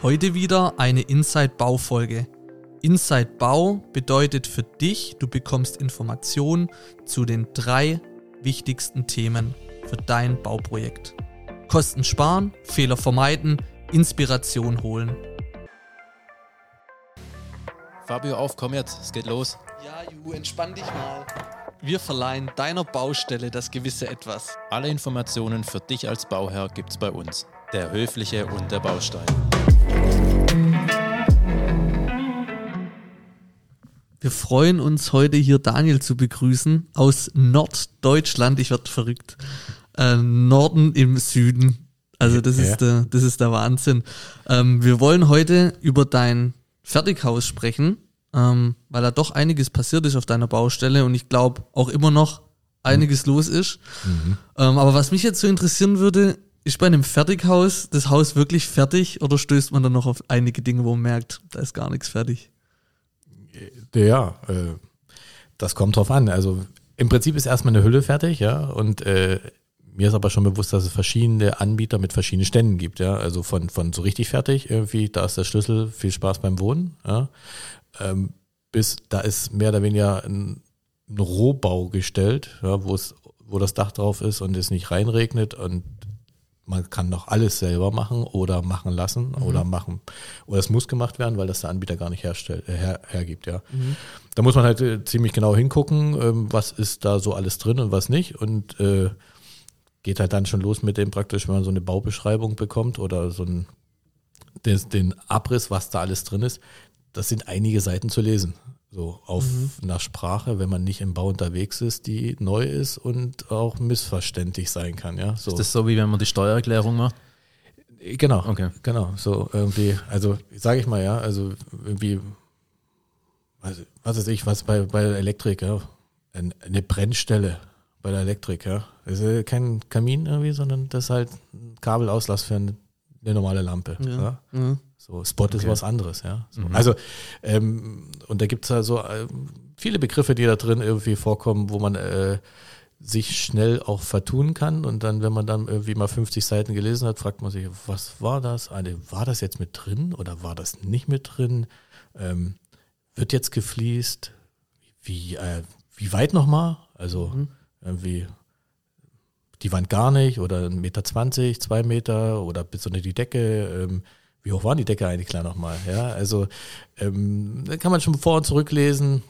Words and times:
Heute 0.00 0.32
wieder 0.32 0.74
eine 0.78 1.00
Inside 1.00 1.54
Bau 1.58 1.76
Folge. 1.76 2.28
Inside 2.82 3.32
Bau 3.36 3.82
bedeutet 3.92 4.46
für 4.46 4.62
dich, 4.62 5.16
du 5.18 5.26
bekommst 5.26 5.78
Informationen 5.78 6.68
zu 7.04 7.24
den 7.24 7.48
drei 7.52 8.00
wichtigsten 8.40 9.08
Themen 9.08 9.56
für 9.88 9.96
dein 9.96 10.40
Bauprojekt. 10.40 11.16
Kosten 11.66 12.04
sparen, 12.04 12.54
Fehler 12.62 12.96
vermeiden, 12.96 13.56
Inspiration 13.90 14.84
holen. 14.84 15.16
Fabio, 18.06 18.36
auf, 18.36 18.54
komm 18.54 18.74
jetzt, 18.74 19.02
es 19.02 19.10
geht 19.10 19.26
los. 19.26 19.58
Ja, 19.84 20.08
Ju, 20.12 20.32
entspann 20.32 20.76
dich 20.76 20.86
mal. 20.94 21.26
Wir 21.82 21.98
verleihen 21.98 22.48
deiner 22.54 22.84
Baustelle 22.84 23.50
das 23.50 23.72
gewisse 23.72 24.08
Etwas. 24.08 24.56
Alle 24.70 24.86
Informationen 24.86 25.64
für 25.64 25.80
dich 25.80 26.08
als 26.08 26.24
Bauherr 26.24 26.68
gibt's 26.68 26.98
bei 26.98 27.10
uns. 27.10 27.48
Der 27.72 27.90
Höfliche 27.90 28.46
und 28.46 28.70
der 28.70 28.78
Baustein. 28.78 29.26
Wir 34.20 34.30
freuen 34.32 34.80
uns 34.80 35.12
heute 35.12 35.36
hier 35.36 35.58
Daniel 35.60 36.00
zu 36.00 36.16
begrüßen 36.16 36.88
aus 36.94 37.30
Norddeutschland. 37.34 38.58
Ich 38.58 38.70
werde 38.70 38.90
verrückt. 38.90 39.36
Äh, 39.96 40.16
Norden 40.16 40.92
im 40.94 41.16
Süden. 41.18 41.88
Also 42.18 42.40
das 42.40 42.56
Ja. 42.58 42.64
ist 42.64 42.80
der, 42.80 43.06
das 43.08 43.22
ist 43.22 43.40
der 43.40 43.52
Wahnsinn. 43.52 44.02
Ähm, 44.48 44.82
wir 44.82 44.98
wollen 44.98 45.28
heute 45.28 45.72
über 45.80 46.04
dein 46.04 46.54
Fertighaus 46.82 47.46
sprechen, 47.46 47.98
ähm, 48.34 48.74
weil 48.88 49.02
da 49.02 49.12
doch 49.12 49.30
einiges 49.30 49.70
passiert 49.70 50.04
ist 50.04 50.16
auf 50.16 50.26
deiner 50.26 50.48
Baustelle 50.48 51.04
und 51.04 51.14
ich 51.14 51.28
glaube 51.28 51.64
auch 51.72 51.88
immer 51.88 52.10
noch 52.10 52.42
einiges 52.82 53.26
los 53.26 53.46
ist. 53.48 53.78
Ähm, 54.56 54.78
aber 54.78 54.94
was 54.94 55.12
mich 55.12 55.22
jetzt 55.22 55.40
so 55.40 55.46
interessieren 55.46 55.98
würde, 55.98 56.38
ist 56.64 56.78
bei 56.78 56.86
einem 56.86 57.04
Fertighaus 57.04 57.88
das 57.90 58.08
Haus 58.10 58.34
wirklich 58.34 58.66
fertig 58.66 59.22
oder 59.22 59.38
stößt 59.38 59.70
man 59.72 59.82
dann 59.84 59.92
noch 59.92 60.06
auf 60.06 60.22
einige 60.28 60.60
Dinge, 60.62 60.82
wo 60.84 60.92
man 60.92 61.02
merkt, 61.02 61.40
da 61.50 61.60
ist 61.60 61.72
gar 61.74 61.88
nichts 61.90 62.08
fertig? 62.08 62.50
Ja, 63.94 64.36
äh, 64.48 64.74
das 65.56 65.74
kommt 65.74 65.96
drauf 65.96 66.10
an. 66.10 66.28
Also 66.28 66.64
im 66.96 67.08
Prinzip 67.08 67.36
ist 67.36 67.46
erstmal 67.46 67.74
eine 67.74 67.84
Hülle 67.84 68.02
fertig, 68.02 68.40
ja, 68.40 68.66
und 68.66 69.02
äh, 69.02 69.40
mir 69.94 70.08
ist 70.08 70.14
aber 70.14 70.30
schon 70.30 70.44
bewusst, 70.44 70.72
dass 70.72 70.84
es 70.84 70.92
verschiedene 70.92 71.60
Anbieter 71.60 71.98
mit 71.98 72.12
verschiedenen 72.12 72.46
Ständen 72.46 72.78
gibt, 72.78 73.00
ja. 73.00 73.16
Also 73.16 73.42
von, 73.42 73.68
von 73.68 73.92
so 73.92 74.02
richtig 74.02 74.28
fertig, 74.28 74.70
irgendwie, 74.70 75.08
da 75.08 75.24
ist 75.24 75.36
der 75.36 75.44
Schlüssel, 75.44 75.88
viel 75.88 76.12
Spaß 76.12 76.40
beim 76.40 76.58
Wohnen, 76.60 76.96
ja. 77.06 77.28
Ähm, 78.00 78.34
bis 78.70 78.96
da 79.08 79.20
ist 79.20 79.52
mehr 79.52 79.70
oder 79.70 79.82
weniger 79.82 80.24
ein, 80.24 80.62
ein 81.08 81.18
Rohbau 81.18 81.88
gestellt, 81.88 82.58
ja, 82.62 82.84
wo 82.84 82.94
es, 82.94 83.14
wo 83.44 83.58
das 83.58 83.74
Dach 83.74 83.92
drauf 83.92 84.20
ist 84.20 84.40
und 84.40 84.56
es 84.56 84.70
nicht 84.70 84.90
reinregnet 84.90 85.54
und 85.54 85.82
man 86.68 86.90
kann 86.90 87.08
noch 87.08 87.28
alles 87.28 87.58
selber 87.58 87.90
machen 87.90 88.22
oder 88.22 88.62
machen 88.62 88.92
lassen 88.92 89.34
oder 89.34 89.64
machen 89.64 90.00
oder 90.46 90.58
es 90.58 90.70
muss 90.70 90.86
gemacht 90.86 91.18
werden, 91.18 91.38
weil 91.38 91.46
das 91.46 91.62
der 91.62 91.70
Anbieter 91.70 91.96
gar 91.96 92.10
nicht 92.10 92.24
herstellt, 92.24 92.68
äh, 92.68 92.76
her, 92.76 93.00
hergibt, 93.08 93.46
ja. 93.46 93.62
Da 94.34 94.42
muss 94.42 94.54
man 94.54 94.64
halt 94.64 94.80
äh, 94.80 95.04
ziemlich 95.04 95.32
genau 95.32 95.56
hingucken, 95.56 96.20
ähm, 96.20 96.52
was 96.52 96.72
ist 96.72 97.04
da 97.04 97.18
so 97.18 97.32
alles 97.32 97.58
drin 97.58 97.80
und 97.80 97.90
was 97.90 98.08
nicht 98.08 98.36
und 98.36 98.78
äh, 98.78 99.10
geht 100.02 100.20
halt 100.20 100.32
dann 100.32 100.46
schon 100.46 100.60
los 100.60 100.82
mit 100.82 100.96
dem 100.96 101.10
praktisch, 101.10 101.48
wenn 101.48 101.56
man 101.56 101.64
so 101.64 101.70
eine 101.70 101.80
Baubeschreibung 101.80 102.56
bekommt 102.56 102.98
oder 102.98 103.30
so 103.30 103.44
ein, 103.44 103.66
den, 104.64 104.80
den 104.90 105.14
Abriss, 105.28 105.70
was 105.70 105.90
da 105.90 106.00
alles 106.00 106.24
drin 106.24 106.42
ist. 106.42 106.60
Das 107.12 107.28
sind 107.28 107.48
einige 107.48 107.80
Seiten 107.80 108.08
zu 108.08 108.20
lesen. 108.20 108.54
So 108.90 109.20
auf 109.26 109.44
einer 109.82 110.00
Sprache, 110.00 110.58
wenn 110.58 110.70
man 110.70 110.82
nicht 110.82 111.02
im 111.02 111.12
Bau 111.12 111.28
unterwegs 111.28 111.82
ist, 111.82 112.06
die 112.06 112.36
neu 112.40 112.64
ist 112.64 112.96
und 112.96 113.50
auch 113.50 113.78
missverständlich 113.78 114.70
sein 114.70 114.96
kann, 114.96 115.18
ja. 115.18 115.36
So. 115.36 115.50
Ist 115.50 115.58
das 115.58 115.72
so, 115.72 115.86
wie 115.86 115.96
wenn 115.96 116.08
man 116.08 116.18
die 116.18 116.26
Steuererklärung 116.26 116.96
macht? 116.96 117.14
Genau, 118.00 118.44
Okay. 118.46 118.70
genau, 118.82 119.12
so 119.16 119.50
irgendwie, 119.52 119.98
also 120.08 120.38
sage 120.54 120.80
ich 120.80 120.86
mal, 120.86 121.02
ja, 121.02 121.18
also 121.18 121.52
irgendwie, 121.84 122.20
was, 123.60 123.82
was 124.04 124.16
weiß 124.16 124.28
ich, 124.28 124.46
was 124.46 124.62
bei, 124.62 124.82
bei 124.82 125.02
der 125.02 125.18
Elektrik, 125.18 125.62
ja, 125.62 125.80
ein, 126.32 126.54
eine 126.64 126.80
Brennstelle 126.80 127.58
bei 128.00 128.10
der 128.12 128.20
Elektrik, 128.20 128.64
ja, 128.64 128.84
das 129.04 129.18
ist 129.20 129.46
kein 129.46 129.80
Kamin 129.90 130.26
irgendwie, 130.26 130.52
sondern 130.52 130.88
das 130.88 131.04
ist 131.04 131.10
halt 131.10 131.28
ein 131.52 131.74
Kabelauslass 131.80 132.44
für 132.44 132.54
eine, 132.54 132.74
eine 133.24 133.34
normale 133.34 133.62
Lampe, 133.62 133.98
ja. 134.00 134.38
Ja. 134.52 134.76
So, 135.08 135.24
Spot 135.24 135.46
ist 135.46 135.54
Okay. 135.56 135.68
was 135.68 135.82
anderes, 135.82 136.22
ja. 136.22 136.46
So. 136.50 136.60
Mhm. 136.60 136.76
Also, 136.76 136.94
ähm, 137.42 138.10
und 138.26 138.42
da 138.42 138.46
gibt's 138.46 138.68
ja 138.68 138.82
so 138.82 139.02
ähm, 139.02 139.48
viele 139.76 139.98
Begriffe, 139.98 140.34
die 140.34 140.44
da 140.44 140.56
drin 140.56 140.82
irgendwie 140.82 141.16
vorkommen, 141.16 141.70
wo 141.70 141.78
man 141.78 141.94
äh, 141.94 142.38
sich 143.00 143.42
schnell 143.42 143.82
auch 143.82 144.00
vertun 144.02 144.52
kann. 144.52 144.84
Und 144.84 145.02
dann, 145.04 145.22
wenn 145.22 145.32
man 145.32 145.46
dann 145.46 145.66
irgendwie 145.66 145.94
mal 145.94 146.08
50 146.08 146.44
Seiten 146.44 146.74
gelesen 146.74 147.08
hat, 147.08 147.18
fragt 147.18 147.40
man 147.40 147.50
sich, 147.50 147.68
was 147.86 148.20
war 148.20 148.40
das? 148.42 148.70
Eine, 148.70 148.96
war 149.10 149.24
das 149.24 149.40
jetzt 149.40 149.58
mit 149.58 149.70
drin 149.72 150.12
oder 150.12 150.42
war 150.42 150.54
das 150.54 150.82
nicht 150.82 151.08
mit 151.08 151.30
drin? 151.36 151.66
Ähm, 152.14 152.56
wird 153.14 153.32
jetzt 153.32 153.50
gefliest? 153.50 154.32
Wie, 155.00 155.36
äh, 155.36 155.62
wie 155.96 156.12
weit 156.12 156.34
nochmal? 156.34 156.76
Also 156.94 157.32
irgendwie 157.80 158.26
die 159.62 159.72
Wand 159.72 159.88
gar 159.88 160.10
nicht 160.10 160.38
oder 160.38 160.66
1,20 160.66 160.80
Meter, 160.80 161.04
20, 161.04 161.60
2 161.60 161.82
Meter 161.82 162.42
oder 162.42 162.62
bis 162.62 162.86
unter 162.86 163.00
die 163.00 163.14
Decke. 163.14 163.86
Ähm, 163.88 164.02
wie 164.42 164.52
hoch 164.52 164.64
war 164.64 164.76
die 164.76 164.84
Decke 164.84 165.06
eigentlich 165.06 165.28
klar 165.28 165.42
nochmal? 165.42 165.78
Ja, 165.86 166.08
also 166.08 166.46
ähm, 166.98 167.64
da 167.66 167.76
kann 167.76 167.92
man 167.92 168.00
schon 168.00 168.14
vor 168.14 168.36
und 168.36 168.46
zurücklesen, 168.46 169.22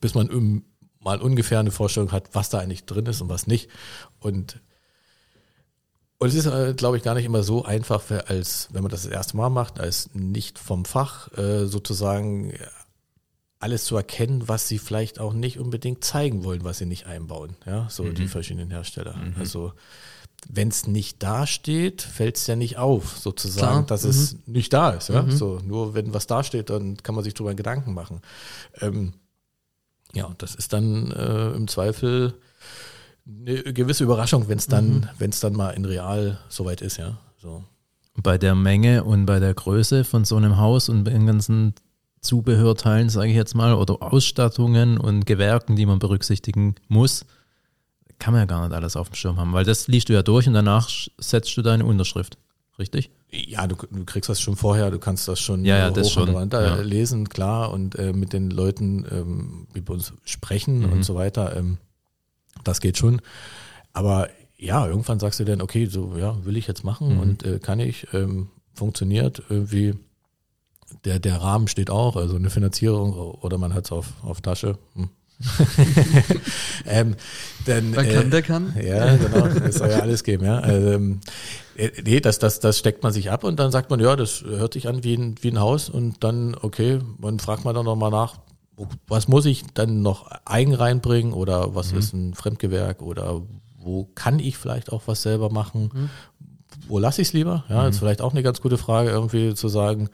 bis 0.00 0.14
man 0.14 0.30
um, 0.30 0.64
mal 1.00 1.20
ungefähr 1.20 1.60
eine 1.60 1.70
Vorstellung 1.70 2.12
hat, 2.12 2.30
was 2.34 2.50
da 2.50 2.58
eigentlich 2.58 2.84
drin 2.84 3.06
ist 3.06 3.20
und 3.20 3.28
was 3.28 3.46
nicht. 3.46 3.70
Und 4.20 4.60
und 6.18 6.28
es 6.28 6.34
ist, 6.34 6.46
äh, 6.46 6.72
glaube 6.74 6.96
ich, 6.96 7.02
gar 7.02 7.14
nicht 7.14 7.26
immer 7.26 7.42
so 7.42 7.64
einfach, 7.64 8.02
als 8.26 8.68
wenn 8.72 8.82
man 8.82 8.90
das 8.90 9.02
das 9.02 9.12
erste 9.12 9.36
Mal 9.36 9.50
macht, 9.50 9.78
als 9.78 10.08
nicht 10.14 10.58
vom 10.58 10.86
Fach 10.86 11.30
äh, 11.36 11.66
sozusagen 11.66 12.54
alles 13.58 13.84
zu 13.84 13.96
erkennen, 13.96 14.48
was 14.48 14.68
sie 14.68 14.78
vielleicht 14.78 15.18
auch 15.18 15.32
nicht 15.32 15.58
unbedingt 15.58 16.04
zeigen 16.04 16.44
wollen, 16.44 16.64
was 16.64 16.78
sie 16.78 16.86
nicht 16.86 17.06
einbauen. 17.06 17.56
Ja, 17.66 17.88
so 17.90 18.08
die 18.10 18.28
verschiedenen 18.28 18.70
Hersteller. 18.70 19.16
Also 19.38 19.72
wenn 20.48 20.68
es 20.68 20.86
nicht 20.86 21.22
dasteht, 21.22 22.02
fällt 22.02 22.36
es 22.36 22.46
ja 22.46 22.56
nicht 22.56 22.78
auf, 22.78 23.16
sozusagen, 23.18 23.86
Klar. 23.86 23.86
dass 23.86 24.04
es 24.04 24.36
nicht 24.46 24.72
da 24.72 24.90
ist. 24.90 25.08
Ja? 25.08 25.28
So, 25.28 25.60
nur 25.64 25.94
wenn 25.94 26.14
was 26.14 26.26
dasteht, 26.26 26.70
dann 26.70 26.96
kann 26.98 27.14
man 27.14 27.24
sich 27.24 27.34
darüber 27.34 27.54
Gedanken 27.54 27.94
machen. 27.94 28.20
Ähm, 28.80 29.14
ja, 30.12 30.32
das 30.38 30.54
ist 30.54 30.72
dann 30.72 31.10
äh, 31.12 31.50
im 31.50 31.68
Zweifel 31.68 32.34
eine 33.28 33.62
gewisse 33.72 34.04
Überraschung, 34.04 34.48
wenn 34.48 34.58
es 34.58 34.66
dann, 34.66 35.10
wenn 35.18 35.30
es 35.30 35.40
dann 35.40 35.54
mal 35.54 35.70
in 35.70 35.84
real 35.84 36.38
soweit 36.48 36.80
ist, 36.80 36.96
ja. 36.96 37.18
So. 37.38 37.64
Bei 38.22 38.38
der 38.38 38.54
Menge 38.54 39.04
und 39.04 39.26
bei 39.26 39.40
der 39.40 39.52
Größe 39.52 40.04
von 40.04 40.24
so 40.24 40.36
einem 40.36 40.56
Haus 40.56 40.88
und 40.88 41.04
bei 41.04 41.10
den 41.10 41.26
ganzen 41.26 41.74
Zubehörteilen, 42.20 43.08
sage 43.08 43.28
ich 43.28 43.36
jetzt 43.36 43.54
mal, 43.54 43.74
oder 43.74 44.02
Ausstattungen 44.02 44.98
und 44.98 45.26
Gewerken, 45.26 45.76
die 45.76 45.86
man 45.86 45.98
berücksichtigen 45.98 46.76
muss, 46.88 47.26
kann 48.18 48.32
man 48.32 48.42
ja 48.42 48.46
gar 48.46 48.66
nicht 48.66 48.74
alles 48.74 48.96
auf 48.96 49.08
dem 49.10 49.14
Schirm 49.14 49.36
haben, 49.36 49.52
weil 49.52 49.64
das 49.64 49.88
liest 49.88 50.08
du 50.08 50.12
ja 50.14 50.22
durch 50.22 50.46
und 50.48 50.54
danach 50.54 50.88
setzt 51.18 51.56
du 51.56 51.62
deine 51.62 51.84
Unterschrift. 51.84 52.38
Richtig? 52.78 53.10
Ja, 53.30 53.66
du, 53.66 53.74
du 53.90 54.04
kriegst 54.04 54.28
das 54.28 54.40
schon 54.40 54.54
vorher, 54.56 54.90
du 54.90 54.98
kannst 54.98 55.26
das 55.28 55.40
schon 55.40 55.64
Ja, 55.64 55.78
ja, 55.78 55.88
äh, 55.88 55.92
das 55.92 56.08
hoch 56.14 56.20
und 56.20 56.26
schon, 56.26 56.36
runter 56.36 56.62
ja. 56.62 56.74
lesen, 56.82 57.28
klar, 57.28 57.72
und 57.72 57.94
äh, 57.96 58.12
mit 58.12 58.32
den 58.34 58.50
Leuten, 58.50 59.06
ähm, 59.10 59.66
bei 59.82 59.92
uns 59.94 60.12
sprechen 60.24 60.80
Mhm. 60.80 60.92
und 60.92 61.02
so 61.02 61.14
weiter, 61.14 61.56
ähm, 61.56 61.78
das 62.64 62.80
geht 62.80 62.98
schon. 62.98 63.20
Aber 63.94 64.28
ja, 64.58 64.86
irgendwann 64.86 65.18
sagst 65.20 65.40
du 65.40 65.44
dann, 65.44 65.62
okay, 65.62 65.86
so, 65.86 66.16
ja, 66.18 66.36
will 66.44 66.56
ich 66.58 66.66
jetzt 66.66 66.84
machen 66.84 67.14
Mhm. 67.14 67.20
und 67.20 67.42
äh, 67.44 67.58
kann 67.58 67.80
ich, 67.80 68.06
ähm, 68.12 68.50
funktioniert 68.74 69.42
irgendwie. 69.48 69.94
Der, 71.04 71.18
der 71.18 71.40
Rahmen 71.40 71.66
steht 71.68 71.90
auch, 71.90 72.14
also 72.16 72.36
eine 72.36 72.50
Finanzierung 72.50 73.12
oder 73.14 73.58
man 73.58 73.74
hat 73.74 73.86
es 73.86 73.92
auf, 73.92 74.12
auf 74.22 74.40
Tasche. 74.40 74.78
Hm. 74.94 75.08
ähm, 76.86 77.14
dann, 77.66 77.94
Wer 77.94 78.04
kann, 78.04 78.30
der 78.30 78.42
kann. 78.42 78.74
ja, 78.82 79.16
genau. 79.16 79.46
Es 79.66 79.76
soll 79.76 79.90
ja 79.90 80.00
alles 80.00 80.24
geben, 80.24 80.44
ja. 80.44 80.64
Ähm, 80.66 81.20
äh, 81.76 81.90
nee, 82.04 82.20
das, 82.20 82.38
das, 82.38 82.60
das 82.60 82.78
steckt 82.78 83.02
man 83.02 83.12
sich 83.12 83.30
ab 83.30 83.44
und 83.44 83.58
dann 83.58 83.70
sagt 83.70 83.90
man, 83.90 84.00
ja, 84.00 84.16
das 84.16 84.42
hört 84.42 84.74
sich 84.74 84.88
an 84.88 85.04
wie 85.04 85.14
ein, 85.14 85.34
wie 85.40 85.50
ein 85.50 85.60
Haus 85.60 85.88
und 85.88 86.24
dann, 86.24 86.56
okay, 86.60 87.00
dann 87.20 87.38
fragt 87.38 87.64
man 87.64 87.74
dann 87.74 87.84
nochmal 87.84 88.10
nach, 88.10 88.36
was 89.06 89.28
muss 89.28 89.46
ich 89.46 89.64
dann 89.74 90.02
noch 90.02 90.30
eigen 90.44 90.74
reinbringen 90.74 91.32
oder 91.32 91.74
was 91.74 91.92
ist 91.92 92.12
ein 92.12 92.34
Fremdgewerk 92.34 93.00
oder 93.00 93.42
wo 93.78 94.08
kann 94.14 94.38
ich 94.38 94.58
vielleicht 94.58 94.92
auch 94.92 95.02
was 95.06 95.22
selber 95.22 95.50
machen? 95.50 96.10
Wo 96.86 96.98
lasse 96.98 97.22
ich 97.22 97.28
es 97.28 97.32
lieber? 97.32 97.64
Ja, 97.68 97.88
ist 97.88 97.98
vielleicht 97.98 98.20
auch 98.20 98.32
eine 98.32 98.42
ganz 98.42 98.60
gute 98.60 98.76
Frage, 98.76 99.10
irgendwie 99.10 99.54
zu 99.54 99.68
sagen, 99.68 100.10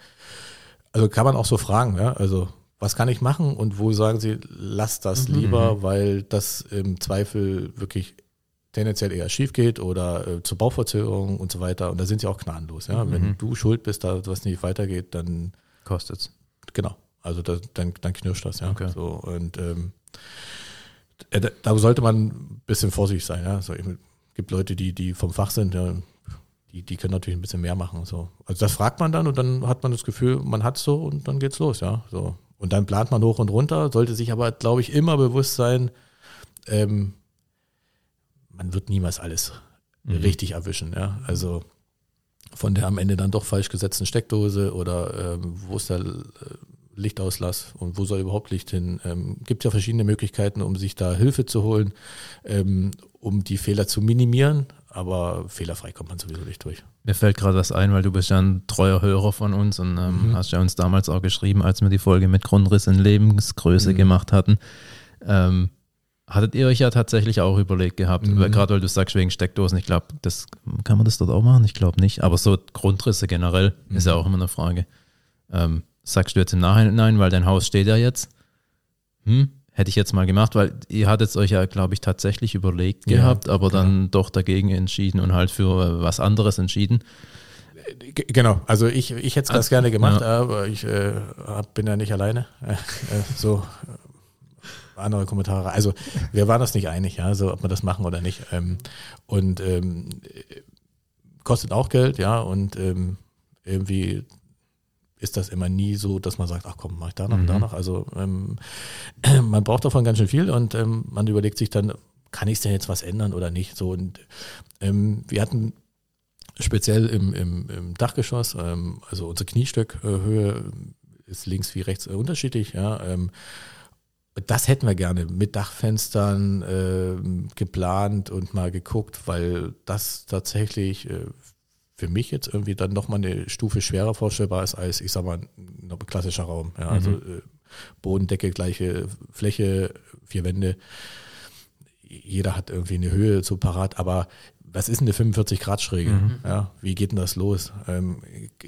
also 0.93 1.09
kann 1.09 1.25
man 1.25 1.37
auch 1.37 1.47
so 1.47 1.57
fragen, 1.57 1.97
ja, 1.97 2.13
also 2.13 2.49
was 2.83 2.97
kann 2.97 3.07
ich 3.07 3.21
machen 3.21 3.55
und 3.57 3.79
wo 3.79 3.93
sagen 3.93 4.19
Sie, 4.19 4.39
lass 4.49 4.99
das 4.99 5.29
lieber, 5.29 5.83
weil 5.83 6.25
das 6.25 6.63
im 6.63 7.01
Zweifel 7.01 7.73
wirklich 7.79 8.17
tendenziell 8.73 9.13
eher 9.13 9.29
schief 9.29 9.53
geht 9.53 9.79
oder 9.79 10.27
äh, 10.27 10.43
zur 10.43 10.59
Bauverzögerung 10.59 11.39
und 11.39 11.53
so 11.53 11.61
weiter. 11.61 11.93
Und 11.93 12.01
da 12.01 12.07
sind 12.07 12.21
sie 12.21 12.27
auch 12.27 12.39
gnadenlos. 12.39 12.89
Ja? 12.89 13.09
Wenn 13.09 13.39
du 13.39 13.55
schuld 13.55 13.85
bist, 13.85 14.03
da 14.03 14.27
was 14.27 14.45
nicht 14.45 14.65
weitergeht, 14.65 15.15
dann 15.15 15.53
Kostet's. 15.85 16.33
genau. 16.73 16.97
Also 17.21 17.41
da, 17.41 17.59
dann, 17.75 17.95
dann 18.01 18.15
knirscht 18.15 18.45
das, 18.45 18.59
ja. 18.59 18.73
Okay. 18.73 18.89
So, 18.93 19.07
und 19.07 19.59
ähm, 19.59 19.93
äh, 21.31 21.41
da, 21.63 21.79
sollte 21.79 22.03
man 22.03 22.17
ein 22.17 22.63
bisschen 22.67 22.91
vorsichtig 22.91 23.25
sein, 23.25 23.45
ja. 23.45 23.63
So, 23.63 23.75
es 23.75 23.85
gibt 24.35 24.51
Leute, 24.51 24.75
die, 24.75 24.93
die 24.93 25.15
vom 25.15 25.33
Fach 25.33 25.51
sind, 25.51 25.75
ja, 25.75 25.95
die, 26.73 26.83
die 26.83 26.97
können 26.97 27.13
natürlich 27.13 27.39
ein 27.39 27.43
bisschen 27.43 27.61
mehr 27.61 27.77
machen. 27.77 28.05
So. 28.07 28.29
Also 28.45 28.59
das 28.59 28.73
fragt 28.73 28.99
man 28.99 29.13
dann 29.13 29.29
und 29.29 29.39
dann 29.39 29.69
hat 29.69 29.85
man 29.85 29.93
das 29.93 30.03
Gefühl, 30.03 30.41
man 30.43 30.65
hat 30.65 30.79
so 30.79 31.05
und 31.05 31.29
dann 31.29 31.39
geht's 31.39 31.61
los, 31.61 31.79
ja. 31.79 32.05
So. 32.11 32.37
Und 32.63 32.73
dann 32.73 32.87
plant 32.87 33.11
man 33.11 33.25
hoch 33.25 33.41
und 33.41 33.51
runter, 33.51 33.91
sollte 33.93 34.15
sich 34.15 34.31
aber, 34.31 34.53
glaube 34.53 34.81
ich, 34.81 34.93
immer 34.93 35.17
bewusst 35.17 35.57
sein, 35.57 35.91
ähm, 36.69 37.15
man 38.51 38.73
wird 38.73 38.89
niemals 38.89 39.19
alles 39.19 39.51
mhm. 40.05 40.19
richtig 40.19 40.53
erwischen, 40.53 40.93
ja. 40.93 41.19
Also 41.27 41.65
von 42.55 42.77
der 42.77 42.87
am 42.87 42.99
Ende 42.99 43.17
dann 43.17 43.33
doch 43.33 43.45
falsch 43.45 43.69
gesetzten 43.69 44.07
Steckdose 44.07 44.73
oder 44.77 45.35
ähm, 45.35 45.55
wo 45.67 45.77
ist 45.77 45.91
der 45.91 46.03
äh, 46.03 46.13
Lichtauslass 46.95 47.75
und 47.77 47.99
wo 47.99 48.05
soll 48.05 48.21
überhaupt 48.21 48.53
Licht 48.53 48.71
hin? 48.71 49.01
Ähm, 49.05 49.39
gibt 49.45 49.65
ja 49.65 49.73
verschiedene 49.73 50.05
Möglichkeiten, 50.05 50.63
um 50.63 50.77
sich 50.77 50.95
da 50.95 51.15
Hilfe 51.17 51.45
zu 51.45 51.65
holen, 51.65 51.93
ähm, 52.45 52.93
um 53.19 53.43
die 53.43 53.59
Fehler 53.59 53.89
zu 53.89 54.01
minimieren, 54.01 54.67
aber 54.95 55.49
fehlerfrei 55.49 55.93
kommt 55.93 56.11
man 56.11 56.19
sowieso 56.19 56.43
nicht 56.43 56.65
durch. 56.65 56.83
Mir 57.05 57.15
fällt 57.15 57.37
gerade 57.37 57.57
was 57.57 57.73
ein, 57.73 57.93
weil 57.93 58.03
du 58.03 58.13
bist 58.13 58.31
ja 58.31 58.41
ein 58.41 58.67
treuer 58.67 59.03
Hörer 59.03 59.33
von 59.33 59.55
uns 59.55 59.79
und 59.79 59.99
ähm, 59.99 60.29
mhm. 60.29 60.37
hast 60.37 60.53
ja 60.53 60.61
uns 60.61 60.75
damals 60.75 61.09
auch 61.09 61.23
geschrieben, 61.23 61.63
als 61.63 61.81
wir 61.81 61.89
die 61.89 61.99
Folge 61.99 62.29
mit 62.29 62.45
Grundriss 62.45 62.87
in 62.87 62.99
Lebensgröße 62.99 63.93
mhm. 63.93 63.97
gemacht 63.97 64.33
hatten. 64.33 64.59
Ähm, 65.25 65.71
hattet 66.29 66.55
ihr 66.55 66.67
euch 66.67 66.79
ja 66.79 66.91
tatsächlich 66.91 67.41
auch 67.41 67.59
überlegt 67.59 67.97
gehabt, 67.97 68.27
mhm. 68.27 68.51
gerade 68.51 68.75
weil 68.75 68.81
du 68.81 68.89
sagst 68.89 69.15
wegen 69.15 69.31
Steckdosen, 69.31 69.79
ich 69.79 69.87
glaube, 69.87 70.07
das 70.23 70.47
kann 70.85 70.99
man 70.99 71.05
das 71.05 71.19
dort 71.19 71.31
auch 71.31 71.43
machen? 71.43 71.65
Ich 71.65 71.75
glaube 71.75 72.01
nicht, 72.01 72.23
aber 72.23 72.39
so 72.39 72.59
Grundrisse 72.73 73.27
generell 73.27 73.75
ist 73.91 74.07
ja 74.07 74.15
mhm. 74.15 74.21
auch 74.21 74.27
immer 74.27 74.37
eine 74.37 74.49
Frage. 74.49 74.87
Ähm, 75.51 75.83
sagst 76.03 76.37
du 76.37 76.41
jetzt 76.41 76.53
im 76.53 76.61
Nachhinein, 76.61 77.19
weil 77.19 77.31
dein 77.31 77.47
Haus 77.47 77.67
steht 77.67 77.87
ja 77.87 77.97
jetzt? 77.97 78.31
Hm, 79.25 79.51
hätte 79.73 79.89
ich 79.89 79.97
jetzt 79.97 80.13
mal 80.13 80.27
gemacht, 80.27 80.55
weil 80.55 80.75
ihr 80.89 81.09
hattet 81.09 81.35
euch 81.37 81.51
ja, 81.51 81.65
glaube 81.67 81.95
ich, 81.95 82.01
tatsächlich 82.01 82.55
überlegt 82.55 83.11
ja, 83.11 83.19
gehabt, 83.19 83.49
aber 83.49 83.71
genau. 83.71 83.83
dann 83.83 84.11
doch 84.11 84.31
dagegen 84.31 84.71
entschieden 84.71 85.21
und 85.21 85.33
halt 85.33 85.51
für 85.51 86.03
was 86.03 86.21
anderes 86.21 86.59
entschieden. 86.59 87.03
Genau, 88.15 88.61
also 88.67 88.87
ich, 88.87 89.11
ich 89.11 89.37
hätte 89.37 89.47
es 89.47 89.53
ganz 89.53 89.69
gerne 89.69 89.91
gemacht, 89.91 90.21
ja. 90.21 90.41
aber 90.41 90.69
ich 90.69 90.85
äh, 90.85 91.13
bin 91.75 91.87
ja 91.87 91.97
nicht 91.97 92.13
alleine. 92.13 92.47
Äh, 92.63 92.77
so 93.37 93.63
andere 94.95 95.27
Kommentare. 95.27 95.73
Also 95.73 95.95
wir 96.33 96.49
waren 96.49 96.61
uns 96.61 96.75
nicht 96.75 96.89
einig, 96.89 97.17
ja, 97.17 97.35
so 97.35 97.53
ob 97.53 97.63
wir 97.63 97.69
das 97.69 97.83
machen 97.83 98.05
oder 98.05 98.21
nicht. 98.21 98.41
Ähm, 98.53 98.79
und 99.27 99.61
ähm, 99.61 100.11
kostet 101.45 101.73
auch 101.73 101.89
Geld, 101.89 102.19
ja, 102.19 102.39
und 102.39 102.77
ähm, 102.77 103.17
irgendwie 103.65 104.25
ist 105.23 105.37
das 105.37 105.49
immer 105.49 105.69
nie 105.69 105.95
so, 105.95 106.19
dass 106.19 106.39
man 106.39 106.49
sagt, 106.49 106.67
ach 106.67 106.77
komm, 106.77 106.99
mach 106.99 107.09
ich 107.09 107.15
da 107.15 107.29
noch, 107.29 107.39
mhm. 107.39 107.47
da 107.47 107.59
noch. 107.59 107.73
Also 107.73 108.07
ähm, 108.17 108.57
man 109.43 109.65
braucht 109.65 109.85
davon 109.85 110.05
ganz 110.05 110.19
schön 110.19 110.29
viel 110.29 110.51
und 110.51 110.75
ähm, 110.75 111.05
man 111.09 111.27
überlegt 111.27 111.59
sich 111.59 111.71
dann, 111.71 111.93
kann 112.31 112.49
ich 112.49 112.61
denn 112.61 112.73
jetzt 112.73 112.89
was 112.89 113.03
ändern 113.03 113.33
oder 113.33 113.51
nicht? 113.51 113.77
So 113.77 113.91
und 113.91 114.21
ähm, 114.81 115.25
wir 115.29 115.41
hatten 115.41 115.75
speziell 116.59 117.07
im, 117.07 117.35
im, 117.35 117.71
im 117.71 117.95
Dachgeschoss, 117.95 118.57
ähm, 118.59 119.01
also 119.11 119.29
unsere 119.29 119.47
Kniestückhöhe 119.47 120.73
ist 121.27 121.47
links 121.47 121.75
wie 121.75 121.81
rechts 121.81 122.07
unterschiedlich, 122.07 122.73
ja. 122.73 123.03
Ähm, 123.05 123.31
das 124.47 124.67
hätten 124.67 124.87
wir 124.87 124.95
gerne 124.95 125.27
mit 125.27 125.57
Dachfenstern 125.57 126.63
äh, 126.63 127.49
geplant 127.55 128.31
und 128.31 128.55
mal 128.55 128.71
geguckt, 128.71 129.21
weil 129.27 129.75
das 129.85 130.25
tatsächlich 130.25 131.09
äh, 131.11 131.27
für 132.03 132.09
mich 132.09 132.33
jetzt 132.33 132.49
irgendwie 132.49 132.75
dann 132.75 132.93
nochmal 132.93 133.19
eine 133.19 133.49
Stufe 133.49 133.81
schwerer 133.81 134.13
vorstellbar 134.13 134.65
ist 134.65 134.75
als, 134.75 135.01
ich 135.01 135.13
sag 135.13 135.25
mal, 135.25 135.39
ein 135.39 135.99
klassischer 136.05 136.43
Raum. 136.43 136.73
Ja, 136.77 136.89
also 136.89 137.11
mhm. 137.11 137.17
äh, 137.17 137.43
Bodendecke, 138.03 138.51
gleiche 138.51 139.07
Fläche, 139.31 139.95
vier 140.25 140.43
Wände. 140.43 140.77
Jeder 142.03 142.57
hat 142.57 142.71
irgendwie 142.71 142.97
eine 142.97 143.13
Höhe 143.13 143.45
so 143.45 143.57
parat, 143.57 144.01
aber 144.01 144.27
was 144.59 144.89
ist 144.89 144.99
denn 145.01 145.07
eine 145.07 145.13
45 145.13 145.61
Grad 145.61 145.81
Schräge? 145.81 146.11
Mhm. 146.11 146.39
Ja, 146.45 146.73
wie 146.81 146.97
geht 146.97 147.13
denn 147.13 147.19
das 147.21 147.37
los? 147.37 147.73
Ähm, 147.87 148.21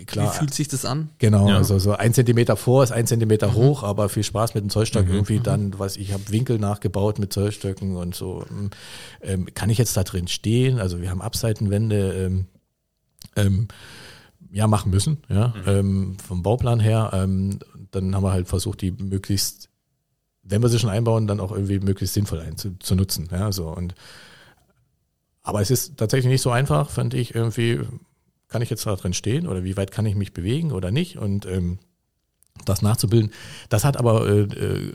klar, 0.07 0.33
wie 0.33 0.39
fühlt 0.39 0.55
sich 0.55 0.69
das 0.69 0.85
an? 0.85 1.09
Genau, 1.19 1.49
ja. 1.49 1.57
also 1.57 1.81
so 1.81 1.95
ein 1.97 2.15
Zentimeter 2.15 2.57
vor 2.57 2.85
ist 2.85 2.93
ein 2.93 3.09
Zentimeter 3.09 3.49
mhm. 3.49 3.55
hoch, 3.55 3.83
aber 3.83 4.09
viel 4.09 4.23
Spaß 4.23 4.55
mit 4.55 4.63
dem 4.63 4.71
Zollstock 4.71 5.07
mhm. 5.07 5.13
irgendwie 5.13 5.39
mhm. 5.41 5.43
dann, 5.43 5.79
was 5.81 5.97
ich 5.97 6.13
habe 6.13 6.23
Winkel 6.29 6.61
nachgebaut 6.61 7.19
mit 7.19 7.33
Zollstöcken 7.33 7.97
und 7.97 8.15
so. 8.15 8.45
Ähm, 9.23 9.47
kann 9.55 9.71
ich 9.71 9.79
jetzt 9.79 9.97
da 9.97 10.05
drin 10.05 10.29
stehen? 10.29 10.79
Also 10.79 11.01
wir 11.01 11.11
haben 11.11 11.21
Abseitenwände. 11.21 12.13
Ähm, 12.13 12.47
ähm, 13.37 13.69
ja, 14.51 14.67
machen 14.67 14.91
müssen, 14.91 15.19
ja, 15.29 15.49
mhm. 15.49 15.63
ähm, 15.67 16.17
vom 16.19 16.43
Bauplan 16.43 16.81
her. 16.81 17.11
Ähm, 17.13 17.59
dann 17.91 18.15
haben 18.15 18.23
wir 18.23 18.33
halt 18.33 18.49
versucht, 18.49 18.81
die 18.83 18.93
möglichst, 18.93 19.69
wenn 20.43 20.63
wir 20.63 20.69
sie 20.69 20.79
schon 20.79 20.91
einbauen, 20.91 21.27
dann 21.27 21.41
auch 21.41 21.53
irgendwie 21.53 21.81
möglichst 21.81 22.15
sinnvoll 22.15 22.41
einzu, 22.41 22.77
zu 22.79 22.95
nutzen, 22.95 23.29
ja, 23.31 23.51
so 23.53 23.69
und 23.69 23.95
aber 25.45 25.61
es 25.61 25.71
ist 25.71 25.99
tatsächlich 25.99 26.31
nicht 26.31 26.41
so 26.41 26.51
einfach, 26.51 26.89
fand 26.89 27.13
ich 27.13 27.35
irgendwie, 27.35 27.81
kann 28.49 28.63
ich 28.63 28.71
jetzt 28.71 28.87
da 28.87 28.97
drin 28.97 29.13
stehen 29.13 29.47
oder 29.47 29.63
wie 29.63 29.77
weit 29.77 29.93
kann 29.93 30.07
ich 30.07 30.15
mich 30.15 30.33
bewegen 30.33 30.73
oder 30.73 30.91
nicht 30.91 31.19
und 31.19 31.45
ähm, 31.45 31.79
das 32.65 32.83
nachzubilden. 32.83 33.31
Das 33.69 33.85
hat 33.85 33.97
aber 33.97 34.27
äh, 34.29 34.43
äh, 34.43 34.93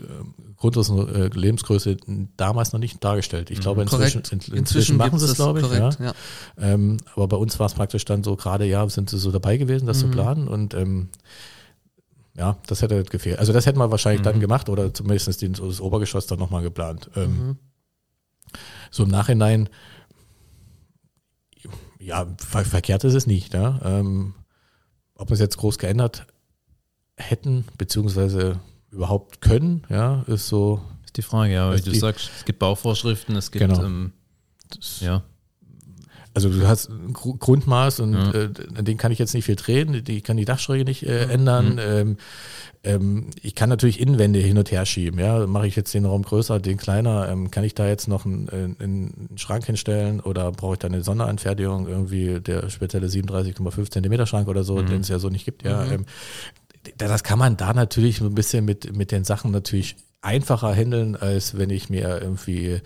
Grundriss 0.56 0.90
äh, 0.90 1.28
Lebensgröße 1.28 1.96
damals 2.36 2.72
noch 2.72 2.80
nicht 2.80 3.02
dargestellt. 3.02 3.50
Ich 3.50 3.58
mhm. 3.58 3.62
glaube, 3.62 3.82
inzwischen, 3.82 4.18
in, 4.18 4.32
inzwischen, 4.32 4.56
inzwischen 4.56 4.96
machen 4.96 5.18
sie 5.18 5.26
es, 5.26 5.34
glaube 5.34 5.60
ich. 5.60 5.66
Korrekt, 5.66 6.00
ja. 6.00 6.06
ja. 6.06 6.14
Ähm, 6.58 6.98
aber 7.14 7.28
bei 7.28 7.36
uns 7.36 7.58
war 7.58 7.66
es 7.66 7.74
praktisch 7.74 8.04
dann 8.04 8.24
so, 8.24 8.36
gerade 8.36 8.64
ja, 8.64 8.88
sind 8.88 9.10
sie 9.10 9.18
so 9.18 9.30
dabei 9.30 9.56
gewesen, 9.56 9.86
das 9.86 9.98
mhm. 9.98 10.00
zu 10.00 10.08
planen 10.08 10.48
und 10.48 10.74
ähm, 10.74 11.10
ja, 12.36 12.56
das 12.66 12.82
hätte 12.82 13.02
gefehlt. 13.04 13.38
Also 13.38 13.52
das 13.52 13.66
hätten 13.66 13.78
wir 13.78 13.90
wahrscheinlich 13.90 14.20
mhm. 14.20 14.24
dann 14.24 14.40
gemacht 14.40 14.68
oder 14.68 14.92
zumindest 14.94 15.42
den, 15.42 15.52
das 15.52 15.80
Obergeschoss 15.80 16.26
dann 16.26 16.38
nochmal 16.38 16.62
geplant. 16.62 17.10
Ähm, 17.16 17.46
mhm. 17.46 17.58
so 18.90 19.02
im 19.02 19.10
Nachhinein, 19.10 19.68
ja, 21.98 22.26
ver 22.38 22.64
verkehrt 22.64 23.04
ist 23.04 23.14
es 23.14 23.26
nicht. 23.26 23.52
Ja? 23.52 23.80
Ähm, 23.84 24.34
ob 25.14 25.28
man 25.28 25.34
es 25.34 25.40
jetzt 25.40 25.58
groß 25.58 25.78
geändert 25.78 26.26
hätten, 27.20 27.64
beziehungsweise 27.78 28.60
überhaupt 28.90 29.40
können, 29.40 29.84
ja, 29.88 30.24
ist 30.26 30.48
so. 30.48 30.80
Ist 31.04 31.16
die 31.16 31.22
Frage, 31.22 31.52
ja, 31.52 31.74
wie 31.74 31.80
du 31.80 31.94
sagst, 31.94 32.30
es 32.38 32.44
gibt 32.44 32.58
Bauvorschriften, 32.58 33.36
es 33.36 33.50
gibt, 33.50 33.68
genau. 33.68 33.84
ähm, 33.84 34.12
ja. 35.00 35.22
Also 36.32 36.48
du 36.48 36.68
hast 36.68 36.90
ein 36.90 37.12
Grundmaß 37.12 37.98
und 38.00 38.14
ja. 38.14 38.30
äh, 38.30 38.48
den 38.50 38.96
kann 38.96 39.10
ich 39.10 39.18
jetzt 39.18 39.34
nicht 39.34 39.46
viel 39.46 39.56
drehen, 39.56 40.04
die 40.04 40.20
kann 40.20 40.36
die 40.36 40.44
Dachschräge 40.44 40.84
nicht 40.84 41.02
äh, 41.02 41.24
ändern. 41.24 41.72
Mhm. 41.72 41.78
Ähm, 41.80 42.16
ähm, 42.84 43.26
ich 43.42 43.56
kann 43.56 43.68
natürlich 43.68 43.98
Innenwände 44.00 44.38
hin 44.38 44.56
und 44.56 44.70
her 44.70 44.86
schieben. 44.86 45.18
Ja, 45.18 45.44
mache 45.48 45.66
ich 45.66 45.74
jetzt 45.74 45.92
den 45.92 46.06
Raum 46.06 46.22
größer, 46.22 46.60
den 46.60 46.76
kleiner, 46.76 47.28
ähm, 47.28 47.50
kann 47.50 47.64
ich 47.64 47.74
da 47.74 47.88
jetzt 47.88 48.06
noch 48.06 48.24
einen, 48.26 48.48
einen, 48.48 49.28
Schrank 49.36 49.66
hinstellen 49.66 50.20
oder 50.20 50.52
brauche 50.52 50.74
ich 50.74 50.78
da 50.78 50.86
eine 50.86 51.02
Sonderanfertigung 51.02 51.88
irgendwie 51.88 52.40
der 52.40 52.70
spezielle 52.70 53.08
37,5 53.08 53.90
Zentimeter 53.90 54.26
Schrank 54.26 54.46
oder 54.46 54.62
so, 54.62 54.76
mhm. 54.76 54.86
den 54.86 55.00
es 55.00 55.08
ja 55.08 55.18
so 55.18 55.30
nicht 55.30 55.44
gibt. 55.44 55.64
Ja, 55.64 55.84
mhm. 55.84 56.06
Das 56.96 57.22
kann 57.22 57.38
man 57.38 57.56
da 57.56 57.72
natürlich 57.72 58.18
so 58.18 58.26
ein 58.26 58.34
bisschen 58.34 58.64
mit, 58.64 58.96
mit 58.96 59.12
den 59.12 59.24
Sachen 59.24 59.50
natürlich 59.50 59.96
einfacher 60.22 60.74
handeln, 60.74 61.16
als 61.16 61.56
wenn 61.56 61.70
ich 61.70 61.88
mir 61.90 62.20
irgendwie 62.20 62.80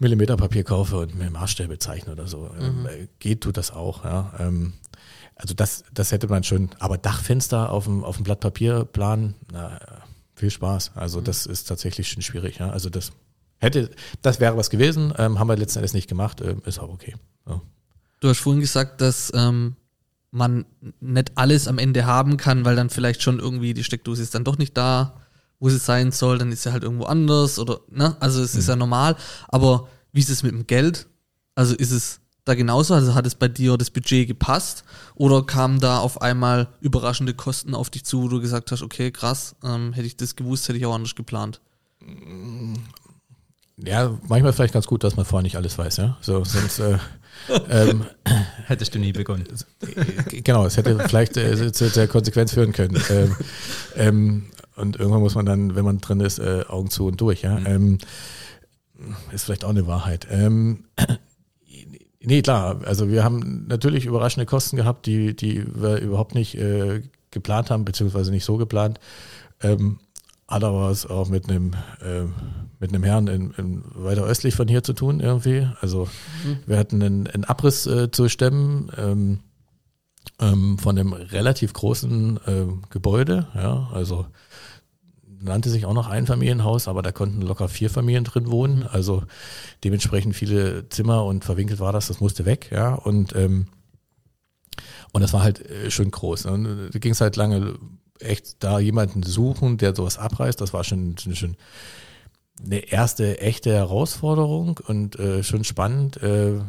Millimeterpapier 0.00 0.64
kaufe 0.64 0.98
und 0.98 1.16
mir 1.16 1.30
Maßstäbe 1.30 1.78
zeichne 1.78 2.12
oder 2.12 2.26
so. 2.26 2.50
Ähm, 2.58 2.82
mhm. 2.82 3.08
Geht 3.18 3.42
tut 3.42 3.56
das 3.56 3.72
auch, 3.72 4.04
ja. 4.04 4.32
Ähm, 4.38 4.74
also 5.34 5.54
das, 5.54 5.84
das 5.92 6.12
hätte 6.12 6.28
man 6.28 6.42
schon, 6.44 6.70
aber 6.78 6.98
Dachfenster 6.98 7.70
auf 7.70 7.84
dem, 7.84 8.04
auf 8.04 8.16
dem 8.16 8.24
Blatt 8.24 8.40
Papier 8.40 8.84
planen, 8.84 9.34
na, 9.52 9.80
viel 10.34 10.50
Spaß. 10.50 10.92
Also 10.94 11.20
mhm. 11.20 11.24
das 11.24 11.46
ist 11.46 11.64
tatsächlich 11.64 12.08
schon 12.08 12.22
schwierig, 12.22 12.58
ja. 12.58 12.70
Also 12.70 12.90
das 12.90 13.12
hätte, 13.58 13.90
das 14.22 14.40
wäre 14.40 14.56
was 14.56 14.70
gewesen, 14.70 15.12
ähm, 15.16 15.38
haben 15.38 15.48
wir 15.48 15.56
letzten 15.56 15.78
Endes 15.78 15.94
nicht 15.94 16.08
gemacht, 16.08 16.40
ähm, 16.40 16.62
ist 16.64 16.78
auch 16.78 16.90
okay. 16.90 17.16
Ja. 17.48 17.60
Du 18.20 18.28
hast 18.28 18.38
vorhin 18.38 18.60
gesagt, 18.60 19.00
dass 19.00 19.32
ähm, 19.34 19.76
man 20.30 20.66
nicht 21.00 21.32
alles 21.36 21.68
am 21.68 21.78
Ende 21.78 22.06
haben 22.06 22.36
kann, 22.36 22.64
weil 22.64 22.76
dann 22.76 22.90
vielleicht 22.90 23.22
schon 23.22 23.38
irgendwie 23.38 23.74
die 23.74 23.84
Steckdose 23.84 24.22
ist 24.22 24.34
dann 24.34 24.44
doch 24.44 24.58
nicht 24.58 24.76
da, 24.76 25.20
wo 25.58 25.68
sie 25.68 25.78
sein 25.78 26.12
soll, 26.12 26.38
dann 26.38 26.52
ist 26.52 26.62
sie 26.62 26.72
halt 26.72 26.84
irgendwo 26.84 27.04
anders 27.04 27.58
oder, 27.58 27.80
ne? 27.90 28.16
Also 28.20 28.42
es 28.42 28.54
mhm. 28.54 28.60
ist 28.60 28.68
ja 28.68 28.76
normal. 28.76 29.16
Aber 29.48 29.88
wie 30.12 30.20
ist 30.20 30.30
es 30.30 30.42
mit 30.42 30.52
dem 30.52 30.66
Geld? 30.66 31.08
Also 31.54 31.74
ist 31.74 31.90
es 31.90 32.20
da 32.44 32.54
genauso? 32.54 32.94
Also 32.94 33.14
hat 33.14 33.26
es 33.26 33.34
bei 33.34 33.48
dir 33.48 33.76
das 33.76 33.90
Budget 33.90 34.28
gepasst 34.28 34.84
oder 35.14 35.44
kamen 35.44 35.80
da 35.80 35.98
auf 35.98 36.22
einmal 36.22 36.68
überraschende 36.80 37.34
Kosten 37.34 37.74
auf 37.74 37.90
dich 37.90 38.04
zu, 38.04 38.22
wo 38.22 38.28
du 38.28 38.40
gesagt 38.40 38.70
hast, 38.70 38.82
okay, 38.82 39.10
krass, 39.10 39.56
ähm, 39.64 39.92
hätte 39.92 40.06
ich 40.06 40.16
das 40.16 40.36
gewusst, 40.36 40.68
hätte 40.68 40.78
ich 40.78 40.86
auch 40.86 40.94
anders 40.94 41.14
geplant? 41.14 41.60
Ja, 43.84 44.18
manchmal 44.26 44.52
vielleicht 44.52 44.74
ganz 44.74 44.86
gut, 44.86 45.04
dass 45.04 45.16
man 45.16 45.24
vorher 45.24 45.42
nicht 45.42 45.56
alles 45.56 45.78
weiß, 45.78 45.98
ja. 45.98 46.16
So, 46.20 46.44
sonst 46.44 46.80
äh, 46.80 46.98
ähm, 47.70 48.04
Hättest 48.66 48.94
du 48.94 48.98
nie 48.98 49.12
begonnen. 49.12 49.44
Genau, 50.30 50.66
es 50.66 50.76
hätte 50.76 50.98
vielleicht 50.98 51.36
äh, 51.36 51.72
zu 51.72 51.88
der 51.90 52.08
Konsequenz 52.08 52.52
führen 52.52 52.72
können. 52.72 53.00
Ähm, 53.10 53.36
ähm, 53.96 54.44
und 54.76 54.96
irgendwann 54.96 55.22
muss 55.22 55.34
man 55.34 55.46
dann, 55.46 55.74
wenn 55.74 55.84
man 55.84 55.98
drin 55.98 56.20
ist, 56.20 56.38
äh, 56.38 56.64
Augen 56.68 56.90
zu 56.90 57.06
und 57.06 57.20
durch. 57.20 57.42
Ja? 57.42 57.58
Mhm. 57.58 57.66
Ähm, 57.66 57.98
ist 59.32 59.44
vielleicht 59.44 59.64
auch 59.64 59.70
eine 59.70 59.86
Wahrheit. 59.86 60.26
Ähm, 60.30 60.84
nee, 62.20 62.42
klar, 62.42 62.80
also 62.84 63.08
wir 63.08 63.24
haben 63.24 63.66
natürlich 63.68 64.06
überraschende 64.06 64.46
Kosten 64.46 64.76
gehabt, 64.76 65.06
die, 65.06 65.34
die 65.34 65.64
wir 65.74 65.98
überhaupt 66.00 66.34
nicht 66.34 66.56
äh, 66.56 67.02
geplant 67.30 67.70
haben, 67.70 67.84
beziehungsweise 67.84 68.30
nicht 68.30 68.44
so 68.44 68.56
geplant. 68.56 68.98
Ähm, 69.62 70.00
was 70.48 71.06
auch 71.06 71.28
mit 71.28 71.48
einem 71.48 71.72
äh, 72.00 72.24
mit 72.80 72.94
einem 72.94 73.02
Herrn 73.02 73.26
in, 73.26 73.50
in 73.52 73.84
weiter 73.94 74.24
östlich 74.24 74.54
von 74.54 74.68
hier 74.68 74.82
zu 74.82 74.92
tun 74.92 75.20
irgendwie. 75.20 75.68
Also 75.80 76.08
mhm. 76.44 76.58
wir 76.66 76.78
hatten 76.78 77.02
einen, 77.02 77.26
einen 77.26 77.44
Abriss 77.44 77.86
äh, 77.86 78.10
zu 78.10 78.28
stemmen 78.28 78.90
ähm, 78.96 79.40
ähm, 80.40 80.78
von 80.78 80.98
einem 80.98 81.12
relativ 81.12 81.72
großen 81.72 82.38
äh, 82.46 82.66
Gebäude. 82.90 83.48
Ja, 83.54 83.88
also 83.92 84.26
nannte 85.40 85.70
sich 85.70 85.86
auch 85.86 85.94
noch 85.94 86.08
Einfamilienhaus, 86.08 86.88
aber 86.88 87.02
da 87.02 87.12
konnten 87.12 87.42
locker 87.42 87.68
vier 87.68 87.90
Familien 87.90 88.24
drin 88.24 88.50
wohnen. 88.50 88.80
Mhm. 88.80 88.88
Also 88.90 89.24
dementsprechend 89.84 90.36
viele 90.36 90.88
Zimmer 90.88 91.24
und 91.24 91.44
verwinkelt 91.44 91.80
war 91.80 91.92
das, 91.92 92.08
das 92.08 92.20
musste 92.20 92.44
weg. 92.46 92.70
Ja, 92.72 92.94
und 92.94 93.34
ähm, 93.34 93.66
und 95.12 95.22
das 95.22 95.32
war 95.32 95.42
halt 95.42 95.68
äh, 95.68 95.90
schön 95.90 96.10
groß. 96.10 96.44
Ne? 96.44 96.52
Und 96.52 96.90
da 96.92 96.98
ging 96.98 97.12
es 97.12 97.20
halt 97.20 97.36
lange 97.36 97.74
echt 98.20 98.62
da 98.62 98.78
jemanden 98.78 99.22
suchen, 99.22 99.78
der 99.78 99.94
sowas 99.94 100.18
abreißt. 100.18 100.60
Das 100.60 100.72
war 100.72 100.84
schon, 100.84 101.16
schon 101.18 101.56
eine 102.64 102.78
erste 102.78 103.40
echte 103.40 103.72
Herausforderung 103.72 104.80
und 104.86 105.18
äh, 105.18 105.42
schon 105.42 105.64
spannend, 105.64 106.16
äh, 106.22 106.60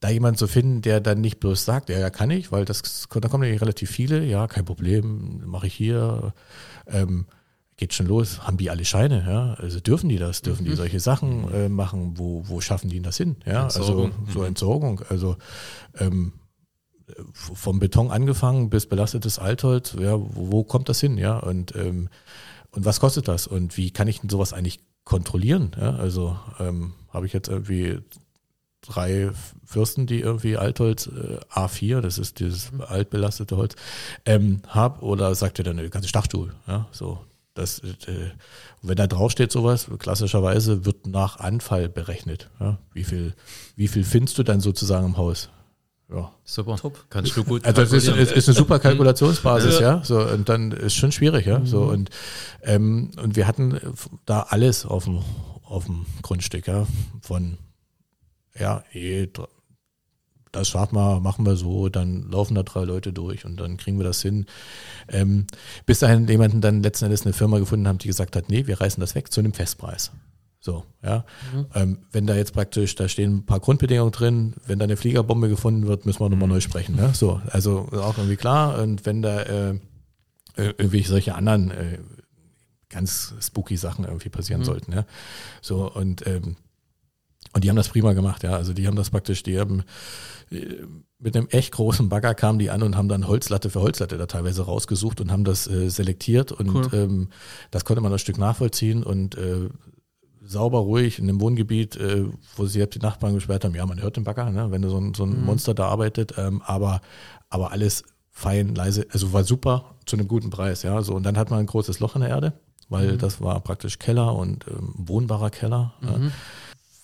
da 0.00 0.08
jemanden 0.08 0.38
zu 0.38 0.46
finden, 0.46 0.82
der 0.82 1.00
dann 1.00 1.20
nicht 1.20 1.40
bloß 1.40 1.64
sagt, 1.64 1.90
ja, 1.90 1.98
ja, 1.98 2.10
kann 2.10 2.30
ich, 2.30 2.50
weil 2.52 2.64
das, 2.64 3.06
da 3.10 3.28
kommen 3.28 3.50
ja 3.50 3.58
relativ 3.58 3.90
viele, 3.90 4.24
ja, 4.24 4.46
kein 4.46 4.64
Problem, 4.64 5.42
mache 5.44 5.66
ich 5.66 5.74
hier, 5.74 6.32
ähm, 6.86 7.26
geht 7.76 7.94
schon 7.94 8.06
los, 8.06 8.46
haben 8.46 8.56
die 8.56 8.70
alle 8.70 8.84
Scheine, 8.84 9.24
ja, 9.26 9.54
also 9.54 9.80
dürfen 9.80 10.08
die 10.08 10.18
das, 10.18 10.42
dürfen 10.42 10.64
mhm. 10.64 10.70
die 10.70 10.76
solche 10.76 11.00
Sachen 11.00 11.52
äh, 11.52 11.68
machen, 11.68 12.14
wo, 12.16 12.44
wo 12.46 12.60
schaffen 12.60 12.88
die 12.88 13.00
das 13.00 13.18
hin, 13.18 13.36
ja, 13.44 13.64
also 13.64 13.80
Entsorgung. 13.80 14.12
also 14.20 14.32
so 14.32 14.40
mhm. 14.40 14.46
Entsorgung, 14.46 15.02
also 15.08 15.36
ähm, 15.98 16.32
vom 17.32 17.78
Beton 17.78 18.10
angefangen 18.10 18.70
bis 18.70 18.86
belastetes 18.86 19.38
Altholz, 19.38 19.94
ja, 19.98 20.18
wo, 20.18 20.52
wo 20.52 20.64
kommt 20.64 20.88
das 20.88 21.00
hin, 21.00 21.18
ja, 21.18 21.38
und 21.38 21.74
ähm, 21.76 22.08
und 22.72 22.84
was 22.84 23.00
kostet 23.00 23.26
das 23.26 23.46
und 23.46 23.76
wie 23.76 23.90
kann 23.90 24.08
ich 24.08 24.20
denn 24.20 24.30
sowas 24.30 24.52
eigentlich 24.52 24.80
kontrollieren? 25.04 25.72
Ja, 25.80 25.96
also 25.96 26.38
ähm, 26.58 26.94
habe 27.12 27.26
ich 27.26 27.32
jetzt 27.32 27.48
irgendwie 27.48 27.98
drei 28.80 29.30
Fürsten, 29.64 30.06
die 30.06 30.20
irgendwie 30.20 30.56
Altholz 30.56 31.06
äh, 31.08 31.38
A4, 31.52 32.00
das 32.00 32.18
ist 32.18 32.40
dieses 32.40 32.72
mhm. 32.72 32.82
altbelastete 32.82 33.56
Holz, 33.56 33.74
ähm, 34.24 34.62
habe 34.68 35.04
oder 35.04 35.34
sagt 35.34 35.58
ihr 35.58 35.64
dann 35.64 35.78
eine 35.78 35.90
ganze 35.90 36.08
Stachstuhl? 36.08 36.54
Ja, 36.66 36.86
so 36.92 37.18
das, 37.54 37.80
äh, 37.80 38.30
wenn 38.82 38.96
da 38.96 39.06
draufsteht 39.06 39.52
sowas, 39.52 39.88
klassischerweise 39.98 40.84
wird 40.84 41.06
nach 41.06 41.38
Anfall 41.38 41.88
berechnet. 41.88 42.48
Ja? 42.60 42.78
Wie 42.92 43.04
viel, 43.04 43.34
wie 43.76 43.88
viel 43.88 44.04
findest 44.04 44.38
du 44.38 44.42
dann 44.42 44.60
sozusagen 44.60 45.06
im 45.06 45.16
Haus? 45.16 45.50
Ja. 46.12 46.32
Super. 46.44 46.76
Top. 46.76 47.04
Kannst 47.08 47.36
du 47.36 47.44
gut. 47.44 47.64
Also 47.64 47.82
das 47.82 47.92
ist, 47.92 48.08
ist, 48.08 48.32
ist 48.32 48.48
eine 48.48 48.56
super 48.56 48.78
Kalkulationsbasis, 48.78 49.78
ja. 49.80 49.96
ja. 49.96 50.04
So, 50.04 50.20
und 50.20 50.48
dann 50.48 50.72
ist 50.72 50.94
schon 50.94 51.12
schwierig, 51.12 51.46
ja. 51.46 51.64
So, 51.64 51.82
mhm. 51.84 51.88
und, 51.90 52.10
ähm, 52.62 53.10
und 53.22 53.36
wir 53.36 53.46
hatten 53.46 53.78
da 54.26 54.40
alles 54.48 54.84
auf 54.84 55.04
dem, 55.04 55.22
auf 55.62 55.86
dem 55.86 56.06
Grundstück, 56.22 56.66
ja. 56.66 56.86
Von 57.22 57.58
ja, 58.58 58.82
eh, 58.92 59.28
das 60.52 60.68
schaffen 60.68 60.96
wir, 60.96 61.20
machen 61.20 61.46
wir 61.46 61.56
so, 61.56 61.88
dann 61.88 62.28
laufen 62.30 62.54
da 62.54 62.62
drei 62.62 62.82
Leute 62.82 63.12
durch 63.12 63.44
und 63.44 63.56
dann 63.58 63.76
kriegen 63.76 63.98
wir 63.98 64.04
das 64.04 64.20
hin. 64.20 64.46
Ähm, 65.08 65.46
bis 65.86 66.00
dahin 66.00 66.26
jemanden 66.26 66.60
dann 66.60 66.82
letzten 66.82 67.04
Endes 67.04 67.24
eine 67.24 67.32
Firma 67.32 67.58
gefunden 67.58 67.86
haben, 67.86 67.98
die 67.98 68.08
gesagt 68.08 68.34
hat, 68.34 68.48
nee, 68.48 68.66
wir 68.66 68.80
reißen 68.80 69.00
das 69.00 69.14
weg 69.14 69.32
zu 69.32 69.40
einem 69.40 69.52
Festpreis. 69.52 70.10
So, 70.60 70.84
ja. 71.02 71.24
Mhm. 71.52 71.66
Ähm, 71.74 71.98
wenn 72.12 72.26
da 72.26 72.34
jetzt 72.34 72.52
praktisch, 72.52 72.94
da 72.94 73.08
stehen 73.08 73.38
ein 73.38 73.46
paar 73.46 73.60
Grundbedingungen 73.60 74.12
drin, 74.12 74.54
wenn 74.66 74.78
da 74.78 74.84
eine 74.84 74.98
Fliegerbombe 74.98 75.48
gefunden 75.48 75.86
wird, 75.86 76.04
müssen 76.04 76.20
wir 76.20 76.28
nochmal 76.28 76.48
mhm. 76.48 76.54
neu 76.54 76.60
sprechen. 76.60 76.96
Ne? 76.96 77.12
So, 77.14 77.40
also 77.48 77.88
auch 77.92 78.18
irgendwie 78.18 78.36
klar. 78.36 78.78
Und 78.82 79.06
wenn 79.06 79.22
da 79.22 79.40
äh, 79.40 79.78
irgendwie 80.56 81.02
solche 81.02 81.34
anderen 81.34 81.70
äh, 81.70 81.98
ganz 82.90 83.34
spooky 83.40 83.76
Sachen 83.76 84.04
irgendwie 84.04 84.28
passieren 84.28 84.60
mhm. 84.60 84.66
sollten, 84.66 84.92
ja. 84.92 85.06
So, 85.62 85.90
und 85.90 86.26
ähm, 86.26 86.56
und 87.52 87.64
die 87.64 87.68
haben 87.68 87.76
das 87.76 87.88
prima 87.88 88.12
gemacht, 88.12 88.42
ja. 88.42 88.52
Also 88.52 88.72
die 88.72 88.86
haben 88.86 88.96
das 88.96 89.10
praktisch, 89.10 89.42
die 89.42 89.58
haben 89.58 89.82
äh, 90.50 90.84
mit 91.18 91.36
einem 91.36 91.48
echt 91.50 91.72
großen 91.72 92.08
Bagger 92.08 92.34
kamen 92.34 92.58
die 92.58 92.70
an 92.70 92.82
und 92.82 92.96
haben 92.96 93.08
dann 93.08 93.26
Holzlatte 93.26 93.70
für 93.70 93.80
Holzlatte 93.80 94.18
da 94.18 94.26
teilweise 94.26 94.62
rausgesucht 94.62 95.20
und 95.20 95.32
haben 95.32 95.44
das 95.44 95.66
äh, 95.66 95.88
selektiert 95.88 96.52
und 96.52 96.74
cool. 96.74 96.88
ähm, 96.92 97.28
das 97.70 97.84
konnte 97.84 98.02
man 98.02 98.12
ein 98.12 98.18
Stück 98.18 98.38
nachvollziehen 98.38 99.02
und 99.02 99.36
äh, 99.36 99.68
sauber, 100.50 100.80
ruhig 100.80 101.18
in 101.18 101.28
einem 101.28 101.40
Wohngebiet, 101.40 101.96
äh, 101.96 102.26
wo 102.56 102.66
sie 102.66 102.78
selbst 102.78 102.96
die 102.96 103.04
Nachbarn 103.04 103.34
gesperrt 103.34 103.64
haben. 103.64 103.74
Ja, 103.74 103.86
man 103.86 104.02
hört 104.02 104.16
den 104.16 104.24
Bagger, 104.24 104.50
ne, 104.50 104.70
wenn 104.70 104.82
so 104.88 104.98
ein, 104.98 105.14
so 105.14 105.24
ein 105.24 105.40
mhm. 105.40 105.46
Monster 105.46 105.74
da 105.74 105.88
arbeitet, 105.88 106.34
ähm, 106.36 106.62
aber, 106.64 107.00
aber 107.48 107.72
alles 107.72 108.04
fein, 108.30 108.74
leise, 108.74 109.06
also 109.10 109.32
war 109.32 109.44
super 109.44 109.94
zu 110.06 110.16
einem 110.16 110.28
guten 110.28 110.50
Preis, 110.50 110.82
ja. 110.82 111.00
So, 111.02 111.14
und 111.14 111.22
dann 111.22 111.38
hat 111.38 111.50
man 111.50 111.60
ein 111.60 111.66
großes 111.66 112.00
Loch 112.00 112.16
in 112.16 112.22
der 112.22 112.30
Erde, 112.30 112.52
weil 112.88 113.12
mhm. 113.12 113.18
das 113.18 113.40
war 113.40 113.60
praktisch 113.60 113.98
Keller 113.98 114.34
und 114.34 114.66
ähm, 114.68 114.94
wohnbarer 114.96 115.50
Keller. 115.50 115.94
Mhm. 116.00 116.08
Ja. 116.08 116.30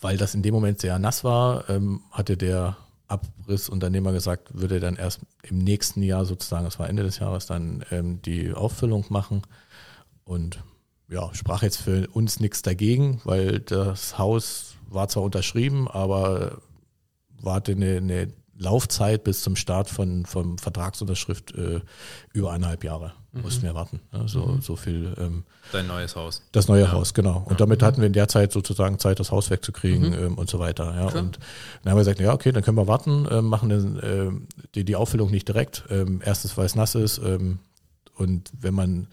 Weil 0.00 0.16
das 0.16 0.34
in 0.34 0.42
dem 0.42 0.54
Moment 0.54 0.80
sehr 0.80 0.98
nass 0.98 1.24
war, 1.24 1.68
ähm, 1.70 2.02
hatte 2.10 2.36
der 2.36 2.76
Abrissunternehmer 3.08 4.12
gesagt, 4.12 4.48
würde 4.52 4.80
dann 4.80 4.96
erst 4.96 5.20
im 5.42 5.58
nächsten 5.58 6.02
Jahr 6.02 6.24
sozusagen, 6.24 6.64
das 6.64 6.78
war 6.78 6.88
Ende 6.88 7.02
des 7.02 7.18
Jahres, 7.18 7.46
dann 7.46 7.84
ähm, 7.90 8.20
die 8.22 8.52
Auffüllung 8.52 9.04
machen. 9.08 9.42
Und 10.24 10.58
ja, 11.08 11.32
sprach 11.34 11.62
jetzt 11.62 11.78
für 11.78 12.08
uns 12.08 12.40
nichts 12.40 12.62
dagegen, 12.62 13.20
weil 13.24 13.60
das 13.60 14.18
Haus 14.18 14.74
war 14.88 15.08
zwar 15.08 15.22
unterschrieben, 15.22 15.88
aber 15.88 16.58
warte 17.40 17.72
eine, 17.72 17.96
eine 17.96 18.28
Laufzeit 18.58 19.24
bis 19.24 19.42
zum 19.42 19.56
Start 19.56 19.90
von, 19.90 20.24
von 20.26 20.58
Vertragsunterschrift 20.58 21.54
äh, 21.54 21.80
über 22.32 22.52
eineinhalb 22.52 22.84
Jahre 22.84 23.12
mhm. 23.36 23.42
mussten 23.42 23.62
wir 23.62 23.74
warten. 23.74 24.00
Ne? 24.12 24.26
So, 24.26 24.46
mhm. 24.46 24.60
so 24.60 24.76
viel. 24.76 25.14
Ähm, 25.18 25.44
Dein 25.72 25.86
neues 25.86 26.16
Haus. 26.16 26.42
Das 26.52 26.68
neue 26.68 26.82
ja. 26.82 26.92
Haus, 26.92 27.14
genau. 27.14 27.38
Und 27.44 27.52
ja. 27.52 27.56
damit 27.56 27.82
hatten 27.82 28.00
wir 28.00 28.06
in 28.06 28.12
der 28.12 28.28
Zeit 28.28 28.52
sozusagen 28.52 28.98
Zeit, 28.98 29.20
das 29.20 29.30
Haus 29.30 29.50
wegzukriegen 29.50 30.10
mhm. 30.10 30.26
ähm, 30.26 30.34
und 30.38 30.50
so 30.50 30.58
weiter. 30.58 30.94
Ja. 30.94 31.04
Und 31.06 31.38
dann 31.82 31.90
haben 31.90 31.98
wir 31.98 32.00
gesagt, 32.00 32.20
ja, 32.20 32.32
okay, 32.32 32.52
dann 32.52 32.62
können 32.62 32.76
wir 32.76 32.86
warten, 32.86 33.26
äh, 33.26 33.42
machen 33.42 33.68
den, 33.68 33.98
äh, 33.98 34.30
die, 34.74 34.84
die 34.84 34.96
Auffüllung 34.96 35.30
nicht 35.30 35.48
direkt. 35.48 35.84
Ähm, 35.90 36.20
erstens, 36.24 36.56
weil 36.56 36.66
es 36.66 36.74
nass 36.74 36.94
ist. 36.94 37.18
Ähm, 37.18 37.58
und 38.14 38.50
wenn 38.58 38.74
man 38.74 39.08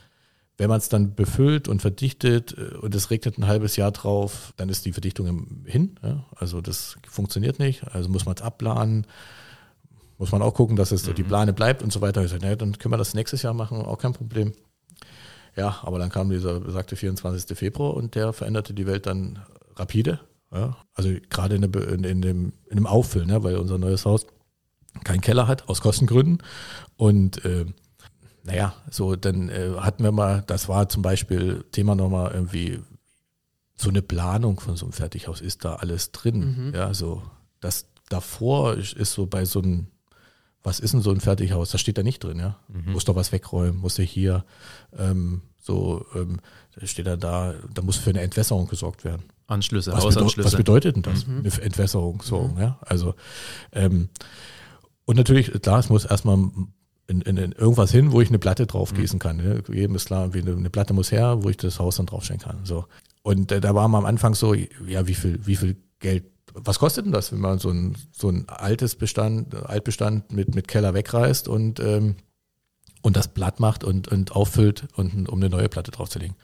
wenn 0.58 0.70
man 0.70 0.78
es 0.78 0.90
dann 0.90 1.16
befüllt 1.16 1.68
und 1.68 1.82
verdichtet 1.82 2.56
äh, 2.58 2.76
und 2.78 2.94
es 2.96 3.10
regnet 3.10 3.38
ein 3.38 3.48
halbes 3.48 3.76
Jahr 3.76 3.92
drauf, 3.92 4.54
dann 4.58 4.70
ist 4.70 4.86
die 4.86 4.94
Verdichtung 4.94 5.64
hin. 5.66 6.00
Ja? 6.04 6.26
Also 6.36 6.62
das 6.62 6.98
funktioniert 7.10 7.60
nicht. 7.60 7.84
Also 7.94 8.10
muss 8.10 8.26
man 8.26 8.36
es 8.36 8.42
abplanen. 8.42 9.08
Muss 10.18 10.32
man 10.32 10.42
auch 10.42 10.54
gucken, 10.54 10.76
dass 10.76 10.92
es 10.92 11.08
mhm. 11.08 11.16
die 11.16 11.24
Plane 11.24 11.54
bleibt 11.54 11.82
und 11.82 11.92
so 11.92 12.02
weiter. 12.02 12.24
Ich 12.24 12.30
sage, 12.30 12.44
naja, 12.44 12.56
dann 12.56 12.78
können 12.78 12.94
wir 12.94 12.98
das 12.98 13.14
nächstes 13.14 13.42
Jahr 13.42 13.54
machen, 13.54 13.78
auch 13.78 13.98
kein 13.98 14.14
Problem. 14.14 14.54
Ja, 15.56 15.80
aber 15.84 16.00
dann 16.00 16.10
kam 16.10 16.30
dieser 16.30 16.60
besagte 16.60 16.96
24. 16.96 17.58
Februar 17.58 17.94
und 17.94 18.16
der 18.16 18.34
veränderte 18.34 18.74
die 18.74 18.88
Welt 18.88 19.06
dann 19.06 19.40
rapide. 19.76 20.20
Ja? 20.52 20.78
Also 20.94 21.10
gerade 21.30 21.56
in, 21.56 21.64
in, 21.64 22.04
in, 22.04 22.22
dem, 22.22 22.54
in 22.70 22.78
dem 22.78 22.88
Auffüllen, 22.88 23.30
ja? 23.30 23.44
weil 23.44 23.58
unser 23.58 23.78
neues 23.78 24.06
Haus 24.06 24.28
keinen 25.04 25.22
Keller 25.22 25.48
hat, 25.48 25.68
aus 25.68 25.82
Kostengründen. 25.82 26.44
Und 26.96 27.44
äh, 27.46 27.66
naja, 28.44 28.74
so 28.90 29.16
dann 29.16 29.50
äh, 29.50 29.72
hatten 29.80 30.04
wir 30.04 30.12
mal, 30.12 30.44
das 30.48 30.68
war 30.68 30.90
zum 30.90 31.02
Beispiel 31.02 31.64
Thema 31.72 31.96
nochmal 31.96 32.32
irgendwie 32.34 32.80
so 33.76 33.90
eine 33.90 34.02
Planung 34.02 34.60
von 34.60 34.76
so 34.76 34.86
einem 34.86 34.94
Fertighaus, 34.94 35.42
ist 35.42 35.66
da 35.66 35.76
alles 35.76 36.12
drin? 36.12 36.68
Mhm. 36.68 36.74
Ja, 36.76 36.94
so 36.94 37.24
das 37.62 37.88
davor 38.10 38.76
ist, 38.76 38.94
ist 38.94 39.14
so 39.14 39.26
bei 39.26 39.46
so 39.46 39.62
einem, 39.62 39.88
was 40.62 40.80
ist 40.80 40.94
denn 40.94 41.02
so 41.02 41.12
ein 41.12 41.22
Fertighaus? 41.22 41.72
Das 41.72 41.82
steht 41.82 41.98
da 41.98 42.04
nicht 42.04 42.24
drin, 42.24 42.40
ja. 42.40 42.60
Mhm. 42.68 42.94
Muss 42.94 43.06
doch 43.06 43.16
was 43.16 43.32
wegräumen, 43.32 43.80
muss 43.80 43.98
ich 43.98 44.12
hier 44.12 44.46
ähm, 44.98 45.42
so, 45.60 46.06
ähm, 46.14 46.40
da 46.76 46.86
steht 46.86 47.08
da 47.08 47.16
da, 47.16 47.54
da 47.74 47.82
muss 47.82 47.96
für 47.96 48.10
eine 48.10 48.22
Entwässerung 48.22 48.68
gesorgt 48.68 49.06
werden. 49.06 49.24
Anschlüsse, 49.48 49.94
was 49.94 50.04
Hausanschlüsse. 50.04 50.48
Was 50.48 50.58
bedeutet 50.58 50.98
denn 50.98 51.04
das? 51.04 51.26
Mhm. 51.26 51.40
Eine 51.40 51.62
Entwässerung, 51.62 52.22
so, 52.22 52.50
mhm. 52.50 52.60
ja. 52.60 52.78
Also 52.82 53.16
ähm, 53.72 54.10
und 55.06 55.18
natürlich, 55.18 55.52
klar, 55.62 55.80
es 55.80 55.90
muss 55.90 56.06
erstmal 56.06 56.50
in, 57.08 57.22
in, 57.22 57.38
in 57.38 57.52
irgendwas 57.52 57.92
hin, 57.92 58.12
wo 58.12 58.22
ich 58.22 58.30
eine 58.30 58.40
Platte 58.40 58.66
drauf 58.66 58.94
gießen 58.94 59.20
kann. 59.20 59.38
Ne? 59.38 59.64
Jedem 59.68 59.96
ist 59.96 60.06
klar, 60.06 60.30
eine, 60.34 60.52
eine 60.52 60.70
Platte 60.70 60.94
muss 60.94 61.12
her, 61.12 61.44
wo 61.44 61.50
ich 61.50 61.58
das 61.58 61.80
Haus 61.80 61.98
dann 61.98 62.06
draufstellen 62.06 62.42
kann. 62.42 62.60
So. 62.64 62.86
Und 63.24 63.52
äh, 63.52 63.62
da 63.62 63.76
war 63.76 63.88
man 63.88 64.00
am 64.00 64.06
Anfang 64.06 64.36
so, 64.36 64.54
ja, 64.54 65.08
wie 65.08 65.14
viel, 65.14 65.46
wie 65.46 65.56
viel 65.56 65.76
Geld, 66.00 66.26
was 66.54 66.80
kostet 66.80 67.06
denn 67.06 67.12
das, 67.12 67.32
wenn 67.32 67.40
man 67.40 67.60
so 67.60 67.70
ein, 67.70 67.96
so 68.12 68.30
ein 68.30 68.48
altes 68.48 68.96
Bestand, 68.96 69.54
Altbestand 69.56 70.32
mit, 70.32 70.56
mit 70.56 70.68
Keller 70.68 70.94
wegreißt 70.94 71.48
und, 71.48 71.80
ähm, 71.80 72.16
und 73.02 73.18
das 73.18 73.28
Blatt 73.28 73.60
macht 73.60 73.84
und, 73.84 74.08
und 74.08 74.34
auffüllt, 74.34 74.88
und, 74.96 75.28
um 75.28 75.40
eine 75.40 75.50
neue 75.50 75.68
Platte 75.68 75.92
draufzulegen. 75.92 76.36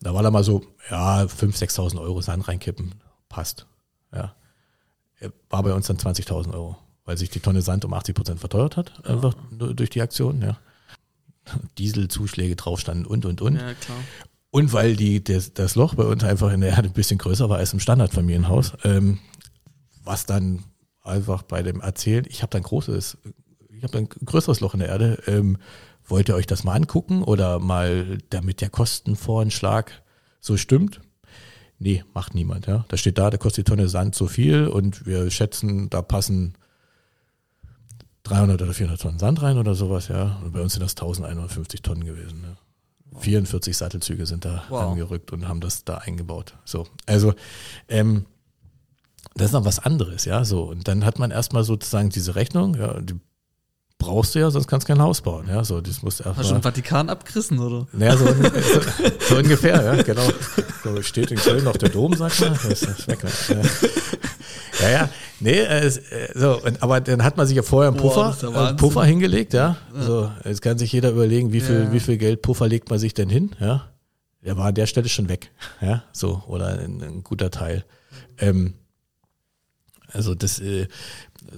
Da 0.00 0.14
war 0.14 0.22
da 0.22 0.30
mal 0.30 0.44
so, 0.44 0.62
ja, 0.90 1.22
5.000, 1.22 1.70
6.000 1.70 2.00
Euro 2.00 2.20
Sand 2.20 2.48
reinkippen, 2.48 2.94
passt. 3.28 3.66
Ja. 4.12 4.34
War 5.48 5.62
bei 5.62 5.72
uns 5.72 5.86
dann 5.86 5.96
20.000 5.96 6.52
Euro 6.52 6.76
weil 7.06 7.16
sich 7.16 7.30
die 7.30 7.40
Tonne 7.40 7.62
Sand 7.62 7.84
um 7.86 7.94
80 7.94 8.14
Prozent 8.14 8.40
verteuert 8.40 8.76
hat, 8.76 8.92
ja. 9.04 9.14
einfach 9.14 9.34
durch 9.50 9.88
die 9.90 10.02
Aktion, 10.02 10.42
ja. 10.42 10.58
Dieselzuschläge 11.78 12.56
drauf 12.56 12.80
standen 12.80 13.06
und, 13.06 13.24
und, 13.24 13.40
und. 13.40 13.54
Ja, 13.54 13.72
klar. 13.74 13.98
Und 14.50 14.72
weil 14.72 14.96
die, 14.96 15.22
das, 15.22 15.54
das 15.54 15.76
Loch 15.76 15.94
bei 15.94 16.02
uns 16.02 16.24
einfach 16.24 16.52
in 16.52 16.60
der 16.60 16.70
Erde 16.70 16.88
ein 16.88 16.94
bisschen 16.94 17.18
größer 17.18 17.48
war 17.48 17.58
als 17.58 17.72
im 17.72 17.80
Standardfamilienhaus, 17.80 18.72
ähm, 18.84 19.20
was 20.02 20.26
dann 20.26 20.64
einfach 21.02 21.42
bei 21.42 21.62
dem 21.62 21.80
Erzählen, 21.80 22.24
ich 22.28 22.42
habe 22.42 22.50
dann 22.50 22.62
großes, 22.62 23.18
ich 23.70 23.84
habe 23.84 23.98
ein 23.98 24.08
größeres 24.08 24.60
Loch 24.60 24.74
in 24.74 24.80
der 24.80 24.88
Erde, 24.88 25.22
ähm, 25.26 25.58
wollt 26.04 26.28
ihr 26.28 26.34
euch 26.34 26.46
das 26.46 26.64
mal 26.64 26.74
angucken 26.74 27.22
oder 27.22 27.60
mal, 27.60 28.18
damit 28.30 28.60
der 28.60 28.70
Kostenvoranschlag 28.70 30.02
so 30.40 30.56
stimmt? 30.56 31.00
Nee, 31.78 32.04
macht 32.14 32.34
niemand. 32.34 32.66
Ja. 32.66 32.84
Da 32.88 32.96
steht 32.96 33.18
da, 33.18 33.30
da 33.30 33.36
kostet 33.36 33.66
die 33.66 33.70
Tonne 33.70 33.88
Sand 33.88 34.14
so 34.14 34.26
viel 34.26 34.66
und 34.66 35.06
wir 35.06 35.30
schätzen, 35.30 35.90
da 35.90 36.02
passen 36.02 36.54
300 38.28 38.60
oder 38.62 38.74
400 38.74 39.00
Tonnen 39.00 39.18
Sand 39.18 39.42
rein 39.42 39.58
oder 39.58 39.74
sowas. 39.74 40.08
Ja. 40.08 40.38
Und 40.44 40.52
bei 40.52 40.60
uns 40.60 40.72
sind 40.74 40.82
das 40.82 40.92
1150 40.92 41.82
Tonnen 41.82 42.04
gewesen. 42.04 42.44
Ja. 42.44 43.20
44 43.20 43.76
Sattelzüge 43.76 44.26
sind 44.26 44.44
da 44.44 44.64
Wow. 44.68 44.90
angerückt 44.92 45.32
und 45.32 45.48
haben 45.48 45.60
das 45.60 45.84
da 45.84 45.98
eingebaut. 45.98 46.54
So, 46.64 46.86
also 47.06 47.34
ähm, 47.88 48.26
das 49.34 49.46
ist 49.46 49.52
noch 49.52 49.64
was 49.64 49.78
anderes, 49.78 50.24
ja. 50.24 50.44
So 50.44 50.64
und 50.64 50.86
dann 50.88 51.04
hat 51.04 51.18
man 51.18 51.30
erstmal 51.30 51.64
sozusagen 51.64 52.10
diese 52.10 52.34
Rechnung. 52.34 52.74
Ja, 52.74 53.00
die 53.00 53.14
brauchst 53.98 54.34
du 54.34 54.40
ja, 54.40 54.50
sonst 54.50 54.66
kannst 54.68 54.86
du 54.88 54.92
kein 54.92 55.00
Haus 55.02 55.22
bauen. 55.22 55.46
Ja, 55.48 55.64
so 55.64 55.80
das 55.80 56.02
muss 56.02 56.22
Hast 56.22 56.50
du 56.50 56.54
den 56.54 56.62
Vatikan 56.62 57.08
abgerissen, 57.08 57.58
oder? 57.58 57.86
Naja, 57.92 58.16
so, 58.16 58.26
so, 58.26 58.80
so 59.28 59.36
ungefähr, 59.36 59.82
ja, 59.82 60.02
genau. 60.02 60.28
So 60.84 61.00
steht 61.02 61.30
in 61.30 61.38
Köln 61.38 61.66
auf 61.66 61.78
der 61.78 61.88
Dom, 61.88 62.14
sagt 62.14 62.40
man. 62.40 62.52
Das 62.68 62.82
ist 62.82 63.08
weg, 63.08 63.24
ne? 63.24 63.30
Ja, 63.48 63.62
ja, 64.82 65.08
nee, 65.40 65.52
äh, 65.58 65.86
äh, 65.86 65.92
so, 66.34 66.60
und, 66.62 66.82
aber 66.82 67.00
dann 67.00 67.22
hat 67.24 67.36
man 67.36 67.46
sich 67.46 67.56
ja 67.56 67.62
vorher 67.62 67.90
einen 67.92 68.00
Boah, 68.00 68.12
Puffer, 68.12 68.30
ist 68.30 68.42
ja 68.54 68.70
äh. 68.70 68.74
Puffer 68.74 69.04
hingelegt, 69.04 69.54
ja. 69.54 69.76
So, 69.98 70.30
jetzt 70.44 70.62
kann 70.62 70.78
sich 70.78 70.92
jeder 70.92 71.10
überlegen, 71.10 71.52
wie 71.52 71.60
viel, 71.60 71.84
Ja. 71.84 71.92
wie 71.92 72.00
viel 72.00 72.16
Geld 72.18 72.42
Puffer 72.42 72.68
legt 72.68 72.90
man 72.90 72.98
sich 72.98 73.14
denn 73.14 73.28
hin, 73.28 73.50
ja. 73.60 73.88
Der 74.44 74.56
war 74.56 74.66
an 74.66 74.74
der 74.74 74.86
Stelle 74.86 75.08
schon 75.08 75.28
weg, 75.28 75.50
ja, 75.80 76.04
so, 76.12 76.42
oder 76.46 76.78
ein, 76.78 77.02
ein 77.02 77.22
guter 77.24 77.50
Teil. 77.50 77.84
Ähm, 78.38 78.74
also 80.12 80.34
das, 80.34 80.60
äh, 80.60 80.86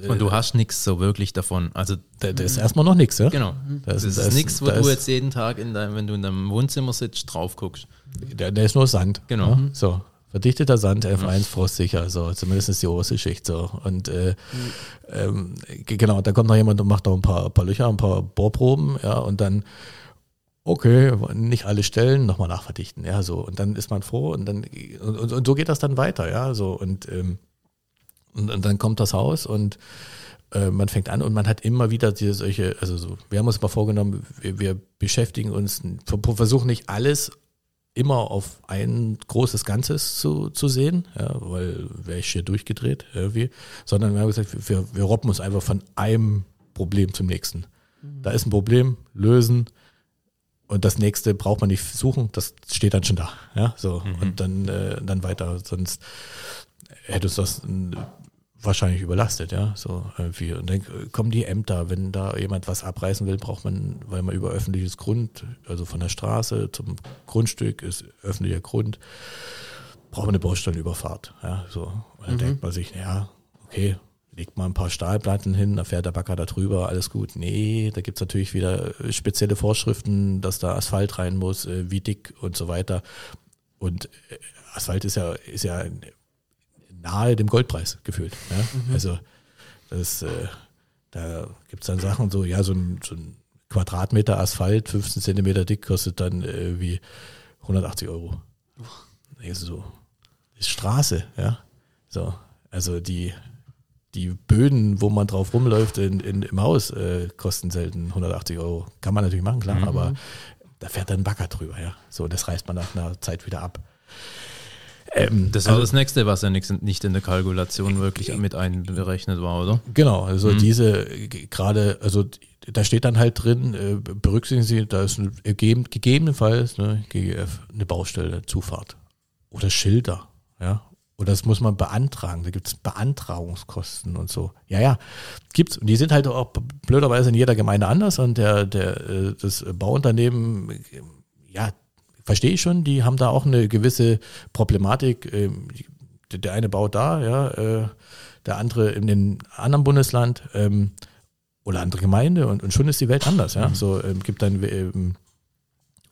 Und 0.09 0.21
du 0.21 0.33
hast 0.33 0.55
nichts 0.55 0.83
so 0.85 0.99
wirklich 1.01 1.33
davon. 1.33 1.71
Also 1.75 1.97
da, 2.21 2.33
da 2.33 2.43
ist 2.45 2.57
erstmal 2.57 2.85
noch 2.85 2.95
nichts, 2.95 3.19
ja. 3.19 3.29
genau. 3.29 3.55
Das, 3.85 3.97
Das- 3.97 4.05
ist 4.05 4.19
das- 4.19 4.35
nichts, 4.35 4.63
wo 4.63 4.67
da 4.67 4.73
du 4.75 4.81
ist- 4.81 4.89
jetzt 4.89 5.09
jeden 5.09 5.31
Tag 5.31 5.59
in 5.59 5.75
deinem, 5.75 5.95
wenn 5.95 6.07
du 6.07 6.15
in 6.15 6.23
deinem 6.23 6.49
Wohnzimmer 6.51 6.93
sitzt, 6.93 7.33
drauf 7.33 7.57
guckst. 7.57 7.87
Der, 8.17 8.51
der 8.51 8.65
ist 8.65 8.75
nur 8.75 8.87
Sand. 8.87 9.21
Genau. 9.29 9.51
Ja? 9.51 9.59
So. 9.73 10.01
Verdichteter 10.31 10.77
Sand, 10.77 11.07
F1 11.07 11.45
frostsicher, 11.45 12.11
so, 12.11 12.33
zumindest 12.33 12.83
die 12.83 12.87
oberste 12.87 13.17
Schicht, 13.17 13.47
so. 13.47 13.71
Und, 13.85 14.09
äh, 14.09 14.35
ähm, 15.11 15.55
ge- 15.87 15.97
genau, 15.97 16.21
da 16.21 16.33
kommt 16.33 16.49
noch 16.49 16.57
jemand 16.57 16.81
und 16.81 16.87
macht 16.87 17.07
noch 17.07 17.15
ein 17.15 17.23
paar, 17.23 17.49
paar 17.51 17.65
Löcher, 17.65 17.89
ein 17.89 17.97
paar 17.97 18.23
Bohrproben, 18.23 18.99
ja, 19.03 19.15
und 19.19 19.41
dann, 19.41 19.65
okay, 20.65 21.13
nicht 21.33 21.65
alle 21.65 21.83
Stellen, 21.83 22.27
nochmal 22.27 22.49
nachverdichten, 22.49 23.05
ja, 23.05 23.23
so. 23.23 23.39
Und 23.39 23.59
dann 23.59 23.75
ist 23.75 23.91
man 23.91 24.03
froh 24.03 24.33
und 24.33 24.45
dann, 24.45 24.67
und, 25.01 25.17
und, 25.19 25.33
und 25.33 25.47
so 25.47 25.55
geht 25.55 25.69
das 25.71 25.79
dann 25.79 25.97
weiter, 25.97 26.31
ja, 26.31 26.53
so. 26.55 26.73
Und, 26.73 27.09
ähm, 27.11 27.39
und, 28.35 28.51
und 28.51 28.65
dann 28.65 28.77
kommt 28.79 29.01
das 29.01 29.15
Haus 29.15 29.47
und 29.47 29.79
äh, 30.53 30.71
man 30.71 30.89
fängt 30.89 31.09
an 31.09 31.23
und 31.23 31.33
man 31.33 31.47
hat 31.47 31.63
immer 31.63 31.91
wieder 31.91 32.13
diese 32.13 32.35
solche, 32.35 32.77
also 32.81 32.97
so, 32.99 33.17
wir 33.31 33.39
haben 33.39 33.47
uns 33.47 33.61
mal 33.63 33.69
vorgenommen, 33.69 34.27
wir, 34.41 34.59
wir 34.59 34.77
beschäftigen 34.99 35.51
uns, 35.53 35.83
versuchen 36.35 36.67
nicht 36.67 36.89
alles 36.91 37.31
immer 37.99 38.31
auf 38.31 38.61
ein 38.69 39.19
großes 39.27 39.65
Ganzes 39.65 40.19
zu, 40.21 40.51
zu 40.51 40.69
sehen, 40.69 41.09
ja, 41.19 41.35
weil 41.41 41.89
wäre 41.91 42.21
ich 42.21 42.31
hier 42.31 42.43
durchgedreht 42.43 43.05
irgendwie, 43.13 43.51
sondern 43.85 44.15
wir 44.15 44.21
haben 44.21 44.29
gesagt, 44.29 44.69
wir, 44.69 44.85
wir 44.95 45.03
robben 45.03 45.29
uns 45.29 45.41
einfach 45.41 45.63
von 45.63 45.83
einem 45.97 46.45
Problem 46.75 47.13
zum 47.13 47.27
nächsten. 47.27 47.67
Da 48.23 48.31
ist 48.31 48.47
ein 48.47 48.51
Problem, 48.51 48.97
lösen 49.15 49.67
und 50.69 50.85
das 50.85 50.99
nächste 50.99 51.35
braucht 51.35 51.61
man 51.61 51.69
nicht 51.69 51.83
suchen, 51.83 52.29
das 52.31 52.55
steht 52.71 52.95
dann 52.95 53.03
schon 53.03 53.17
da, 53.17 53.31
ja, 53.57 53.75
so. 53.77 54.01
Und 54.21 54.39
dann 54.39 54.69
äh, 54.69 55.03
dann 55.03 55.25
weiter, 55.25 55.59
sonst 55.59 56.01
hätte 57.05 57.27
uns 57.27 57.35
das 57.35 57.63
äh, 57.65 57.97
wahrscheinlich 58.61 59.03
überlastet, 59.03 59.53
ja, 59.53 59.73
so 59.77 60.05
irgendwie. 60.19 60.53
Und 60.53 60.69
dann 60.69 60.83
kommen 61.13 61.31
die 61.31 61.45
Ämter, 61.45 61.91
wenn 61.91 62.13
da 62.13 62.37
jemand 62.37 62.67
was 62.67 62.85
abreißen 62.85 63.27
will, 63.27 63.37
braucht 63.37 63.65
man, 63.65 64.01
weil 64.07 64.23
man 64.23 64.35
über 64.35 64.51
öffentliches 64.51 64.97
Grund, 64.97 65.45
also 65.67 65.85
von 65.85 66.01
der 66.01 66.09
Straße 66.09 66.71
zum 66.73 66.97
Grundstück 67.27 67.83
ist 67.83 68.05
öffentlicher 68.23 68.61
Grund, 68.61 68.99
braucht 70.11 70.27
man 70.27 70.35
eine 70.35 70.41
Baustellenüberfahrt, 70.41 71.35
ja, 71.43 71.67
so. 71.69 71.93
Und 72.19 72.29
dann 72.29 72.39
denkt 72.39 72.63
man 72.63 72.73
sich, 72.73 72.95
ja, 72.95 73.29
okay, 73.65 73.97
legt 74.39 74.57
mal 74.57 74.67
ein 74.67 74.75
paar 74.75 74.91
Stahlplatten 74.91 75.53
hin, 75.53 75.77
da 75.77 75.85
fährt 75.85 76.07
der 76.07 76.13
Bagger 76.13 76.37
da 76.37 76.47
drüber, 76.47 76.89
alles 76.89 77.11
gut. 77.11 77.33
Nee, 77.35 77.91
da 77.93 78.01
gibt's 78.01 78.21
natürlich 78.21 78.55
wieder 78.55 78.99
äh, 79.01 79.13
spezielle 79.13 79.57
Vorschriften, 79.57 80.41
dass 80.41 80.59
da 80.59 80.75
Asphalt 80.75 81.19
rein 81.19 81.37
muss, 81.37 81.67
äh, 81.67 81.91
wie 81.91 82.01
dick 82.01 82.35
und 82.41 82.57
so 82.57 82.69
weiter. 82.69 83.03
Und 83.79 84.07
äh, 84.31 84.39
Asphalt 84.75 85.05
ist 85.05 85.17
ja, 85.17 85.33
ist 85.33 85.65
ja 85.65 85.85
nahe 87.09 87.37
dem 87.37 87.47
Goldpreis 87.47 87.99
gefühlt. 88.05 88.37
Ja? 88.51 88.93
Also 88.93 89.19
das, 89.91 90.23
äh, 90.23 90.49
da 91.11 91.49
gibt's 91.69 91.87
dann 91.87 91.99
Sachen 91.99 92.31
so, 92.31 92.45
ja, 92.45 92.63
so 92.63 92.73
ein, 92.73 93.01
so 93.03 93.15
ein 93.15 93.37
Quadratmeter 93.71 94.39
Asphalt, 94.39 94.89
15 94.89 95.23
Zentimeter 95.23 95.65
dick, 95.65 95.87
kostet 95.87 96.21
dann 96.21 96.43
äh, 96.43 96.81
wie 96.81 97.01
180 97.63 98.09
Euro. 98.09 98.41
Also 99.43 99.67
so, 99.67 99.85
ist 100.59 100.69
Straße, 100.69 101.25
ja. 101.37 101.59
So, 102.09 102.35
also 102.71 103.01
die, 103.01 103.35
die 104.15 104.29
Böden, 104.31 105.01
wo 105.01 105.11
man 105.11 105.27
drauf 105.27 105.53
rumläuft 105.53 105.99
in, 105.99 106.21
in, 106.21 106.43
im 106.43 106.61
Haus, 106.61 106.91
äh, 106.91 107.29
kosten 107.37 107.71
selten 107.71 108.09
180 108.09 108.59
Euro. 108.59 108.87
Kann 109.01 109.15
man 109.15 109.25
natürlich 109.25 109.45
machen, 109.45 109.61
klar, 109.61 109.87
aber 109.87 110.15
da 110.79 110.89
fährt 110.89 111.11
dann 111.11 111.21
ein 111.21 111.25
Bagger 111.25 111.49
drüber, 111.49 111.81
ja. 111.81 111.95
So, 112.09 112.29
das 112.29 112.49
reißt 112.49 112.67
man 112.67 112.77
nach 112.77 112.95
einer 112.95 113.21
Zeit 113.21 113.47
wieder 113.47 113.63
ab. 113.63 113.81
Ähm, 115.19 115.51
Das 115.53 115.67
war 115.67 115.79
das 115.81 115.93
nächste, 115.93 116.27
was 116.27 116.43
ja 116.43 116.51
nicht 116.51 117.05
in 117.05 117.13
der 117.13 117.23
Kalkulation 117.23 117.99
wirklich 117.99 118.37
mit 118.37 118.55
einberechnet 118.55 119.41
war, 119.41 119.63
oder? 119.63 119.81
Genau, 119.95 120.23
also 120.25 120.53
diese 120.53 121.09
äh, 121.09 121.29
g- 121.29 121.47
gerade, 121.51 121.99
also 122.03 122.25
da 122.73 122.85
steht 122.85 123.05
dann 123.05 123.19
halt 123.19 123.43
drin, 123.43 123.75
äh, 123.75 123.97
berücksichtigen 124.15 124.63
Sie, 124.63 124.87
da 124.87 125.03
ist 125.03 125.19
ein, 125.19 125.33
gegeben, 125.43 125.85
gegebenenfalls 125.91 126.77
ne, 126.79 127.05
GGF 127.09 127.61
eine 127.73 127.87
Baustelle, 127.87 128.43
Zufahrt 128.47 128.97
oder 129.51 129.71
Schilder, 129.71 130.29
ja. 130.61 130.83
Oder 131.21 131.33
das 131.33 131.45
muss 131.45 131.61
man 131.61 131.77
beantragen, 131.77 132.45
da 132.45 132.51
gibt 132.51 132.69
es 132.69 132.75
Beantragungskosten 132.77 134.17
und 134.17 134.31
so. 134.31 134.53
Ja, 134.69 134.81
ja, 134.81 134.99
gibt's. 135.53 135.77
Und 135.77 135.89
die 135.89 135.97
sind 135.97 136.13
halt 136.13 136.29
auch 136.29 136.53
blöderweise 136.87 137.31
in 137.31 137.35
jeder 137.35 137.57
Gemeinde 137.57 137.89
anders 137.89 138.21
und 138.21 138.39
der, 138.39 138.65
der, 138.67 139.09
äh, 139.09 139.35
das 139.35 139.65
Bauunternehmen, 139.75 140.85
ja, 141.51 141.71
verstehe 142.29 142.51
ich 142.53 142.61
schon, 142.61 142.85
die 142.85 143.03
haben 143.05 143.17
da 143.17 143.29
auch 143.31 143.47
eine 143.47 143.69
gewisse 143.69 144.21
Problematik. 144.53 145.33
ähm, 145.33 145.69
die- 146.31 146.41
Der 146.41 146.53
eine 146.53 146.69
baut 146.69 146.95
da, 146.95 147.09
ja, 147.23 147.49
äh, 147.63 147.89
der 148.45 148.59
andere 148.59 148.91
in 148.91 149.07
dem 149.07 149.39
anderen 149.57 149.83
Bundesland 149.83 150.43
ähm, 150.53 150.93
oder 151.65 151.81
andere 151.81 152.03
Gemeinde 152.03 152.47
und, 152.47 152.63
und 152.63 152.71
schon 152.75 152.87
ist 152.89 153.01
die 153.01 153.09
Welt 153.09 153.27
anders, 153.27 153.55
ja. 153.55 153.71
So 153.75 154.05
ähm, 154.05 154.23
gibt 154.23 154.43
dann 154.43 154.63
ähm, 154.63 155.15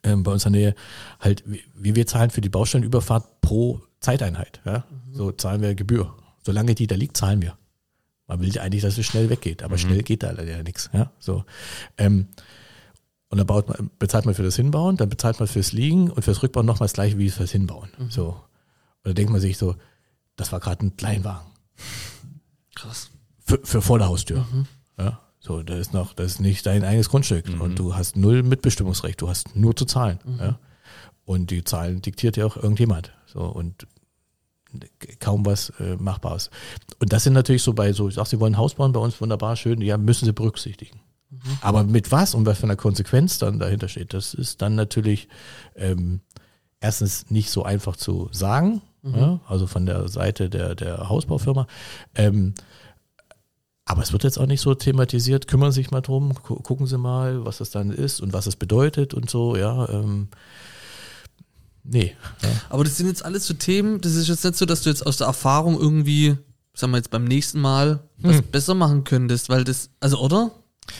ähm, 0.05 0.23
bei 0.23 0.33
uns 0.33 0.47
in 0.47 0.53
der 0.55 0.63
Nähe 0.63 0.75
halt, 1.21 1.45
wie, 1.47 1.95
wir 1.95 2.07
zahlen 2.07 2.31
für 2.31 2.41
die 2.41 2.49
Baustellenüberfahrt 2.49 3.43
pro 3.43 3.83
Zeiteinheit, 4.01 4.61
ja. 4.65 4.85
So 5.13 5.33
zahlen 5.33 5.61
wir 5.61 5.75
Gebühr. 5.75 6.15
Solange 6.47 6.75
die 6.75 6.87
da 6.87 6.95
liegt, 6.95 7.17
zahlen 7.19 7.43
wir. 7.43 7.53
Man 8.27 8.41
will 8.41 8.49
ja 8.55 8.63
eigentlich, 8.63 8.83
dass 8.83 8.97
es 8.99 9.05
schnell 9.07 9.29
weggeht, 9.29 9.63
aber 9.63 9.77
schnell 9.79 10.03
geht 10.03 10.23
da 10.23 10.31
leider 10.31 10.63
nichts, 10.63 10.89
ja. 10.95 11.11
So. 11.19 11.45
Ähm, 11.99 12.29
und 13.29 13.39
dann 13.39 13.47
baut 13.47 13.69
man, 13.69 13.91
bezahlt 13.99 14.25
man 14.25 14.35
für 14.35 14.43
das 14.43 14.57
Hinbauen, 14.57 14.97
dann 14.97 15.09
bezahlt 15.09 15.39
man 15.41 15.49
fürs 15.49 15.73
Liegen 15.73 16.11
und 16.11 16.23
fürs 16.23 16.43
Rückbauen 16.43 16.67
nochmal 16.67 16.87
das 16.87 16.93
gleiche 16.93 17.19
wie 17.19 17.31
fürs 17.31 17.51
Hinbauen. 17.51 17.91
So. 18.09 18.29
Und 18.29 18.39
da 19.05 19.13
denkt 19.13 19.33
man 19.33 19.41
sich 19.41 19.59
so, 19.59 19.77
das 20.37 20.53
war 20.53 20.61
gerade 20.61 20.87
ein 20.87 20.97
Kleinwagen. 20.97 21.47
Krass. 22.75 23.11
Für, 23.45 23.61
für 23.65 23.83
vor 23.83 23.99
der 23.99 24.09
Haustür. 24.09 24.47
Ja. 24.99 25.21
So, 25.41 25.63
da 25.63 25.77
ist 25.77 25.93
noch, 25.93 26.13
das 26.13 26.33
ist 26.33 26.41
nicht 26.41 26.67
dein 26.67 26.85
eigenes 26.85 27.09
Grundstück. 27.09 27.49
Und 27.61 27.79
du 27.79 27.95
hast 27.95 28.17
null 28.17 28.43
Mitbestimmungsrecht, 28.43 29.21
du 29.21 29.29
hast 29.29 29.55
nur 29.55 29.77
zu 29.77 29.85
zahlen. 29.85 30.19
Ja. 30.39 30.59
Und 31.25 31.51
die 31.51 31.65
Zahlen 31.65 32.03
diktiert 32.03 32.37
ja 32.37 32.47
auch 32.47 32.57
irgendjemand. 32.57 33.13
So, 33.27 33.41
und 33.41 33.87
kaum 35.21 35.47
was 35.47 35.71
äh, 35.81 35.97
Machbares. 35.97 36.51
Und 36.99 37.13
das 37.13 37.25
sind 37.25 37.33
natürlich 37.33 37.63
so 37.63 37.73
bei 37.73 37.93
so, 37.93 38.09
ich 38.09 38.15
sag, 38.15 38.27
sie 38.27 38.41
wollen 38.41 38.55
ein 38.55 38.59
Haus 38.59 38.75
bauen 38.75 38.93
bei 38.93 39.01
uns, 39.01 39.21
wunderbar, 39.21 39.57
schön, 39.57 39.81
ja, 39.81 39.97
müssen 39.97 40.27
sie 40.27 40.33
berücksichtigen. 40.33 41.01
Aber 41.61 41.85
mit 41.85 42.13
was 42.13 42.35
und 42.35 42.47
was 42.47 42.59
für 42.59 42.65
einer 42.65 42.77
Konsequenz 42.77 43.39
dann 43.39 43.59
dahinter 43.59 43.89
steht, 43.89 44.15
das 44.15 44.35
ist 44.35 44.63
dann 44.63 44.75
natürlich 44.75 45.29
ähm, 45.75 46.21
erstens 46.81 47.31
nicht 47.31 47.51
so 47.51 47.65
einfach 47.65 47.97
zu 47.97 48.29
sagen, 48.33 48.83
ja, 49.15 49.41
also 49.47 49.67
von 49.67 49.87
der 49.87 50.09
Seite 50.09 50.51
der, 50.51 50.75
der 50.75 51.09
Hausbaufirma. 51.09 51.67
Ähm, 52.15 52.55
aber 53.85 54.03
es 54.03 54.13
wird 54.13 54.25
jetzt 54.25 54.39
auch 54.39 54.47
nicht 54.47 54.61
so 54.61 54.75
thematisiert, 54.75 55.47
kümmern 55.47 55.71
Sie 55.71 55.81
sich 55.81 55.93
mal 55.93 56.01
drum, 56.01 56.35
gu 56.43 56.57
gucken 56.57 56.87
Sie 56.87 56.99
mal, 56.99 57.45
was 57.45 57.59
das 57.59 57.71
dann 57.71 57.91
ist 57.91 58.21
und 58.21 58.33
was 58.33 58.47
es 58.47 58.57
bedeutet 58.57 59.15
und 59.15 59.31
so, 59.31 59.57
ja. 59.57 59.89
Ähm, 59.89 60.29
nee. 61.85 62.17
Ja. 62.43 62.49
Aber 62.69 62.83
das 62.83 62.97
sind 62.97 63.07
jetzt 63.07 63.25
alles 63.25 63.47
so 63.47 63.55
Themen, 63.55 64.01
das 64.01 64.17
ist 64.17 64.27
jetzt 64.29 64.45
nicht 64.45 64.57
so, 64.57 64.67
dass 64.67 64.83
du 64.83 64.91
jetzt 64.91 65.07
aus 65.07 65.19
der 65.19 65.29
Erfahrung 65.29 65.79
irgendwie, 65.79 66.37
sagen 66.75 66.93
wir 66.93 66.97
jetzt 66.97 67.11
beim 67.11 67.25
nächsten 67.25 67.61
Mal, 67.61 68.01
was 68.19 68.43
besser 68.43 68.75
machen 68.75 69.05
könntest, 69.05 69.49
weil 69.49 69.63
das, 69.63 69.91
also 70.01 70.19
oder? 70.19 70.51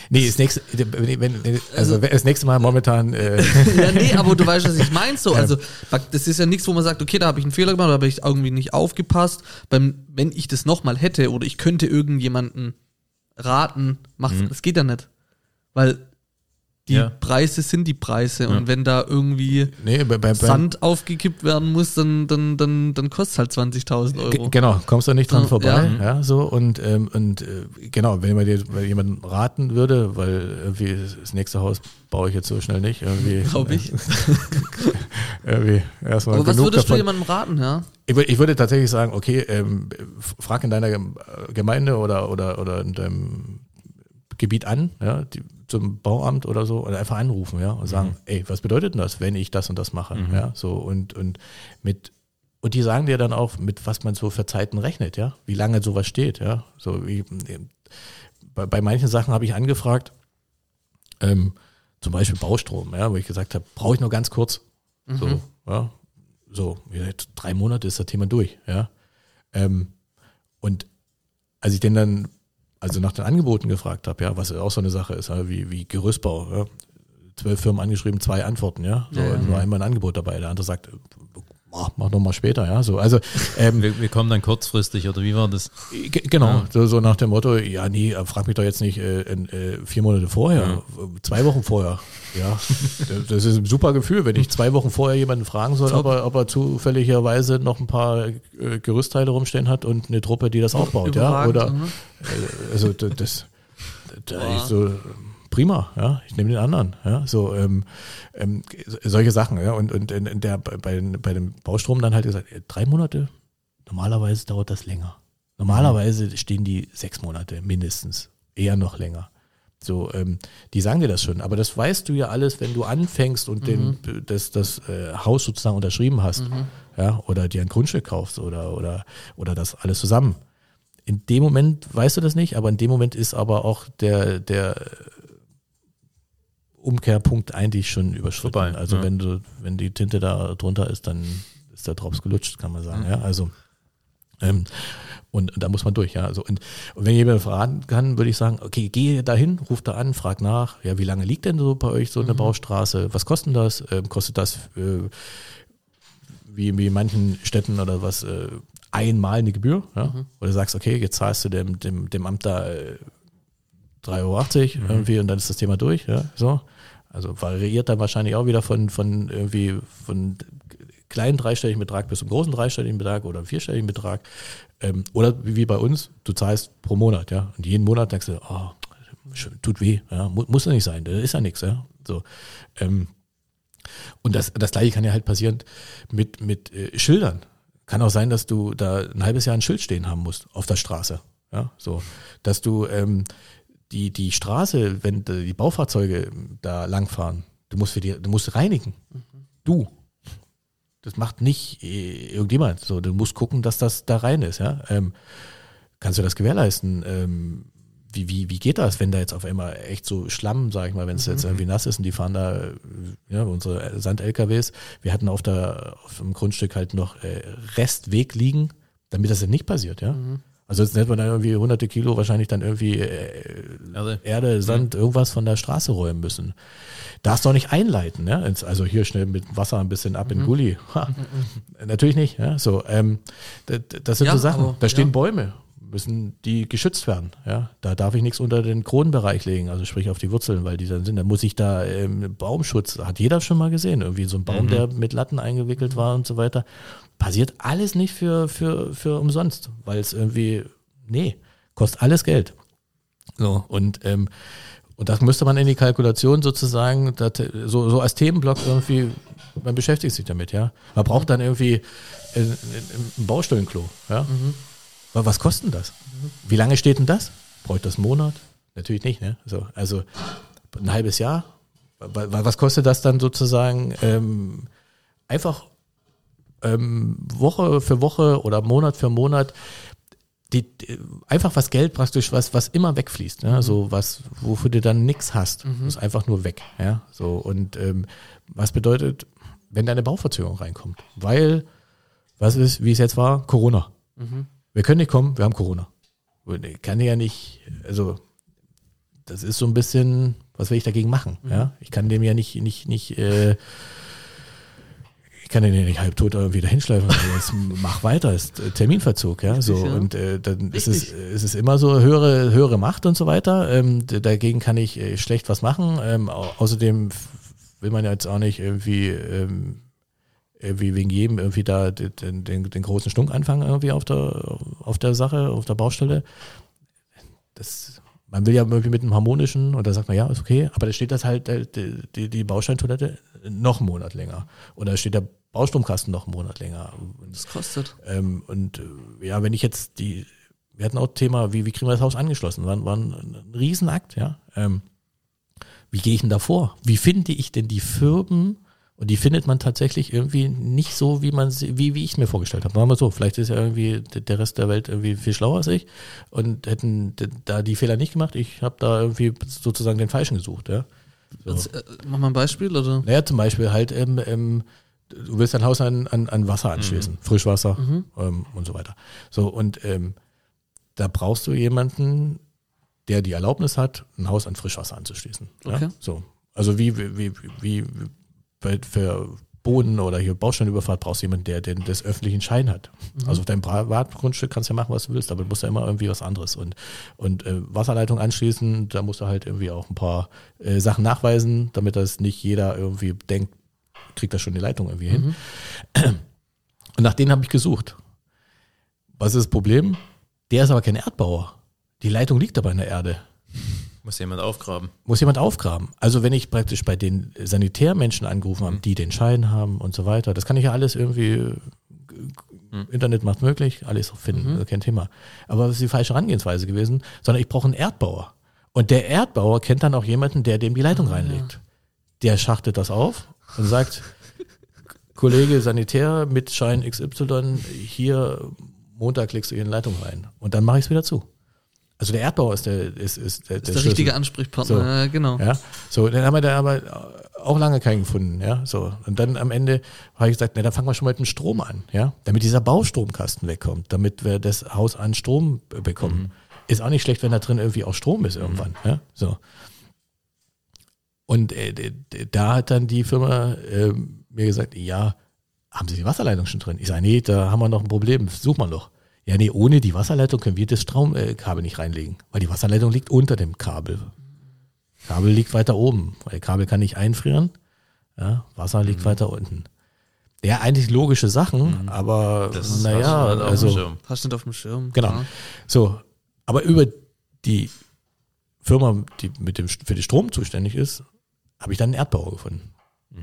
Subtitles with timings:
[0.09, 3.41] Nee, das nächste, wenn, wenn, also das nächste Mal momentan, äh,
[3.77, 5.35] ja, nee, aber du weißt, was ich meine so.
[5.37, 5.57] Also,
[6.11, 7.93] das ist ja nichts, wo man sagt, okay, da habe ich einen Fehler gemacht, da
[7.93, 9.43] habe ich irgendwie nicht aufgepasst.
[9.69, 12.73] Beim, wenn ich das nochmal hätte oder ich könnte irgendjemanden
[13.37, 15.09] raten, mach, das geht ja nicht.
[15.73, 16.06] Weil
[16.87, 17.09] die Ja.
[17.19, 18.43] Preise sind die Preise.
[18.45, 18.49] Ja.
[18.49, 23.09] Und wenn da irgendwie Nee, bei, bei, Sand aufgekippt werden muss, dann, dann, dann, dann
[23.09, 24.49] kostet es halt 20.000 Ge- Euro.
[24.49, 25.89] Genau, kommst du nicht dran vorbei.
[25.99, 26.03] ja.
[26.17, 30.57] Ja, so und, ähm, und äh, genau, wenn man dir wenn jemandem raten würde, weil
[30.63, 33.03] irgendwie das nächste Haus baue ich jetzt so schnell nicht.
[33.49, 33.91] Glaube ich.
[35.45, 36.97] irgendwie erstmal Aber was würdest du davon.
[36.97, 37.83] jemandem raten, ja?
[38.05, 39.89] Ich, ich würde tatsächlich sagen, okay, ähm,
[40.39, 40.99] frag in deiner äh,
[41.53, 43.59] Gemeinde oder, oder, oder in deinem
[44.37, 48.43] Gebiet an, ja, die, zum Bauamt oder so, und einfach anrufen, ja, und sagen, ey,
[48.47, 50.33] was bedeutet denn das, wenn ich das und das mache, Mhm.
[50.33, 51.37] ja, so, und, und
[51.83, 52.11] mit,
[52.61, 55.53] und die sagen dir dann auch, mit was man so für Zeiten rechnet, ja, wie
[55.55, 57.23] lange sowas steht, ja, so wie,
[58.55, 60.13] bei, bei manchen Sachen habe ich angefragt,
[61.19, 61.53] ähm,
[62.01, 64.61] zum Beispiel Baustrom, ja, wo ich gesagt habe, brauche ich nur ganz kurz,
[65.05, 65.17] Mhm.
[65.17, 65.91] so, ja,
[66.51, 66.77] so,
[67.35, 68.89] drei Monate ist das Thema durch, ja.
[69.53, 69.93] Ähm,
[70.59, 70.85] und
[71.61, 72.27] als ich den dann,
[72.79, 75.85] also nach den Angeboten gefragt habe, ja, was auch so eine Sache ist, wie, wie
[75.85, 76.65] Gerüstbau, ja,
[77.35, 79.37] zwölf Firmen angeschrieben, zwei Antworten, ja, so, Ja, ja.
[79.37, 80.89] nur einmal ein Angebot dabei, der andere sagt,
[81.71, 83.19] mach, noch mal später, ja, so, also,
[83.57, 85.69] ähm, Wir, wir kommen dann kurzfristig, oder wie war das?
[85.91, 86.65] Ge- Genau, Ja.
[86.71, 89.47] so, so nach dem Motto, ja, nee, äh, frag mich doch jetzt nicht äh, in,
[89.49, 90.63] äh, vier Monate vorher,
[90.97, 91.99] äh, zwei Wochen vorher.
[92.37, 92.57] Ja,
[93.09, 96.05] das- das ist ein super Gefühl, wenn ich zwei Wochen vorher jemanden fragen soll, ob
[96.07, 100.61] er, ob er zufälligerweise noch ein paar äh, Gerüstteile rumstehen hat und eine Truppe, die
[100.61, 101.67] das aufbaut, ja, oder
[102.21, 103.45] äh, also da- das,
[104.25, 104.55] da Boah.
[104.55, 104.91] ich so
[105.57, 107.83] prima, ja, ich nehme den anderen, ja, so ähm,
[108.35, 108.61] ähm,
[109.03, 112.51] solche Sachen, ja, und und in, in der bei, bei dem Baustrom dann halt gesagt,
[112.51, 113.27] äh, drei Monate,
[113.87, 115.17] normalerweise dauert das länger.
[115.57, 119.31] Normalerweise stehen die sechs Monate mindestens, eher noch länger.
[119.83, 120.37] So, ähm,
[120.75, 123.65] die sagen dir das schon, aber das weißt du ja alles, wenn du anfängst und
[123.65, 126.43] den, das, das äh, Haus sozusagen unterschrieben hast,
[126.97, 130.35] ja, oder dir ein Grundstück kaufst oder, oder, oder das alles zusammen.
[131.03, 134.39] In dem Moment weißt du das nicht, aber in dem Moment ist aber auch der,
[134.39, 134.75] der
[136.77, 138.53] Umkehrpunkt eigentlich schon überschritten.
[138.53, 139.03] Vorbei, also ja.
[139.03, 141.25] wenn du, wenn die Tinte da drunter ist, dann
[141.73, 143.05] ist der Drops gelutscht, kann man sagen.
[143.09, 143.49] Ja, also
[144.41, 144.65] ähm,
[145.31, 146.25] und da muss man durch, ja.
[146.25, 146.59] Also, und,
[146.95, 150.41] und wenn jemand fragen kann, würde ich sagen, okay, geh dahin, ruf da an, frag
[150.41, 153.13] nach, ja, wie lange liegt denn so bei euch so eine Baustraße?
[153.13, 153.83] Was kostet das?
[153.91, 155.09] Ähm, kostet das äh,
[156.45, 158.47] wie, wie in manchen Städten oder was, äh,
[158.91, 159.83] einmal eine Gebühr?
[159.95, 160.25] Ja?
[160.41, 162.97] Oder sagst, okay, jetzt zahlst du dem, dem, dem Amt da äh,
[164.07, 164.39] 3,80 Euro
[164.89, 166.61] irgendwie und dann ist das Thema durch, ja, so.
[167.09, 170.37] Also variiert dann wahrscheinlich auch wieder von, von irgendwie von
[171.09, 174.21] kleinen dreistelligen Betrag bis zum großen dreistelligen Betrag oder vierstelligen Betrag.
[174.81, 177.53] Ähm, oder wie bei uns, du zahlst pro Monat, ja.
[177.57, 178.71] Und jeden Monat denkst du, oh,
[179.61, 181.85] tut weh, ja, mu muss ja nicht sein, das ist ja nichts, ja.
[182.05, 182.23] So.
[182.79, 183.07] Ähm,
[184.21, 185.59] und das, das gleiche kann ja halt passieren
[186.11, 187.41] mit, mit äh, Schildern.
[187.85, 190.65] Kann auch sein, dass du da ein halbes Jahr ein Schild stehen haben musst auf
[190.65, 191.21] der Straße.
[191.53, 192.03] Ja, so.
[192.43, 193.23] Dass du ähm,
[193.91, 196.29] die, die Straße, wenn die Baufahrzeuge
[196.61, 198.93] da langfahren, du musst für die, du musst reinigen.
[199.63, 199.87] Du.
[201.01, 202.81] Das macht nicht äh, irgendjemand.
[202.81, 204.81] So, du musst gucken, dass das da rein ist, ja.
[204.89, 205.13] Ähm,
[205.99, 207.03] kannst du das gewährleisten?
[207.07, 207.65] Ähm,
[208.11, 210.95] wie, wie, wie geht das, wenn da jetzt auf einmal echt so Schlamm, sag ich
[210.95, 212.73] mal, wenn es jetzt irgendwie nass ist und die fahren da, äh,
[213.29, 214.71] ja, unsere Sand-LKWs,
[215.01, 217.43] wir hatten auf der, auf dem Grundstück halt noch äh,
[217.75, 218.69] Restweg liegen,
[219.09, 220.15] damit das nicht passiert, ja.
[220.69, 223.43] Also jetzt nennt man dann irgendwie hunderte Kilo wahrscheinlich dann irgendwie äh,
[223.93, 224.19] Erde.
[224.23, 226.53] Erde, Sand, irgendwas von der Straße räumen müssen.
[227.23, 228.27] Darfst du auch nicht einleiten?
[228.27, 230.77] Ins- Also hier schnell mit Wasser ein bisschen ab in den Gully.
[230.93, 231.07] Ha.
[231.85, 232.59] Natürlich nicht, ja.
[232.59, 233.19] So, ähm,
[233.67, 234.61] das, das sind Ja, so Sachen.
[234.63, 235.11] aber- da stehen ja.
[235.13, 235.53] Bäume,
[235.89, 237.69] müssen die geschützt werden, ja.
[237.81, 240.87] Da darf ich nichts unter den Kronenbereich legen, also sprich auf die Wurzeln, weil die
[240.87, 241.15] dann sind.
[241.15, 244.67] Da muss ich da ähm, Baumschutz, hat jeder schon mal gesehen, irgendwie so ein Baum,
[244.67, 246.65] der mit Latten eingewickelt war und so weiter.
[247.17, 250.63] Passiert alles nicht für, für, für umsonst, weil es irgendwie,
[251.07, 251.37] nee,
[251.73, 252.53] kostet alles Geld.
[253.37, 254.29] So, und, ähm,
[254.95, 257.33] und das müsste man in die Kalkulation sozusagen, das,
[257.65, 259.11] so, so als Themenblock irgendwie,
[259.63, 260.71] man beschäftigt sich damit, ja.
[260.95, 261.81] Man braucht dann irgendwie
[262.35, 262.57] ein,
[263.17, 264.25] ein Baustellenklo, ja.
[265.17, 265.93] Aber was kostet denn das?
[266.47, 267.31] Wie lange steht denn das?
[267.63, 268.35] Braucht das einen Monat?
[268.75, 269.35] Natürlich nicht, ne?
[269.45, 270.03] So, also
[270.79, 271.43] ein halbes Jahr.
[271.97, 274.67] Wa- wa- Was kostet das dann sozusagen ähm,
[275.27, 275.65] einfach
[276.61, 279.53] ähm, Woche für Woche oder Monat für Monat
[280.53, 284.79] die, die, einfach was Geld praktisch, was, was immer wegfließt, ja, so was, wofür du
[284.81, 288.05] dann nichts hast, ist einfach nur weg, ja, so und ähm,
[288.53, 289.25] was bedeutet,
[289.71, 291.65] wenn da eine Bauverzögerung reinkommt, weil,
[292.37, 293.91] was ist, wie es jetzt war, Corona,
[294.77, 295.87] wir können nicht kommen, wir haben Corona,
[296.61, 298.19] ich kann ja nicht, also
[299.25, 302.35] das ist so ein bisschen, was will ich dagegen machen, ja, ich kann dem ja
[302.35, 303.57] nicht, nicht, nicht, äh,
[305.41, 307.09] ich kann den ja nicht halbtot irgendwie dahin schleifen.
[307.09, 309.61] Also mach weiter, ist äh, Terminverzug, ja.
[309.61, 309.93] So ja.
[309.93, 311.31] und äh, dann ist es, Richtig.
[311.33, 313.71] ist es immer so höhere, höhere Macht und so weiter.
[313.71, 315.99] Ähm, dagegen kann ich äh, schlecht was machen.
[316.03, 317.09] Ähm, au außerdem
[317.79, 319.83] will man ja jetzt auch nicht irgendwie ähm,
[320.59, 324.97] irgendwie wegen jedem irgendwie da den, den, den großen Stunk anfangen irgendwie auf der auf
[324.97, 326.23] der Sache, auf der Baustelle.
[327.53, 330.69] Das man will ja irgendwie mit einem harmonischen und da sagt man, ja, ist okay,
[330.73, 334.47] aber da steht das halt, äh, die, die, die Bausteintoilette noch einen Monat länger.
[334.75, 336.93] Oder da steht der Baustromkasten noch einen Monat länger.
[336.99, 337.95] Und, Das kostet.
[338.05, 340.25] ähm, und äh, ja, wenn ich jetzt die,
[340.73, 342.65] wir hatten auch Thema, wie, wie kriegen wir das Haus angeschlossen?
[342.65, 344.37] War, war ein, ein Riesenakt, ja.
[344.55, 344.81] Ähm,
[345.89, 346.75] wie gehe ich denn da vor?
[346.83, 348.57] Wie finde ich denn die Firmen?
[348.99, 352.25] Und die findet man tatsächlich irgendwie nicht so, wie man wie, wie ich es mir
[352.25, 352.73] vorgestellt habe.
[352.77, 355.67] Machen wir so, vielleicht ist ja irgendwie der Rest der Welt irgendwie viel schlauer als
[355.67, 355.85] ich
[356.31, 358.35] und hätten da die Fehler nicht gemacht.
[358.35, 360.85] Ich habe da irgendwie sozusagen den Falschen gesucht, ja.
[361.45, 361.51] So.
[361.51, 363.03] Jetzt, äh, mach mal ein Beispiel, oder?
[363.05, 364.63] Naja, zum Beispiel halt, ähm, ähm,
[365.09, 368.05] du willst dein Haus an, an, an Wasser anschließen, Frischwasser Mhm.
[368.17, 368.95] ähm, und so weiter.
[369.29, 370.15] So, und ähm,
[370.95, 372.39] da brauchst du jemanden,
[373.09, 375.47] der die Erlaubnis hat, ein Haus an Frischwasser anzuschließen.
[375.65, 375.83] Okay.
[375.83, 375.91] Ja?
[375.99, 376.23] So.
[376.55, 377.31] Also wie, wie, wie,
[377.61, 377.83] wie
[378.59, 382.89] bei, für Boden oder hier Bausteinüberfahrt brauchst du jemanden, der den das öffentlichen Schein hat.
[383.15, 383.27] Mhm.
[383.27, 385.67] Also auf deinem Privatgrundstück kannst du ja machen, was du willst, aber du musst ja
[385.67, 386.55] immer irgendwie was anderes.
[386.55, 386.75] Und,
[387.17, 391.69] und äh, Wasserleitung anschließen, da musst du halt irgendwie auch ein paar äh, Sachen nachweisen,
[391.73, 393.53] damit das nicht jeder irgendwie denkt,
[394.15, 395.35] kriegt das schon die Leitung irgendwie hin.
[395.95, 396.19] Mhm.
[396.97, 397.97] Und nach denen habe ich gesucht.
[399.19, 399.97] Was ist das Problem?
[400.51, 401.55] Der ist aber kein Erdbauer.
[402.03, 403.19] Die Leitung liegt aber in der Erde.
[404.07, 404.87] Muss jemand aufgraben.
[405.03, 405.89] Muss jemand aufgraben.
[405.99, 410.05] Also wenn ich praktisch bei den Sanitärmenschen angerufen habe, die den Schein haben und so
[410.05, 414.79] weiter, das kann ich ja alles irgendwie, äh, Internet macht möglich, alles finden, also kein
[414.79, 415.09] Thema.
[415.49, 418.33] Aber das ist die falsche Herangehensweise gewesen, sondern ich brauche einen Erdbauer.
[418.71, 421.59] Und der Erdbauer kennt dann auch jemanden, der dem die Leitung reinlegt.
[422.21, 424.03] Der schachtet das auf und sagt,
[425.15, 428.51] Kollege Sanitär mit Schein XY, hier
[428.95, 430.27] Montag legst du hier eine Leitung rein.
[430.39, 431.25] Und dann mache ich es wieder zu.
[431.99, 434.83] Also der Erdbauer ist der, ist, ist der, ist der richtige Ansprechpartner, So.
[434.83, 435.39] ja, genau.
[435.39, 435.57] ja,
[435.89, 438.93] so, dann haben wir da aber auch lange keinen gefunden, ja, so.
[439.07, 439.81] Und dann am Ende
[440.15, 442.43] habe ich gesagt, na, dann fangen wir schon mal mit dem Strom an, ja, damit
[442.43, 446.31] dieser Baustromkasten wegkommt, damit wir das Haus an Strom bekommen.
[446.67, 449.37] Ist auch nicht schlecht, wenn da drin irgendwie auch Strom ist irgendwann, ja, so.
[451.25, 451.91] Und äh,
[452.31, 453.91] da hat dann die Firma äh,
[454.29, 455.15] mir gesagt, ja,
[455.71, 456.77] haben Sie die Wasserleitung schon drin?
[456.79, 458.91] Ich sage, nee, da haben wir noch ein Problem, such mal noch.
[459.27, 463.09] Ja, nee, ohne die Wasserleitung können wir das Stromkabel nicht reinlegen, weil die Wasserleitung liegt
[463.09, 463.99] unter dem Kabel.
[465.05, 467.51] Kabel liegt weiter oben, weil Kabel kann nicht einfrieren.
[468.17, 469.65] Ja, Wasser liegt weiter unten.
[470.45, 473.97] Ja, eigentlich logische Sachen, aber Das naja, dem also Schirm.
[474.05, 474.91] Hast du nicht auf dem Schirm.
[474.93, 475.09] Genau.
[475.09, 475.25] Ja.
[475.67, 475.99] so.
[476.45, 476.85] Aber über
[477.43, 477.69] die
[478.61, 481.03] Firma, die mit dem für den Strom zuständig ist,
[481.59, 482.73] habe ich dann einen Erdbauer gefunden.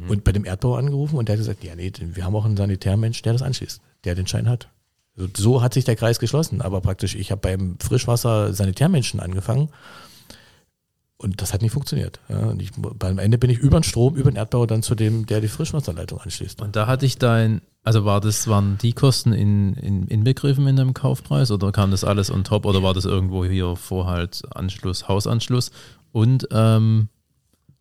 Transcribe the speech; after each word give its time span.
Und 0.08 0.24
bei 0.24 0.32
dem 0.32 0.44
Erdbauer 0.44 0.78
angerufen 0.78 1.16
und 1.16 1.28
der 1.28 1.34
hat 1.34 1.38
gesagt, 1.38 1.62
ja, 1.62 1.76
nee, 1.76 1.92
wir 1.98 2.24
haben 2.24 2.34
auch 2.34 2.44
einen 2.44 2.56
Sanitärmensch, 2.56 3.22
der 3.22 3.32
das 3.32 3.42
anschließt, 3.42 3.80
der 4.02 4.16
den 4.16 4.26
Schein 4.26 4.48
hat. 4.48 4.68
So, 5.16 5.62
hat 5.62 5.74
sich 5.74 5.84
der 5.84 5.96
Kreis 5.96 6.18
geschlossen. 6.18 6.60
Aber 6.60 6.80
praktisch, 6.80 7.14
ich 7.14 7.30
habe 7.30 7.40
beim 7.40 7.76
Frischwasser 7.78 8.52
Sanitärmenschen 8.52 9.20
angefangen 9.20 9.68
und 11.24 11.40
das 11.40 11.54
hat 11.54 11.62
nicht 11.62 11.72
funktioniert. 11.72 12.20
Ja, 12.28 12.38
und 12.38 12.60
ich, 12.60 12.72
beim 12.76 13.18
Ende 13.18 13.38
bin 13.38 13.48
ich 13.48 13.58
über 13.58 13.78
den 13.78 13.84
Strom, 13.84 14.16
über 14.16 14.30
den 14.30 14.36
Erdbauer 14.36 14.66
dann 14.66 14.82
zu 14.82 14.94
dem, 14.94 15.26
der 15.26 15.40
die 15.40 15.48
Frischwasserleitung 15.48 16.20
anschließt. 16.20 16.60
Und 16.60 16.76
da 16.76 16.86
hatte 16.86 17.06
ich 17.06 17.16
dein, 17.18 17.62
also 17.82 18.04
war 18.04 18.20
das, 18.20 18.48
waren 18.48 18.76
die 18.78 18.92
Kosten 18.92 19.32
in, 19.32 19.74
in, 19.74 20.06
inbegriffen 20.08 20.66
in 20.66 20.76
deinem 20.76 20.92
Kaufpreis 20.92 21.50
oder 21.50 21.72
kam 21.72 21.92
das 21.92 22.04
alles 22.04 22.30
on 22.30 22.44
top 22.44 22.66
oder 22.66 22.82
war 22.82 22.94
das 22.94 23.04
irgendwo 23.04 23.44
hier 23.44 23.76
Vorhalt, 23.76 24.42
Anschluss, 24.54 25.08
Hausanschluss? 25.08 25.70
Und 26.12 26.48
ähm, 26.50 27.08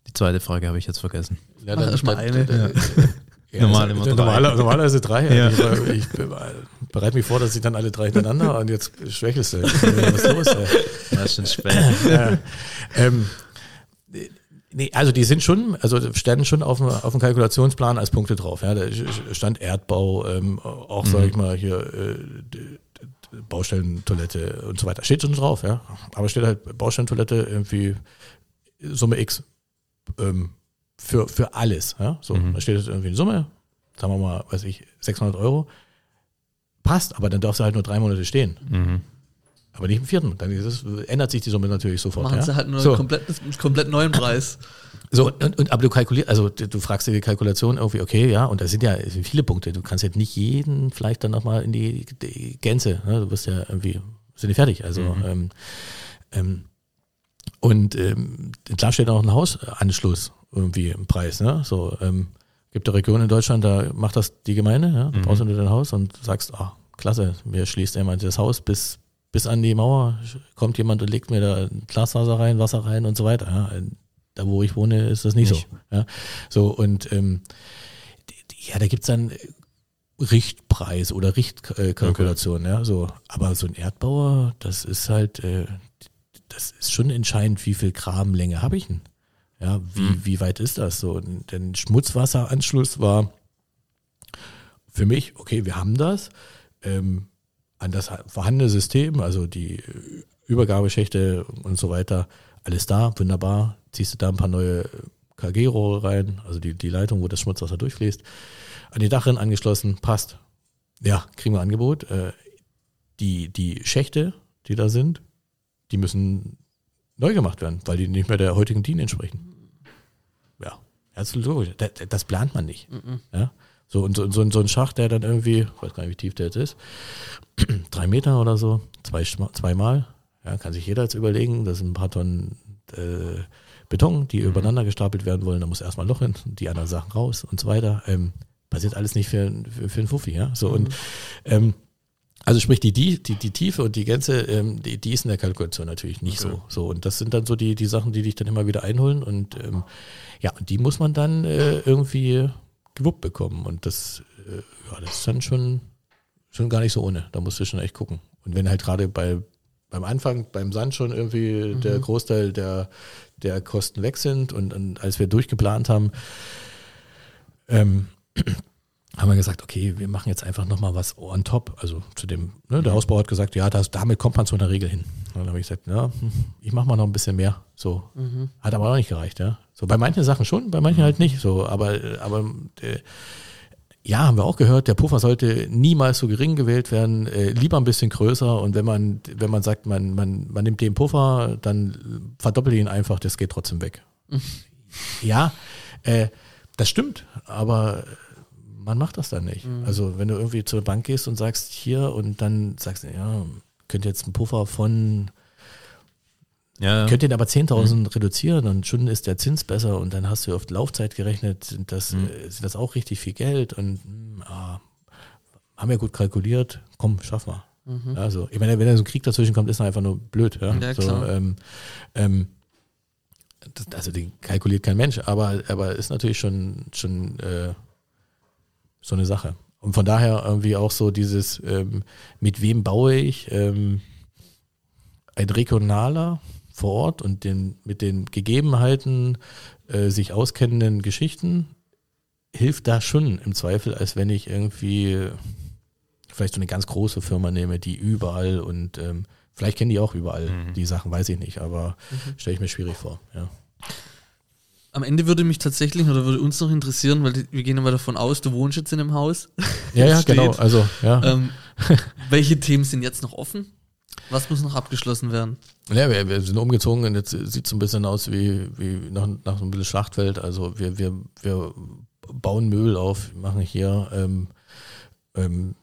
die 0.08 0.14
zweite 0.14 0.40
Frage 0.40 0.68
habe 0.68 0.78
ich 0.78 0.86
jetzt 0.86 1.00
vergessen. 1.00 1.38
Ja, 1.66 1.76
Mach 1.76 1.88
erst 1.88 2.04
mal 2.06 2.16
eine. 2.16 2.46
Ja, 2.46 2.70
Normal 3.62 3.84
also, 3.84 3.96
immer 3.96 4.04
drei. 4.04 4.16
Normaler, 4.16 4.56
normalerweise 4.56 5.02
drei. 5.02 5.36
Ja. 5.36 5.50
Ich, 5.50 5.60
ich 5.98 6.08
bereite 6.92 7.18
mich 7.18 7.26
vor, 7.26 7.40
dass 7.40 7.56
ich 7.56 7.62
dann 7.62 7.76
alle 7.76 7.92
drei 7.92 8.06
hintereinander 8.06 8.58
und 8.60 8.70
jetzt 8.70 8.92
schwächelst 9.10 9.54
du. 9.54 9.64
Was 9.64 10.24
los? 10.24 10.48
Ey? 10.48 11.24
Ist 11.24 11.36
schon 11.36 11.46
spät. 11.46 11.76
ja. 12.10 12.38
ähm, 12.96 13.30
nee, 14.72 14.90
also 14.94 15.12
die 15.12 15.24
sind 15.24 15.44
schon, 15.44 15.78
also 15.82 16.00
standen 16.14 16.46
schon 16.46 16.64
auf 16.64 16.80
dem, 16.80 16.88
auf 16.88 17.12
dem 17.12 17.20
Kalkulationsplan 17.20 17.98
als 17.98 18.12
Punkte 18.12 18.36
drauf. 18.36 18.62
Ja, 18.62 18.74
da 18.74 18.88
stand 19.32 19.62
Erdbau, 19.62 20.28
ähm, 20.28 20.60
auch 20.60 21.06
sage 21.06 21.28
ich 21.28 21.36
mal 21.36 21.56
hier 21.56 21.94
äh, 21.94 22.16
Baustellentoilette 23.50 24.64
und 24.68 24.80
so 24.80 24.88
weiter. 24.88 25.04
Steht 25.04 25.22
schon 25.22 25.34
drauf, 25.34 25.64
ja. 25.64 25.82
Aber 26.16 26.30
steht 26.30 26.44
halt 26.44 26.78
Baustellentoilette 26.78 27.48
irgendwie 27.50 27.96
Summe 28.80 29.20
X 29.20 29.44
ähm, 30.20 30.52
für, 30.98 31.28
für 31.28 31.54
alles. 31.54 31.96
Ja? 32.00 32.18
So, 32.22 32.36
Mhm. 32.36 32.54
da 32.54 32.62
steht 32.62 32.78
jetzt 32.78 32.88
irgendwie 32.88 33.08
eine 33.08 33.18
Summe, 33.18 33.48
sagen 33.98 34.14
wir 34.14 34.18
mal, 34.20 34.44
weiß 34.50 34.64
ich, 34.66 34.86
600 35.02 35.36
Euro. 35.36 35.68
Passt, 36.84 37.16
aber 37.16 37.30
dann 37.30 37.40
darfst 37.42 37.60
du 37.60 37.64
halt 37.64 37.76
nur 37.76 37.84
drei 37.84 38.00
Monate 38.00 38.26
stehen. 38.26 38.58
Mhm. 38.70 39.02
Aber 39.76 39.88
nicht 39.88 39.98
im 39.98 40.06
vierten. 40.06 40.38
Dann 40.38 40.52
ist 40.52 40.66
es, 40.66 40.84
ändert 41.08 41.32
sich 41.32 41.42
die 41.42 41.50
Summe 41.50 41.68
natürlich 41.68 42.00
sofort. 42.02 42.24
Machen 42.26 42.38
ja? 42.38 42.44
sie 42.44 42.56
halt 42.56 42.68
nur 42.68 42.80
so. 42.80 42.90
einen 42.90 42.98
komplett, 42.98 43.24
einen 43.42 43.58
komplett 43.58 43.90
neuen 43.90 44.12
Preis. 44.12 44.60
So, 45.10 45.28
und, 45.32 45.58
und, 45.60 45.72
aber 45.72 45.82
du 45.82 45.90
kalkulierst, 45.90 46.30
also 46.30 46.50
du 46.50 46.80
fragst 46.80 47.08
dir 47.08 47.12
die 47.12 47.22
Kalkulation 47.22 47.78
irgendwie, 47.78 48.02
okay, 48.02 48.30
ja, 48.32 48.46
und 48.46 48.62
da 48.62 48.68
sind 48.68 48.84
ja 48.84 48.96
viele 49.24 49.42
Punkte. 49.44 49.72
Du 49.74 49.82
kannst 49.82 50.04
jetzt 50.04 50.16
nicht 50.16 50.36
jeden 50.36 50.92
vielleicht 50.92 51.24
dann 51.24 51.32
nochmal 51.32 51.64
in 51.64 51.72
die, 51.72 52.06
die 52.22 52.58
Gänze, 52.62 53.02
ne? 53.06 53.22
du 53.22 53.32
wirst 53.32 53.48
ja 53.48 53.60
irgendwie, 53.70 54.00
sind 54.36 54.50
nicht 54.50 54.56
fertig. 54.58 54.84
Also, 54.86 55.02
Mhm. 55.02 55.24
ähm, 55.26 55.50
ähm, 56.34 56.66
und 57.60 57.96
ähm, 57.96 58.52
klar 58.78 58.92
steht 58.92 59.10
auch 59.10 59.24
ein 59.24 59.32
Hausanschluss 59.32 60.34
irgendwie 60.56 60.90
im 60.90 61.06
Preis. 61.08 61.40
Ne? 61.42 61.62
So, 61.64 61.98
ähm, 62.02 62.28
gibt 62.72 62.88
ja 62.88 62.94
Regionen 62.94 63.24
in 63.24 63.30
Deutschland, 63.30 63.64
da 63.64 63.92
macht 63.94 64.16
das 64.16 64.42
die 64.44 64.56
Gemeinde, 64.56 64.88
ja? 64.90 65.12
da 65.12 65.18
Mhm. 65.18 65.22
brauchst 65.24 65.42
du 65.42 65.46
nur 65.46 65.56
dein 65.58 65.70
Haus 65.70 65.94
und 65.94 66.18
sagst, 66.24 66.54
ah, 66.54 66.76
klasse, 66.98 67.36
mir 67.46 67.66
schließt 67.66 67.96
jemand 67.96 68.24
das 68.24 68.38
Haus 68.38 68.62
bis, 68.62 69.00
bis 69.32 69.48
an 69.48 69.62
die 69.62 69.76
Mauer, 69.76 70.20
kommt 70.56 70.78
jemand 70.78 71.02
und 71.02 71.10
legt 71.10 71.30
mir 71.32 71.42
da 71.42 71.68
Glasfaser 71.88 72.40
rein, 72.40 72.60
Wasser 72.60 72.86
rein 72.86 73.06
und 73.06 73.18
so 73.18 73.24
weiter. 73.26 73.46
Ja? 73.48 73.72
Da, 74.36 74.48
wo 74.48 74.64
ich 74.64 74.76
wohne, 74.76 75.08
ist 75.10 75.26
das 75.26 75.36
nicht, 75.36 75.52
Nicht. 75.52 75.68
so. 75.92 75.96
Ja? 75.98 76.06
So, 76.50 76.68
und 76.76 77.12
ähm, 77.12 77.42
ja, 78.68 78.80
da 78.80 78.88
gibt's 78.88 79.08
dann 79.08 79.32
Richtpreis 80.20 81.12
oder 81.12 81.36
Richtkalkulation, 81.36 82.66
ja, 82.66 82.86
so. 82.86 83.08
Aber 83.28 83.56
so 83.56 83.68
ein 83.68 83.74
Erdbauer, 83.74 84.56
das 84.60 84.86
ist 84.86 85.10
halt, 85.10 85.44
äh, 85.44 85.66
das 86.50 86.72
ist 86.80 86.92
schon 86.92 87.10
entscheidend, 87.10 87.66
wie 87.66 87.74
viel 87.74 87.92
Grabenlänge 87.92 88.62
habe 88.62 88.78
ich 88.78 88.88
denn? 88.88 89.02
Ja, 89.64 89.80
wie, 89.94 90.02
Mhm. 90.02 90.26
wie 90.26 90.40
weit 90.42 90.60
ist 90.60 90.78
das 90.78 91.00
so? 91.00 91.20
Denn 91.22 91.74
Schmutzwasseranschluss 91.74 93.00
war 93.00 93.32
für 94.92 95.06
mich, 95.06 95.36
okay, 95.38 95.66
wir 95.66 95.76
haben 95.78 95.96
das, 95.96 96.30
ähm, 96.84 97.28
an 97.80 97.92
das 97.92 98.12
vorhandene 98.28 98.70
System, 98.70 99.22
also 99.22 99.48
die 99.48 99.82
Übergabeschächte 100.48 101.46
und 101.46 101.78
so 101.80 101.90
weiter, 101.90 102.28
alles 102.64 102.86
da, 102.86 103.14
wunderbar, 103.18 103.78
ziehst 103.92 104.14
du 104.14 104.18
da 104.18 104.30
ein 104.30 104.38
paar 104.38 104.48
neue 104.50 104.90
KG-Rohre 105.38 106.04
rein, 106.04 106.42
also 106.46 106.60
die, 106.60 106.74
die 106.74 106.90
Leitung, 106.90 107.22
wo 107.22 107.28
das 107.28 107.40
Schmutzwasser 107.40 107.78
durchfließt, 107.78 108.22
an 108.92 109.00
die 109.00 109.10
Dachrinne 109.10 109.40
angeschlossen, 109.40 109.96
passt. 110.02 110.38
Ja, 111.02 111.26
kriegen 111.36 111.56
wir 111.56 111.62
Angebot. 111.62 112.04
Äh, 112.12 112.34
die, 113.20 113.50
die 113.50 113.82
Schächte, 113.84 114.34
die 114.68 114.76
da 114.76 114.90
sind, 114.90 115.22
die 115.92 115.98
müssen 115.98 116.58
neu 117.18 117.34
gemacht 117.34 117.62
werden, 117.62 117.80
weil 117.86 117.98
die 117.98 118.08
nicht 118.08 118.30
mehr 118.30 118.38
der 118.38 118.56
heutigen 118.56 118.84
DIN 118.84 119.00
entsprechen. 119.00 119.53
Das 121.16 121.36
ist 121.36 121.46
logisch. 121.46 121.70
Das, 121.78 121.92
das 122.10 122.24
plant 122.26 122.54
man 122.54 122.66
nicht. 122.66 122.90
Mhm. 122.92 123.22
Ja? 123.32 123.52
So, 123.88 124.04
und 124.04 124.16
so, 124.16 124.30
so, 124.32 124.50
so 124.50 124.60
ein 124.60 124.68
Schacht, 124.68 124.98
der 124.98 125.10
dann 125.10 125.22
irgendwie, 125.22 125.60
ich 125.60 125.82
weiß 125.82 125.94
gar 125.94 126.04
nicht, 126.04 126.12
wie 126.12 126.16
tief 126.16 126.34
der 126.34 126.48
jetzt 126.48 126.56
ist, 126.56 126.78
drei 127.92 128.08
Meter 128.08 128.42
oder 128.42 128.58
so, 128.58 128.82
zwei, 129.04 129.24
zweimal, 129.24 130.08
ja, 130.44 130.58
kann 130.58 130.74
sich 130.74 130.88
jeder 130.88 131.04
jetzt 131.04 131.14
überlegen, 131.14 131.64
das 131.64 131.78
sind 131.78 131.92
ein 131.92 131.94
paar 131.94 132.10
Tonnen 132.10 132.58
äh, 132.94 133.44
Beton, 133.90 134.28
die 134.28 134.42
mhm. 134.42 134.48
übereinander 134.48 134.84
gestapelt 134.84 135.26
werden 135.26 135.46
wollen, 135.46 135.62
da 135.62 135.68
muss 135.68 135.82
erstmal 135.82 136.08
Loch 136.08 136.20
hin, 136.20 136.34
die 136.46 136.70
anderen 136.70 136.88
Sachen 136.88 137.12
raus 137.12 137.44
und 137.44 137.60
so 137.60 137.68
weiter. 137.68 138.02
Ähm, 138.08 138.34
passiert 138.72 138.96
alles 138.96 139.14
nicht 139.14 139.30
für, 139.30 139.52
für, 139.70 139.90
für 139.90 140.00
einen 140.00 140.08
Fuffi, 140.08 140.32
ja. 140.32 140.50
So 140.56 140.70
mhm. 140.70 140.74
und 140.74 140.96
ähm, 141.46 141.74
also 142.46 142.60
sprich, 142.60 142.80
die, 142.80 142.92
die, 142.92 143.22
die, 143.22 143.36
die 143.36 143.52
Tiefe 143.52 143.84
und 143.84 143.96
die 143.96 144.06
Gänze, 144.06 144.42
ähm, 144.42 144.82
die, 144.82 145.00
die 145.00 145.14
ist 145.14 145.26
in 145.26 145.30
der 145.30 145.38
Kalkulation 145.38 145.88
natürlich 145.88 146.22
nicht 146.22 146.44
okay. 146.44 146.56
so. 146.68 146.82
So, 146.82 146.88
und 146.90 147.06
das 147.06 147.18
sind 147.18 147.34
dann 147.34 147.46
so 147.46 147.56
die, 147.56 147.76
die 147.76 147.86
Sachen, 147.86 148.12
die 148.12 148.22
dich 148.22 148.36
dann 148.36 148.48
immer 148.48 148.68
wieder 148.68 148.84
einholen. 148.84 149.24
Und 149.24 149.56
ähm, 149.64 149.84
ja, 150.42 150.52
die 150.60 150.78
muss 150.78 151.00
man 151.00 151.14
dann 151.14 151.46
äh, 151.46 151.80
irgendwie 151.80 152.50
gewuppt 152.96 153.22
bekommen. 153.22 153.66
Und 153.66 153.86
das, 153.86 154.24
äh, 154.48 154.58
ja, 154.92 155.00
das 155.00 155.20
ist 155.20 155.28
dann 155.28 155.42
schon, 155.42 155.82
schon 156.50 156.70
gar 156.70 156.82
nicht 156.82 156.94
so 156.94 157.02
ohne. 157.02 157.28
Da 157.32 157.40
musst 157.40 157.60
du 157.60 157.66
schon 157.66 157.80
echt 157.80 157.94
gucken. 157.94 158.20
Und 158.46 158.56
wenn 158.56 158.68
halt 158.70 158.84
gerade 158.84 159.08
bei 159.08 159.40
beim 159.94 160.06
Anfang, 160.06 160.48
beim 160.52 160.74
Sand 160.74 160.96
schon 160.96 161.12
irgendwie 161.12 161.76
mhm. 161.76 161.82
der 161.82 162.00
Großteil 162.00 162.52
der, 162.52 162.90
der 163.38 163.62
Kosten 163.62 164.02
weg 164.02 164.18
sind 164.18 164.52
und, 164.52 164.74
und 164.74 165.00
als 165.04 165.20
wir 165.20 165.28
durchgeplant 165.28 165.88
haben, 165.88 166.12
ähm, 167.68 168.08
haben 169.18 169.30
wir 169.30 169.36
gesagt, 169.36 169.62
okay, 169.62 169.94
wir 169.98 170.08
machen 170.08 170.30
jetzt 170.30 170.44
einfach 170.44 170.66
nochmal 170.66 170.96
was 170.96 171.18
on 171.18 171.44
top. 171.44 171.78
Also 171.80 172.02
zu 172.16 172.26
dem, 172.26 172.54
ne, 172.70 172.82
der 172.82 172.94
Hausbau 172.94 173.20
hat 173.20 173.28
gesagt, 173.28 173.56
ja, 173.56 173.70
das, 173.70 173.92
damit 173.92 174.18
kommt 174.18 174.38
man 174.38 174.46
zu 174.46 174.56
einer 174.56 174.70
Regel 174.70 174.90
hin. 174.90 175.06
Und 175.34 175.42
dann 175.42 175.48
habe 175.48 175.60
ich 175.60 175.68
gesagt, 175.68 175.88
ja, 175.88 176.12
ich 176.62 176.74
mache 176.74 176.88
mal 176.88 176.96
noch 176.96 177.06
ein 177.06 177.12
bisschen 177.12 177.36
mehr. 177.36 177.62
So. 177.76 178.04
Mhm. 178.16 178.50
Hat 178.60 178.74
aber 178.74 178.90
auch 178.90 178.96
nicht 178.96 179.10
gereicht, 179.10 179.40
ja. 179.40 179.60
So 179.74 179.86
bei 179.86 179.98
manchen 179.98 180.24
Sachen 180.24 180.46
schon, 180.46 180.72
bei 180.72 180.82
manchen 180.82 181.04
halt 181.04 181.20
nicht. 181.20 181.40
So, 181.40 181.68
aber, 181.68 182.00
aber 182.22 182.46
äh, 182.82 183.00
ja, 184.04 184.20
haben 184.20 184.38
wir 184.38 184.46
auch 184.46 184.58
gehört, 184.58 184.88
der 184.88 184.96
Puffer 184.96 185.20
sollte 185.20 185.68
niemals 185.70 186.18
so 186.18 186.28
gering 186.28 186.56
gewählt 186.56 186.92
werden, 186.92 187.28
äh, 187.28 187.52
lieber 187.52 187.78
ein 187.78 187.84
bisschen 187.84 188.10
größer. 188.10 188.62
Und 188.62 188.74
wenn 188.74 188.86
man, 188.86 189.22
wenn 189.36 189.52
man 189.52 189.62
sagt, 189.62 189.86
man, 189.86 190.16
man, 190.16 190.48
man 190.52 190.64
nimmt 190.64 190.82
den 190.82 190.96
Puffer, 190.96 191.58
dann 191.62 192.34
verdoppelt 192.40 192.76
ihn 192.76 192.88
einfach, 192.88 193.20
das 193.20 193.38
geht 193.38 193.52
trotzdem 193.52 193.82
weg. 193.82 194.02
Mhm. 194.30 194.42
Ja, 195.22 195.54
äh, 196.02 196.28
das 196.78 196.90
stimmt, 196.90 197.26
aber 197.46 198.04
man 198.84 198.98
macht 198.98 199.18
das 199.18 199.30
dann 199.30 199.46
nicht. 199.46 199.66
Mhm. 199.66 199.84
Also 199.86 200.18
wenn 200.18 200.28
du 200.28 200.36
irgendwie 200.36 200.64
zur 200.64 200.82
Bank 200.82 201.06
gehst 201.06 201.28
und 201.28 201.36
sagst 201.36 201.72
hier 201.72 202.14
und 202.14 202.42
dann 202.42 202.78
sagst, 202.78 203.04
ja, 203.04 203.46
könnt 203.88 204.06
jetzt 204.06 204.24
einen 204.24 204.34
Puffer 204.34 204.66
von 204.66 205.32
ja. 206.80 207.06
Könnt 207.06 207.22
ihr 207.24 207.32
aber 207.32 207.46
10.000 207.46 207.96
mhm. 207.96 208.06
reduzieren 208.08 208.68
und 208.68 208.88
schon 208.88 209.08
ist 209.08 209.28
der 209.28 209.38
Zins 209.38 209.64
besser 209.64 210.00
und 210.00 210.14
dann 210.14 210.30
hast 210.30 210.48
du 210.48 210.56
auf 210.56 210.70
Laufzeit 210.70 211.16
gerechnet, 211.16 211.64
sind 211.64 211.92
das, 211.92 212.14
mhm. 212.14 212.28
Äh, 212.28 212.50
sind 212.50 212.64
das 212.64 212.76
auch 212.76 212.96
richtig 212.96 213.20
viel 213.20 213.34
Geld 213.34 213.74
und 213.74 214.00
hm, 214.04 214.44
ah, 214.46 214.82
haben 215.78 215.90
wir 215.90 215.98
gut 215.98 216.14
kalkuliert, 216.14 216.82
komm, 216.98 217.22
schaff 217.22 217.46
mal. 217.46 217.64
Mhm. 217.86 218.18
Also, 218.18 218.48
ich 218.52 218.60
meine, 218.60 218.80
wenn 218.80 218.88
da 218.88 218.98
so 218.98 219.04
ein 219.04 219.06
Krieg 219.06 219.24
dazwischen 219.24 219.54
kommt, 219.54 219.70
ist 219.70 219.80
er 219.80 219.86
einfach 219.86 220.02
nur 220.02 220.18
blöd. 220.18 220.58
Ja, 220.62 220.74
ja 220.74 220.94
so, 220.94 221.26
ähm, 221.26 221.58
ähm, 222.16 222.48
das, 223.74 223.88
also 223.94 224.12
den 224.12 224.32
kalkuliert 224.42 224.84
kein 224.84 224.98
Mensch, 224.98 225.20
aber, 225.20 225.62
aber 225.68 225.96
ist 225.96 226.10
natürlich 226.10 226.40
schon, 226.40 226.86
schon 226.92 227.40
äh, 227.40 227.74
so 229.04 229.16
eine 229.16 229.28
Sache. 229.28 229.56
Und 229.80 229.94
von 229.94 230.06
daher 230.06 230.44
irgendwie 230.46 230.76
auch 230.76 230.92
so 230.92 231.12
dieses, 231.12 231.62
ähm, 231.64 232.04
mit 232.40 232.62
wem 232.62 232.84
baue 232.84 233.16
ich? 233.16 233.52
Ähm, 233.52 234.02
ein 235.36 235.50
regionaler 235.50 236.42
vor 236.72 236.92
Ort 236.94 237.22
und 237.22 237.44
den, 237.44 237.76
mit 237.84 238.02
den 238.02 238.26
Gegebenheiten 238.26 239.38
äh, 239.88 240.10
sich 240.10 240.32
auskennenden 240.32 241.02
Geschichten 241.02 241.76
hilft 242.56 242.88
da 242.88 243.02
schon 243.02 243.40
im 243.40 243.54
Zweifel, 243.54 243.94
als 243.94 244.16
wenn 244.16 244.30
ich 244.30 244.50
irgendwie 244.50 245.28
vielleicht 246.30 246.54
so 246.54 246.60
eine 246.60 246.68
ganz 246.68 246.88
große 246.88 247.22
Firma 247.22 247.52
nehme, 247.52 247.80
die 247.80 247.96
überall 247.96 248.60
und 248.60 248.98
ähm, 248.98 249.26
vielleicht 249.54 249.78
kennen 249.78 249.90
die 249.90 250.00
auch 250.00 250.16
überall 250.16 250.50
mhm. 250.50 250.74
die 250.74 250.86
Sachen, 250.86 251.12
weiß 251.12 251.30
ich 251.30 251.40
nicht, 251.40 251.60
aber 251.60 251.98
mhm. 252.10 252.34
stelle 252.38 252.54
ich 252.54 252.60
mir 252.60 252.68
schwierig 252.68 252.96
vor, 252.96 253.20
ja. 253.34 253.50
Am 254.94 255.04
Ende 255.04 255.26
würde 255.26 255.44
mich 255.44 255.58
tatsächlich 255.58 256.08
oder 256.08 256.24
würde 256.24 256.40
uns 256.40 256.60
noch 256.60 256.70
interessieren, 256.70 257.24
weil 257.24 257.48
wir 257.50 257.64
gehen 257.64 257.78
immer 257.78 257.92
davon 257.92 258.16
aus, 258.16 258.42
du 258.42 258.52
wohnst 258.52 258.78
jetzt 258.78 258.94
in 258.94 259.00
einem 259.00 259.14
Haus. 259.14 259.50
Ja, 259.94 260.06
ja, 260.06 260.22
genau. 260.26 260.52
Also, 260.52 260.88
ja. 261.02 261.22
Ähm, 261.24 261.50
welche 262.30 262.60
Themen 262.60 262.84
sind 262.84 263.02
jetzt 263.02 263.24
noch 263.24 263.34
offen? 263.34 263.74
Was 264.30 264.50
muss 264.50 264.62
noch 264.62 264.76
abgeschlossen 264.76 265.32
werden? 265.32 265.58
Ja, 265.90 266.10
wir, 266.10 266.30
wir 266.30 266.42
sind 266.42 266.58
umgezogen 266.58 267.06
und 267.06 267.16
jetzt 267.16 267.32
sieht 267.32 267.66
es 267.66 267.74
ein 267.74 267.80
bisschen 267.80 268.06
aus 268.06 268.32
wie, 268.32 268.70
wie 268.78 269.10
nach, 269.10 269.28
nach 269.44 269.58
so 269.58 269.64
einem 269.64 269.72
bisschen 269.72 269.86
Schlachtfeld. 269.86 270.40
Also 270.40 270.78
wir, 270.78 270.98
wir, 270.98 271.14
wir 271.42 271.74
bauen 272.32 272.70
Möbel 272.70 272.96
auf, 272.96 273.34
machen 273.34 273.62
hier, 273.62 274.10
ähm, 274.14 274.48
ähm, 275.36 275.76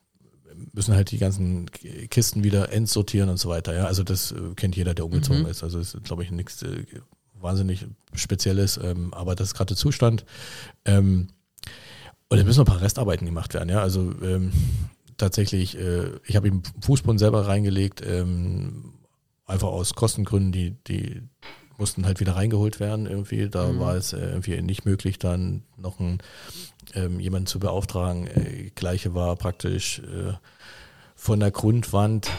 müssen 0.73 0.95
halt 0.95 1.11
die 1.11 1.19
ganzen 1.19 1.71
Kisten 2.11 2.45
wieder 2.45 2.73
entsortieren 2.73 3.29
und 3.29 3.39
so 3.39 3.49
weiter. 3.49 3.75
Ja, 3.75 3.85
also 3.87 4.05
das 4.05 4.33
äh, 4.33 4.55
kennt 4.57 4.77
jeder, 4.77 4.95
der 4.95 5.05
umgezogen 5.05 5.43
mhm. 5.43 5.49
ist. 5.49 5.63
Also 5.63 5.79
ist, 5.79 6.03
glaube 6.05 6.23
ich, 6.23 6.31
nichts 6.31 6.63
äh, 6.63 6.85
wahnsinnig 7.41 7.87
Spezielles, 8.15 8.79
ähm, 8.83 9.13
aber 9.15 9.35
das 9.35 9.49
ist 9.49 9.55
gerade 9.55 9.69
der 9.69 9.77
Zustand. 9.77 10.25
Ähm, 10.85 11.29
und 12.29 12.39
da 12.39 12.45
müssen 12.45 12.61
noch 12.61 12.67
ein 12.67 12.73
paar 12.73 12.83
Restarbeiten 12.83 13.27
gemacht 13.27 13.55
werden. 13.55 13.69
Ja, 13.69 13.81
also 13.81 14.13
ähm, 14.23 14.53
tatsächlich, 15.17 15.77
äh, 15.77 16.11
ich 16.25 16.37
habe 16.37 16.49
ihm 16.49 16.63
Fußboden 16.81 17.19
selber 17.19 17.47
reingelegt, 17.47 18.03
ähm, 18.07 18.95
einfach 19.47 19.69
aus 19.69 19.95
Kostengründen, 19.95 20.53
die, 20.53 20.77
die 20.87 21.23
mussten 21.77 22.07
halt 22.07 22.21
wieder 22.21 22.37
reingeholt 22.37 22.79
werden 22.79 23.07
irgendwie. 23.07 23.49
Da 23.49 23.69
mhm. 23.69 23.81
war 23.81 23.97
es 23.97 24.13
äh, 24.13 24.19
irgendwie 24.21 24.61
nicht 24.63 24.85
möglich, 24.85 25.19
dann 25.19 25.65
noch 25.77 25.99
einen, 25.99 26.19
ähm, 26.95 27.19
jemanden 27.19 27.47
zu 27.47 27.59
beauftragen. 27.59 28.27
Äh, 28.29 28.71
Gleiche 28.75 29.15
war 29.15 29.35
praktisch 29.37 30.01
äh, 30.01 30.35
von 31.17 31.41
der 31.41 31.51
Grundwand, 31.51 32.31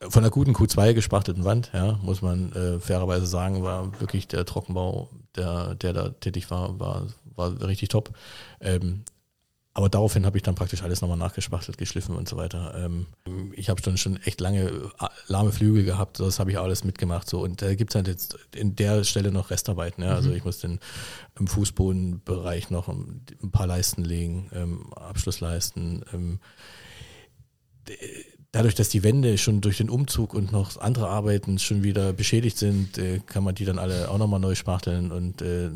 von 0.00 0.22
der 0.22 0.30
guten 0.30 0.54
Q2 0.54 0.94
gespachtelten 0.94 1.44
Wand, 1.44 1.70
ja, 1.72 1.98
muss 2.02 2.22
man 2.22 2.52
äh, 2.52 2.78
fairerweise 2.78 3.26
sagen, 3.26 3.62
war 3.62 4.00
wirklich 4.00 4.28
der 4.28 4.44
Trockenbau, 4.44 5.10
der, 5.36 5.74
der 5.74 5.92
da 5.92 6.08
tätig 6.10 6.50
war, 6.50 6.78
war, 6.78 7.06
war 7.34 7.60
richtig 7.62 7.88
top. 7.88 8.10
Ähm, 8.60 9.04
aber 9.78 9.88
daraufhin 9.88 10.26
habe 10.26 10.36
ich 10.36 10.42
dann 10.42 10.56
praktisch 10.56 10.82
alles 10.82 11.02
nochmal 11.02 11.18
nachgespachtelt, 11.18 11.78
geschliffen 11.78 12.16
und 12.16 12.28
so 12.28 12.36
weiter. 12.36 12.74
Ähm, 12.76 13.06
ich 13.52 13.70
habe 13.70 13.80
schon, 13.80 13.96
schon 13.96 14.16
echt 14.24 14.40
lange 14.40 14.62
äh, 14.62 15.06
lahme 15.28 15.52
Flügel 15.52 15.84
gehabt, 15.84 16.18
das 16.18 16.40
habe 16.40 16.50
ich 16.50 16.58
alles 16.58 16.82
mitgemacht. 16.82 17.28
So. 17.28 17.40
Und 17.42 17.62
da 17.62 17.72
gibt 17.76 17.92
es 17.92 17.94
halt 17.94 18.08
jetzt 18.08 18.36
in 18.56 18.74
der 18.74 19.04
Stelle 19.04 19.30
noch 19.30 19.50
Restarbeiten. 19.50 20.02
Ja? 20.02 20.16
Also 20.16 20.30
mhm. 20.30 20.36
ich 20.36 20.44
muss 20.44 20.58
den 20.58 20.80
im 21.38 21.46
Fußbodenbereich 21.46 22.70
noch 22.70 22.88
ein, 22.88 23.24
paar 23.52 23.68
Leisten 23.68 24.04
legen, 24.04 24.50
ähm, 24.52 24.92
Abschlussleisten. 24.94 26.04
Ähm, 26.12 26.40
dadurch, 28.52 28.74
dass 28.74 28.88
die 28.88 29.02
Wände 29.02 29.38
schon 29.38 29.60
durch 29.60 29.78
den 29.78 29.90
Umzug 29.90 30.34
und 30.34 30.52
noch 30.52 30.76
andere 30.78 31.08
Arbeiten 31.08 31.58
schon 31.58 31.82
wieder 31.82 32.12
beschädigt 32.12 32.58
sind, 32.58 32.98
äh, 32.98 33.20
kann 33.26 33.44
man 33.44 33.54
die 33.54 33.64
dann 33.64 33.78
alle 33.78 34.10
auch 34.10 34.18
nochmal 34.18 34.40
neu 34.40 34.54
spachteln 34.54 35.12
und 35.12 35.42
äh, 35.42 35.70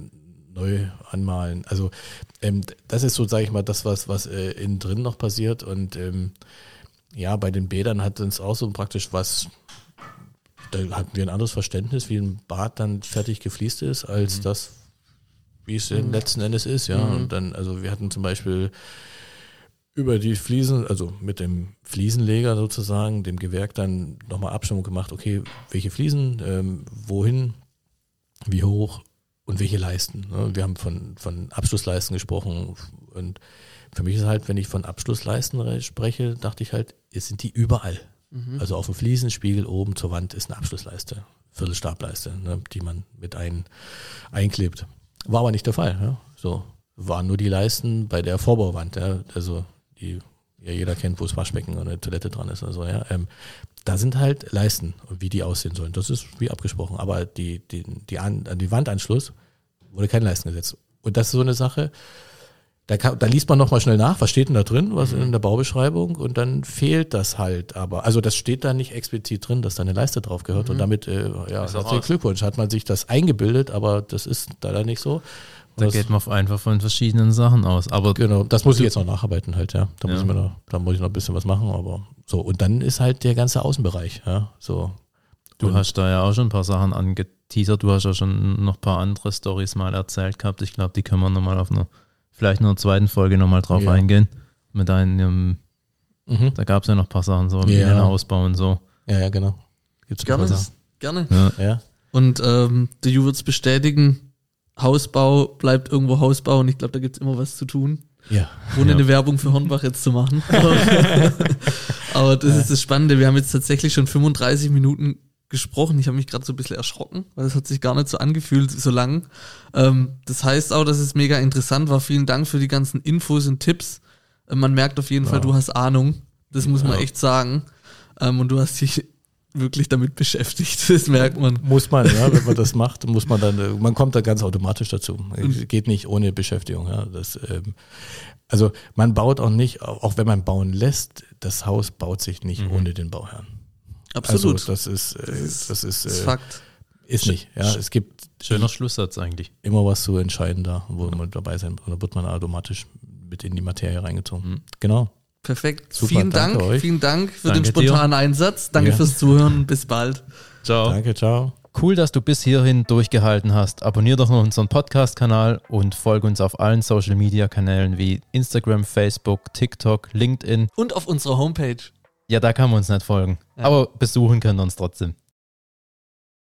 neu 0.55 0.87
anmalen. 1.11 1.65
Also 1.67 1.91
ähm, 2.41 2.63
das 2.89 3.03
ist 3.03 3.15
so, 3.15 3.27
sage 3.27 3.45
ich 3.45 3.51
mal, 3.51 3.63
das, 3.63 3.85
was, 3.85 4.09
was 4.09 4.27
äh, 4.27 4.53
innen 4.53 4.79
drin 4.79 5.03
noch 5.03 5.19
passiert. 5.19 5.63
Und 5.63 5.97
ähm, 5.97 6.33
ja, 7.15 7.37
bei 7.37 7.51
den 7.51 7.69
Bädern 7.69 8.03
hat 8.03 8.21
uns 8.21 8.41
auch 8.41 8.57
so 8.57 8.71
praktisch 8.71 9.13
was, 9.13 9.49
da 10.71 10.79
hatten 10.97 11.15
wir 11.15 11.25
ein 11.25 11.29
anderes 11.29 11.53
Verständnis, 11.53 12.09
wie 12.09 12.17
ein 12.17 12.41
Bad 12.49 12.81
dann 12.81 13.03
fertig 13.03 13.41
gefliest 13.41 13.83
ist, 13.83 14.05
als 14.05 14.39
mhm. 14.39 14.43
das, 14.43 14.71
wie 15.67 15.77
es 15.77 15.91
mhm. 15.91 16.11
letzten 16.11 16.41
Endes 16.41 16.67
ist, 16.67 16.87
ja. 16.87 17.05
Mhm. 17.05 17.17
Und 17.17 17.33
dann, 17.33 17.55
also 17.55 17.83
wir 17.83 17.91
hatten 17.91 18.11
zum 18.11 18.23
Beispiel 18.23 18.71
über 19.95 20.19
die 20.19 20.37
Fliesen, 20.37 20.87
also 20.87 21.13
mit 21.21 21.41
dem 21.41 21.75
Fliesenleger 21.83 22.57
sozusagen, 22.57 23.23
dem 23.23 23.39
Gewerk 23.39 23.75
dann 23.75 24.19
nochmal 24.29 24.53
Abstimmung 24.53 24.83
gemacht, 24.83 25.13
okay, 25.13 25.43
welche 25.71 25.91
Fliesen, 25.91 26.41
ähm, 26.45 26.85
wohin, 26.91 27.55
wie 28.47 28.65
hoch 28.65 29.03
und 29.45 29.61
welche 29.61 29.77
Leisten. 29.77 30.27
Ne? 30.31 30.51
Wir 30.55 30.63
haben 30.63 30.77
von, 30.77 31.15
von 31.19 31.53
Abschlussleisten 31.53 32.15
gesprochen 32.15 32.75
und 33.13 33.41
für 33.95 34.03
mich 34.03 34.17
ist 34.17 34.25
halt, 34.25 34.49
wenn 34.49 34.57
ich 34.57 34.69
von 34.69 34.85
Abschlussleisten 34.85 35.81
spreche, 35.83 36.35
dachte 36.35 36.63
ich 36.63 36.73
halt, 36.73 36.95
es 37.13 37.29
sind 37.29 37.43
die 37.43 37.51
überall. 37.51 38.01
Mhm. 38.31 38.59
Also 38.59 38.77
auf 38.77 38.87
dem 38.87 38.95
Fliesenspiegel 38.95 39.67
oben 39.67 39.97
zur 39.97 40.11
Wand 40.11 40.33
ist 40.33 40.51
eine 40.51 40.57
Abschlussleiste, 40.57 41.25
Viertelstableiste, 41.51 42.31
ne, 42.39 42.61
die 42.73 42.81
man 42.81 43.05
mit 43.19 43.37
ein, 43.37 43.67
einklebt. 44.31 44.87
War 45.27 45.41
aber 45.41 45.53
nicht 45.53 45.67
der 45.67 45.75
Fall. 45.75 45.99
Ja? 46.01 46.21
So 46.35 46.65
waren 46.97 47.27
nur 47.27 47.37
die 47.37 47.49
Leisten 47.49 48.09
bei 48.09 48.23
der 48.23 48.39
Vorbauwand. 48.39 48.97
Ja? 48.97 49.21
Also 49.35 49.67
die 50.03 50.19
ja 50.61 50.73
jeder 50.73 50.95
kennt, 50.95 51.21
wo 51.21 51.25
das 51.25 51.37
Waschbecken 51.37 51.75
oder 51.75 51.91
eine 51.91 52.01
Toilette 52.01 52.31
dran 52.31 52.49
ist 52.49 52.63
oder 52.63 52.73
so, 52.73 52.85
ja. 52.85 53.05
Ähm, 53.11 53.27
da 53.85 53.99
sind 53.99 54.19
halt 54.19 54.53
Leisten 54.53 54.95
wie 55.09 55.29
die 55.29 55.43
aussehen 55.43 55.75
sollen. 55.75 55.93
Das 55.93 56.11
ist 56.11 56.41
wie 56.41 56.51
abgesprochen. 56.51 56.97
Aber 56.99 57.25
die, 57.25 57.59
die, 57.59 57.83
die, 57.83 58.19
an, 58.19 58.45
die 58.57 58.71
Wandanschluss 58.71 59.33
wurde 59.91 60.09
keine 60.09 60.27
Leisten 60.27 60.49
gesetzt. 60.49 60.77
Und 61.03 61.17
das 61.17 61.29
ist 61.29 61.33
so 61.33 61.41
eine 61.41 61.55
Sache, 61.55 61.91
da, 62.87 62.97
kann, 62.97 63.19
da 63.19 63.27
liest 63.27 63.49
man 63.49 63.59
nochmal 63.59 63.81
schnell 63.81 63.97
nach, 63.97 64.21
was 64.21 64.31
steht 64.31 64.49
denn 64.49 64.55
da 64.55 64.65
drin, 64.65 64.91
was 64.95 65.13
in 65.13 65.31
der 65.31 65.39
Baubeschreibung 65.39 66.17
und 66.17 66.37
dann 66.37 66.65
fehlt 66.65 67.15
das 67.15 67.39
halt 67.39 67.77
aber. 67.77 68.05
Also 68.05 68.21
das 68.21 68.35
steht 68.35 68.65
da 68.65 68.75
nicht 68.75 68.93
explizit 68.93 69.47
drin, 69.47 69.63
dass 69.63 69.77
da 69.77 69.83
eine 69.83 69.93
Leiste 69.93 70.21
drauf 70.21 70.43
gehört 70.43 70.69
und 70.69 70.79
damit, 70.79 71.07
äh, 71.07 71.29
ja, 71.49 71.63
herzlichen. 71.63 72.01
Glückwunsch, 72.01 72.43
hat 72.43 72.59
man 72.59 72.71
sich 72.71 72.85
das 72.85 73.09
eingebildet, 73.09 73.71
aber 73.71 74.03
das 74.03 74.27
ist 74.27 74.51
leider 74.63 74.85
nicht 74.85 75.01
so. 75.01 75.23
Da 75.77 75.87
Das- 75.87 75.95
geht 75.95 76.11
man 76.11 76.21
einfach 76.29 76.61
von 76.61 76.81
verschiedenen 76.81 77.33
Sachen 77.33 77.65
aus. 77.65 77.91
Aber 77.91 78.13
Genau, 78.15 78.45
das 78.45 78.65
muss 78.65 78.77
ich 78.79 78.85
jetzt 78.85 78.97
noch 78.97 79.07
nacharbeiten 79.07 79.57
halt, 79.57 79.73
ja. 79.73 79.89
Da 80.01 80.09
muss 80.09 80.17
Ja. 80.17 80.21
ich 80.23 80.27
mir 80.27 80.35
noch, 80.35 80.57
da 80.69 80.79
muss 80.79 80.95
ich 80.95 81.01
noch 81.01 81.09
ein 81.09 81.13
bisschen 81.13 81.35
was 81.35 81.45
machen, 81.45 81.69
aber 81.71 82.07
so. 82.27 82.41
Und 82.41 82.61
dann 82.61 82.81
ist 82.83 83.01
halt 83.01 83.25
der 83.25 83.35
ganze 83.35 83.65
Außenbereich, 83.65 84.23
ja, 84.27 84.53
so. 84.59 84.93
du 85.59 85.69
Und- 85.69 85.75
hast 85.75 85.95
da 85.95 86.11
ja 86.11 86.23
auch 86.23 86.33
schon 86.35 86.47
ein 86.47 86.51
paar 86.51 86.65
Sachen 86.65 86.93
angeteasert. 86.93 87.83
Du 87.83 87.91
hast 87.93 88.05
ja 88.05 88.13
schon 88.15 88.65
noch 88.65 88.75
ein 88.75 88.81
paar 88.81 88.99
andere 88.99 89.31
Stories 89.33 89.75
mal 89.77 89.95
erzählt 89.95 90.39
gehabt. 90.39 90.61
Ich 90.63 90.73
glaube, 90.73 90.93
die 90.95 91.03
können 91.03 91.21
wir 91.23 91.31
nochmal 91.31 91.59
auf 91.59 91.71
einer, 91.71 91.87
vielleicht 92.31 92.61
in 92.61 92.67
einer 92.67 92.77
zweiten 92.77 93.07
Folge 93.09 93.39
nochmal 93.39 93.63
drauf 93.63 93.83
Ja. 93.83 93.93
eingehen. 93.93 94.29
Mit 94.73 94.91
einem, 94.91 95.59
Mhm. 96.27 96.53
da 96.55 96.65
gab 96.65 96.83
es 96.83 96.89
ja 96.89 96.95
noch 96.97 97.05
ein 97.05 97.09
paar 97.09 97.23
Sachen, 97.23 97.49
so 97.49 97.61
Ja. 97.63 98.03
Ausbau 98.03 98.45
und 98.45 98.55
so. 98.57 98.81
Ja, 99.07 99.21
ja, 99.21 99.29
genau. 99.29 99.55
Gibt's 100.09 100.25
Gerne, 100.25 100.49
gerne. 100.99 101.27
Ja. 101.31 101.53
Ja. 101.65 101.81
Und 102.11 102.43
ähm, 102.45 102.89
wird 103.03 103.35
es 103.37 103.43
bestätigen, 103.43 104.32
Hausbau 104.81 105.47
bleibt 105.47 105.91
irgendwo 105.93 106.19
Hausbau 106.21 106.61
und 106.61 106.69
ich 106.69 106.79
glaube, 106.79 106.93
da 106.93 106.99
gibt 106.99 107.17
es 107.17 107.21
immer 107.21 107.37
was 107.37 107.57
zu 107.57 107.65
tun. 107.67 108.05
Ja. 108.31 108.49
Ohne 108.79 108.91
Ja. 108.91 108.97
eine 108.97 109.09
Werbung 109.09 109.39
für 109.39 109.53
Hornbach 109.53 109.83
jetzt 109.83 110.03
zu 110.03 110.13
machen. 110.13 110.43
Aber 112.15 112.37
das 112.37 112.57
ist 112.57 112.71
das 112.71 112.81
Spannende. 112.81 113.19
Wir 113.19 113.27
haben 113.27 113.37
jetzt 113.37 113.53
tatsächlich 113.53 113.93
schon 113.93 114.07
35 114.07 114.71
Minuten 114.71 115.19
gesprochen. 115.49 115.99
Ich 115.99 116.07
habe 116.07 116.17
mich 116.17 116.27
gerade 116.27 116.45
so 116.45 116.53
ein 116.53 116.57
bisschen 116.57 116.77
erschrocken, 116.77 117.27
weil 117.35 117.47
es 117.47 117.55
hat 117.55 117.67
sich 117.67 117.81
gar 117.81 117.95
nicht 117.95 118.09
so 118.09 118.19
angefühlt, 118.19 118.71
so 118.71 118.91
lang. 118.91 119.27
Ähm, 119.75 120.19
das 120.25 120.45
heißt 120.45 120.73
auch, 120.73 120.85
dass 120.85 120.99
es 120.99 121.15
mega 121.15 121.39
interessant 121.39 121.89
war. 121.91 122.01
Vielen 122.01 122.27
Dank 122.27 122.47
für 122.47 122.59
die 122.59 122.69
ganzen 122.69 123.01
Infos 123.03 123.47
und 123.47 123.61
Tipps. 123.61 124.01
Äh, 124.49 124.55
man 124.55 124.73
merkt 124.73 124.99
auf 124.99 125.11
jeden 125.11 125.27
Fall, 125.27 125.41
du 125.41 125.53
hast 125.55 125.71
Ahnung. 125.71 126.23
Das 126.51 126.67
muss 126.67 126.85
man 126.85 126.99
echt 126.99 127.17
sagen. 127.19 127.63
Ähm, 128.21 128.41
und 128.41 128.49
du 128.49 128.61
hast 128.61 128.81
dich 128.81 129.05
wirklich 129.55 129.89
damit 129.89 130.15
beschäftigt. 130.15 130.81
Das 130.89 131.09
merkt 131.09 131.39
man. 131.39 131.59
Muss 131.63 131.91
man, 131.91 132.07
ja, 132.07 132.33
wenn 132.33 132.45
man 132.45 132.55
das 132.55 132.75
macht, 132.75 133.07
muss 133.07 133.27
man 133.27 133.41
dann, 133.41 133.59
äh, 133.59 133.69
man 133.69 133.95
kommt 133.95 134.15
da 134.15 134.21
ganz 134.21 134.43
automatisch 134.43 134.89
dazu. 134.89 135.17
Geht 135.69 135.87
nicht 135.87 136.07
ohne 136.07 136.33
Beschäftigung, 136.33 136.87
ja. 136.89 137.07
Das, 137.07 137.39
ähm, 137.49 137.75
also 138.49 138.73
man 138.95 139.15
baut 139.15 139.41
auch 139.41 139.51
nicht, 139.51 139.83
auch 139.83 140.17
wenn 140.17 140.27
man 140.27 140.45
bauen 140.45 140.73
lässt, 140.73 141.25
das 141.41 141.67
Haus 141.67 141.91
baut 141.91 142.21
sich 142.21 142.43
nicht 142.43 142.69
ohne 142.71 142.95
den 142.95 143.11
Bauherrn. 143.11 143.47
Absolut. 144.15 144.55
Also 144.55 144.73
das 144.73 144.87
ist, 144.87 145.15
äh, 145.15 145.27
das 145.27 145.41
ist, 145.41 145.71
das 145.71 145.85
ist 145.85 146.07
äh, 146.07 146.25
Fakt. 146.25 146.63
ist 147.07 147.27
nicht. 147.27 147.49
Ja, 147.55 147.75
es 147.75 147.91
gibt 147.91 148.29
Schöner 148.43 148.69
Schlusssatz 148.69 149.19
eigentlich. 149.19 149.53
immer 149.63 149.85
was 149.85 150.03
zu 150.03 150.17
entscheiden 150.17 150.65
da, 150.65 150.85
wo 150.89 151.09
man 151.11 151.31
dabei 151.31 151.57
sein, 151.59 151.73
und 151.73 151.89
da 151.89 152.01
wird 152.01 152.15
man 152.15 152.27
automatisch 152.27 152.87
mit 153.31 153.45
in 153.45 153.55
die 153.55 153.63
Materie 153.63 154.03
reingezogen. 154.03 154.63
Genau. 154.81 155.11
Perfekt. 155.43 155.93
Super, 155.93 156.09
vielen 156.09 156.31
Dank. 156.31 156.63
euch. 156.63 156.81
Vielen 156.81 157.01
Dank 157.01 157.31
für 157.33 157.49
Danke 157.49 157.63
den 157.63 157.69
spontanen 157.71 158.15
Einsatz. 158.15 158.71
Danke 158.71 158.91
Ja. 158.91 158.97
fürs 158.97 159.19
Zuhören. 159.19 159.67
Bis 159.67 159.87
bald. 159.87 160.23
Ciao. 160.63 160.91
Danke, 160.91 161.15
ciao. 161.15 161.53
Cool, 161.81 161.95
dass 161.95 162.13
du 162.13 162.21
bis 162.21 162.43
hierhin 162.43 162.85
durchgehalten 162.85 163.55
hast. 163.55 163.83
Abonnier 163.83 164.17
doch 164.17 164.29
noch 164.29 164.43
unseren 164.43 164.69
Podcast-Kanal 164.69 165.61
und 165.69 165.95
folge 165.95 166.27
uns 166.27 166.41
auf 166.41 166.61
allen 166.61 166.83
Social-Media-Kanälen 166.83 167.97
wie 167.99 168.21
Instagram, 168.31 168.85
Facebook, 168.85 169.53
TikTok, 169.55 170.11
LinkedIn. 170.13 170.69
Und 170.77 170.95
auf 170.95 171.07
unserer 171.07 171.39
Homepage. 171.39 171.79
Ja, 172.29 172.41
da 172.41 172.53
kann 172.53 172.71
man 172.71 172.79
uns 172.79 172.89
nicht 172.89 173.03
folgen. 173.03 173.39
Ja. 173.57 173.65
Aber 173.65 173.87
besuchen 173.99 174.39
können 174.41 174.59
wir 174.59 174.63
uns 174.63 174.77
trotzdem. 174.77 175.15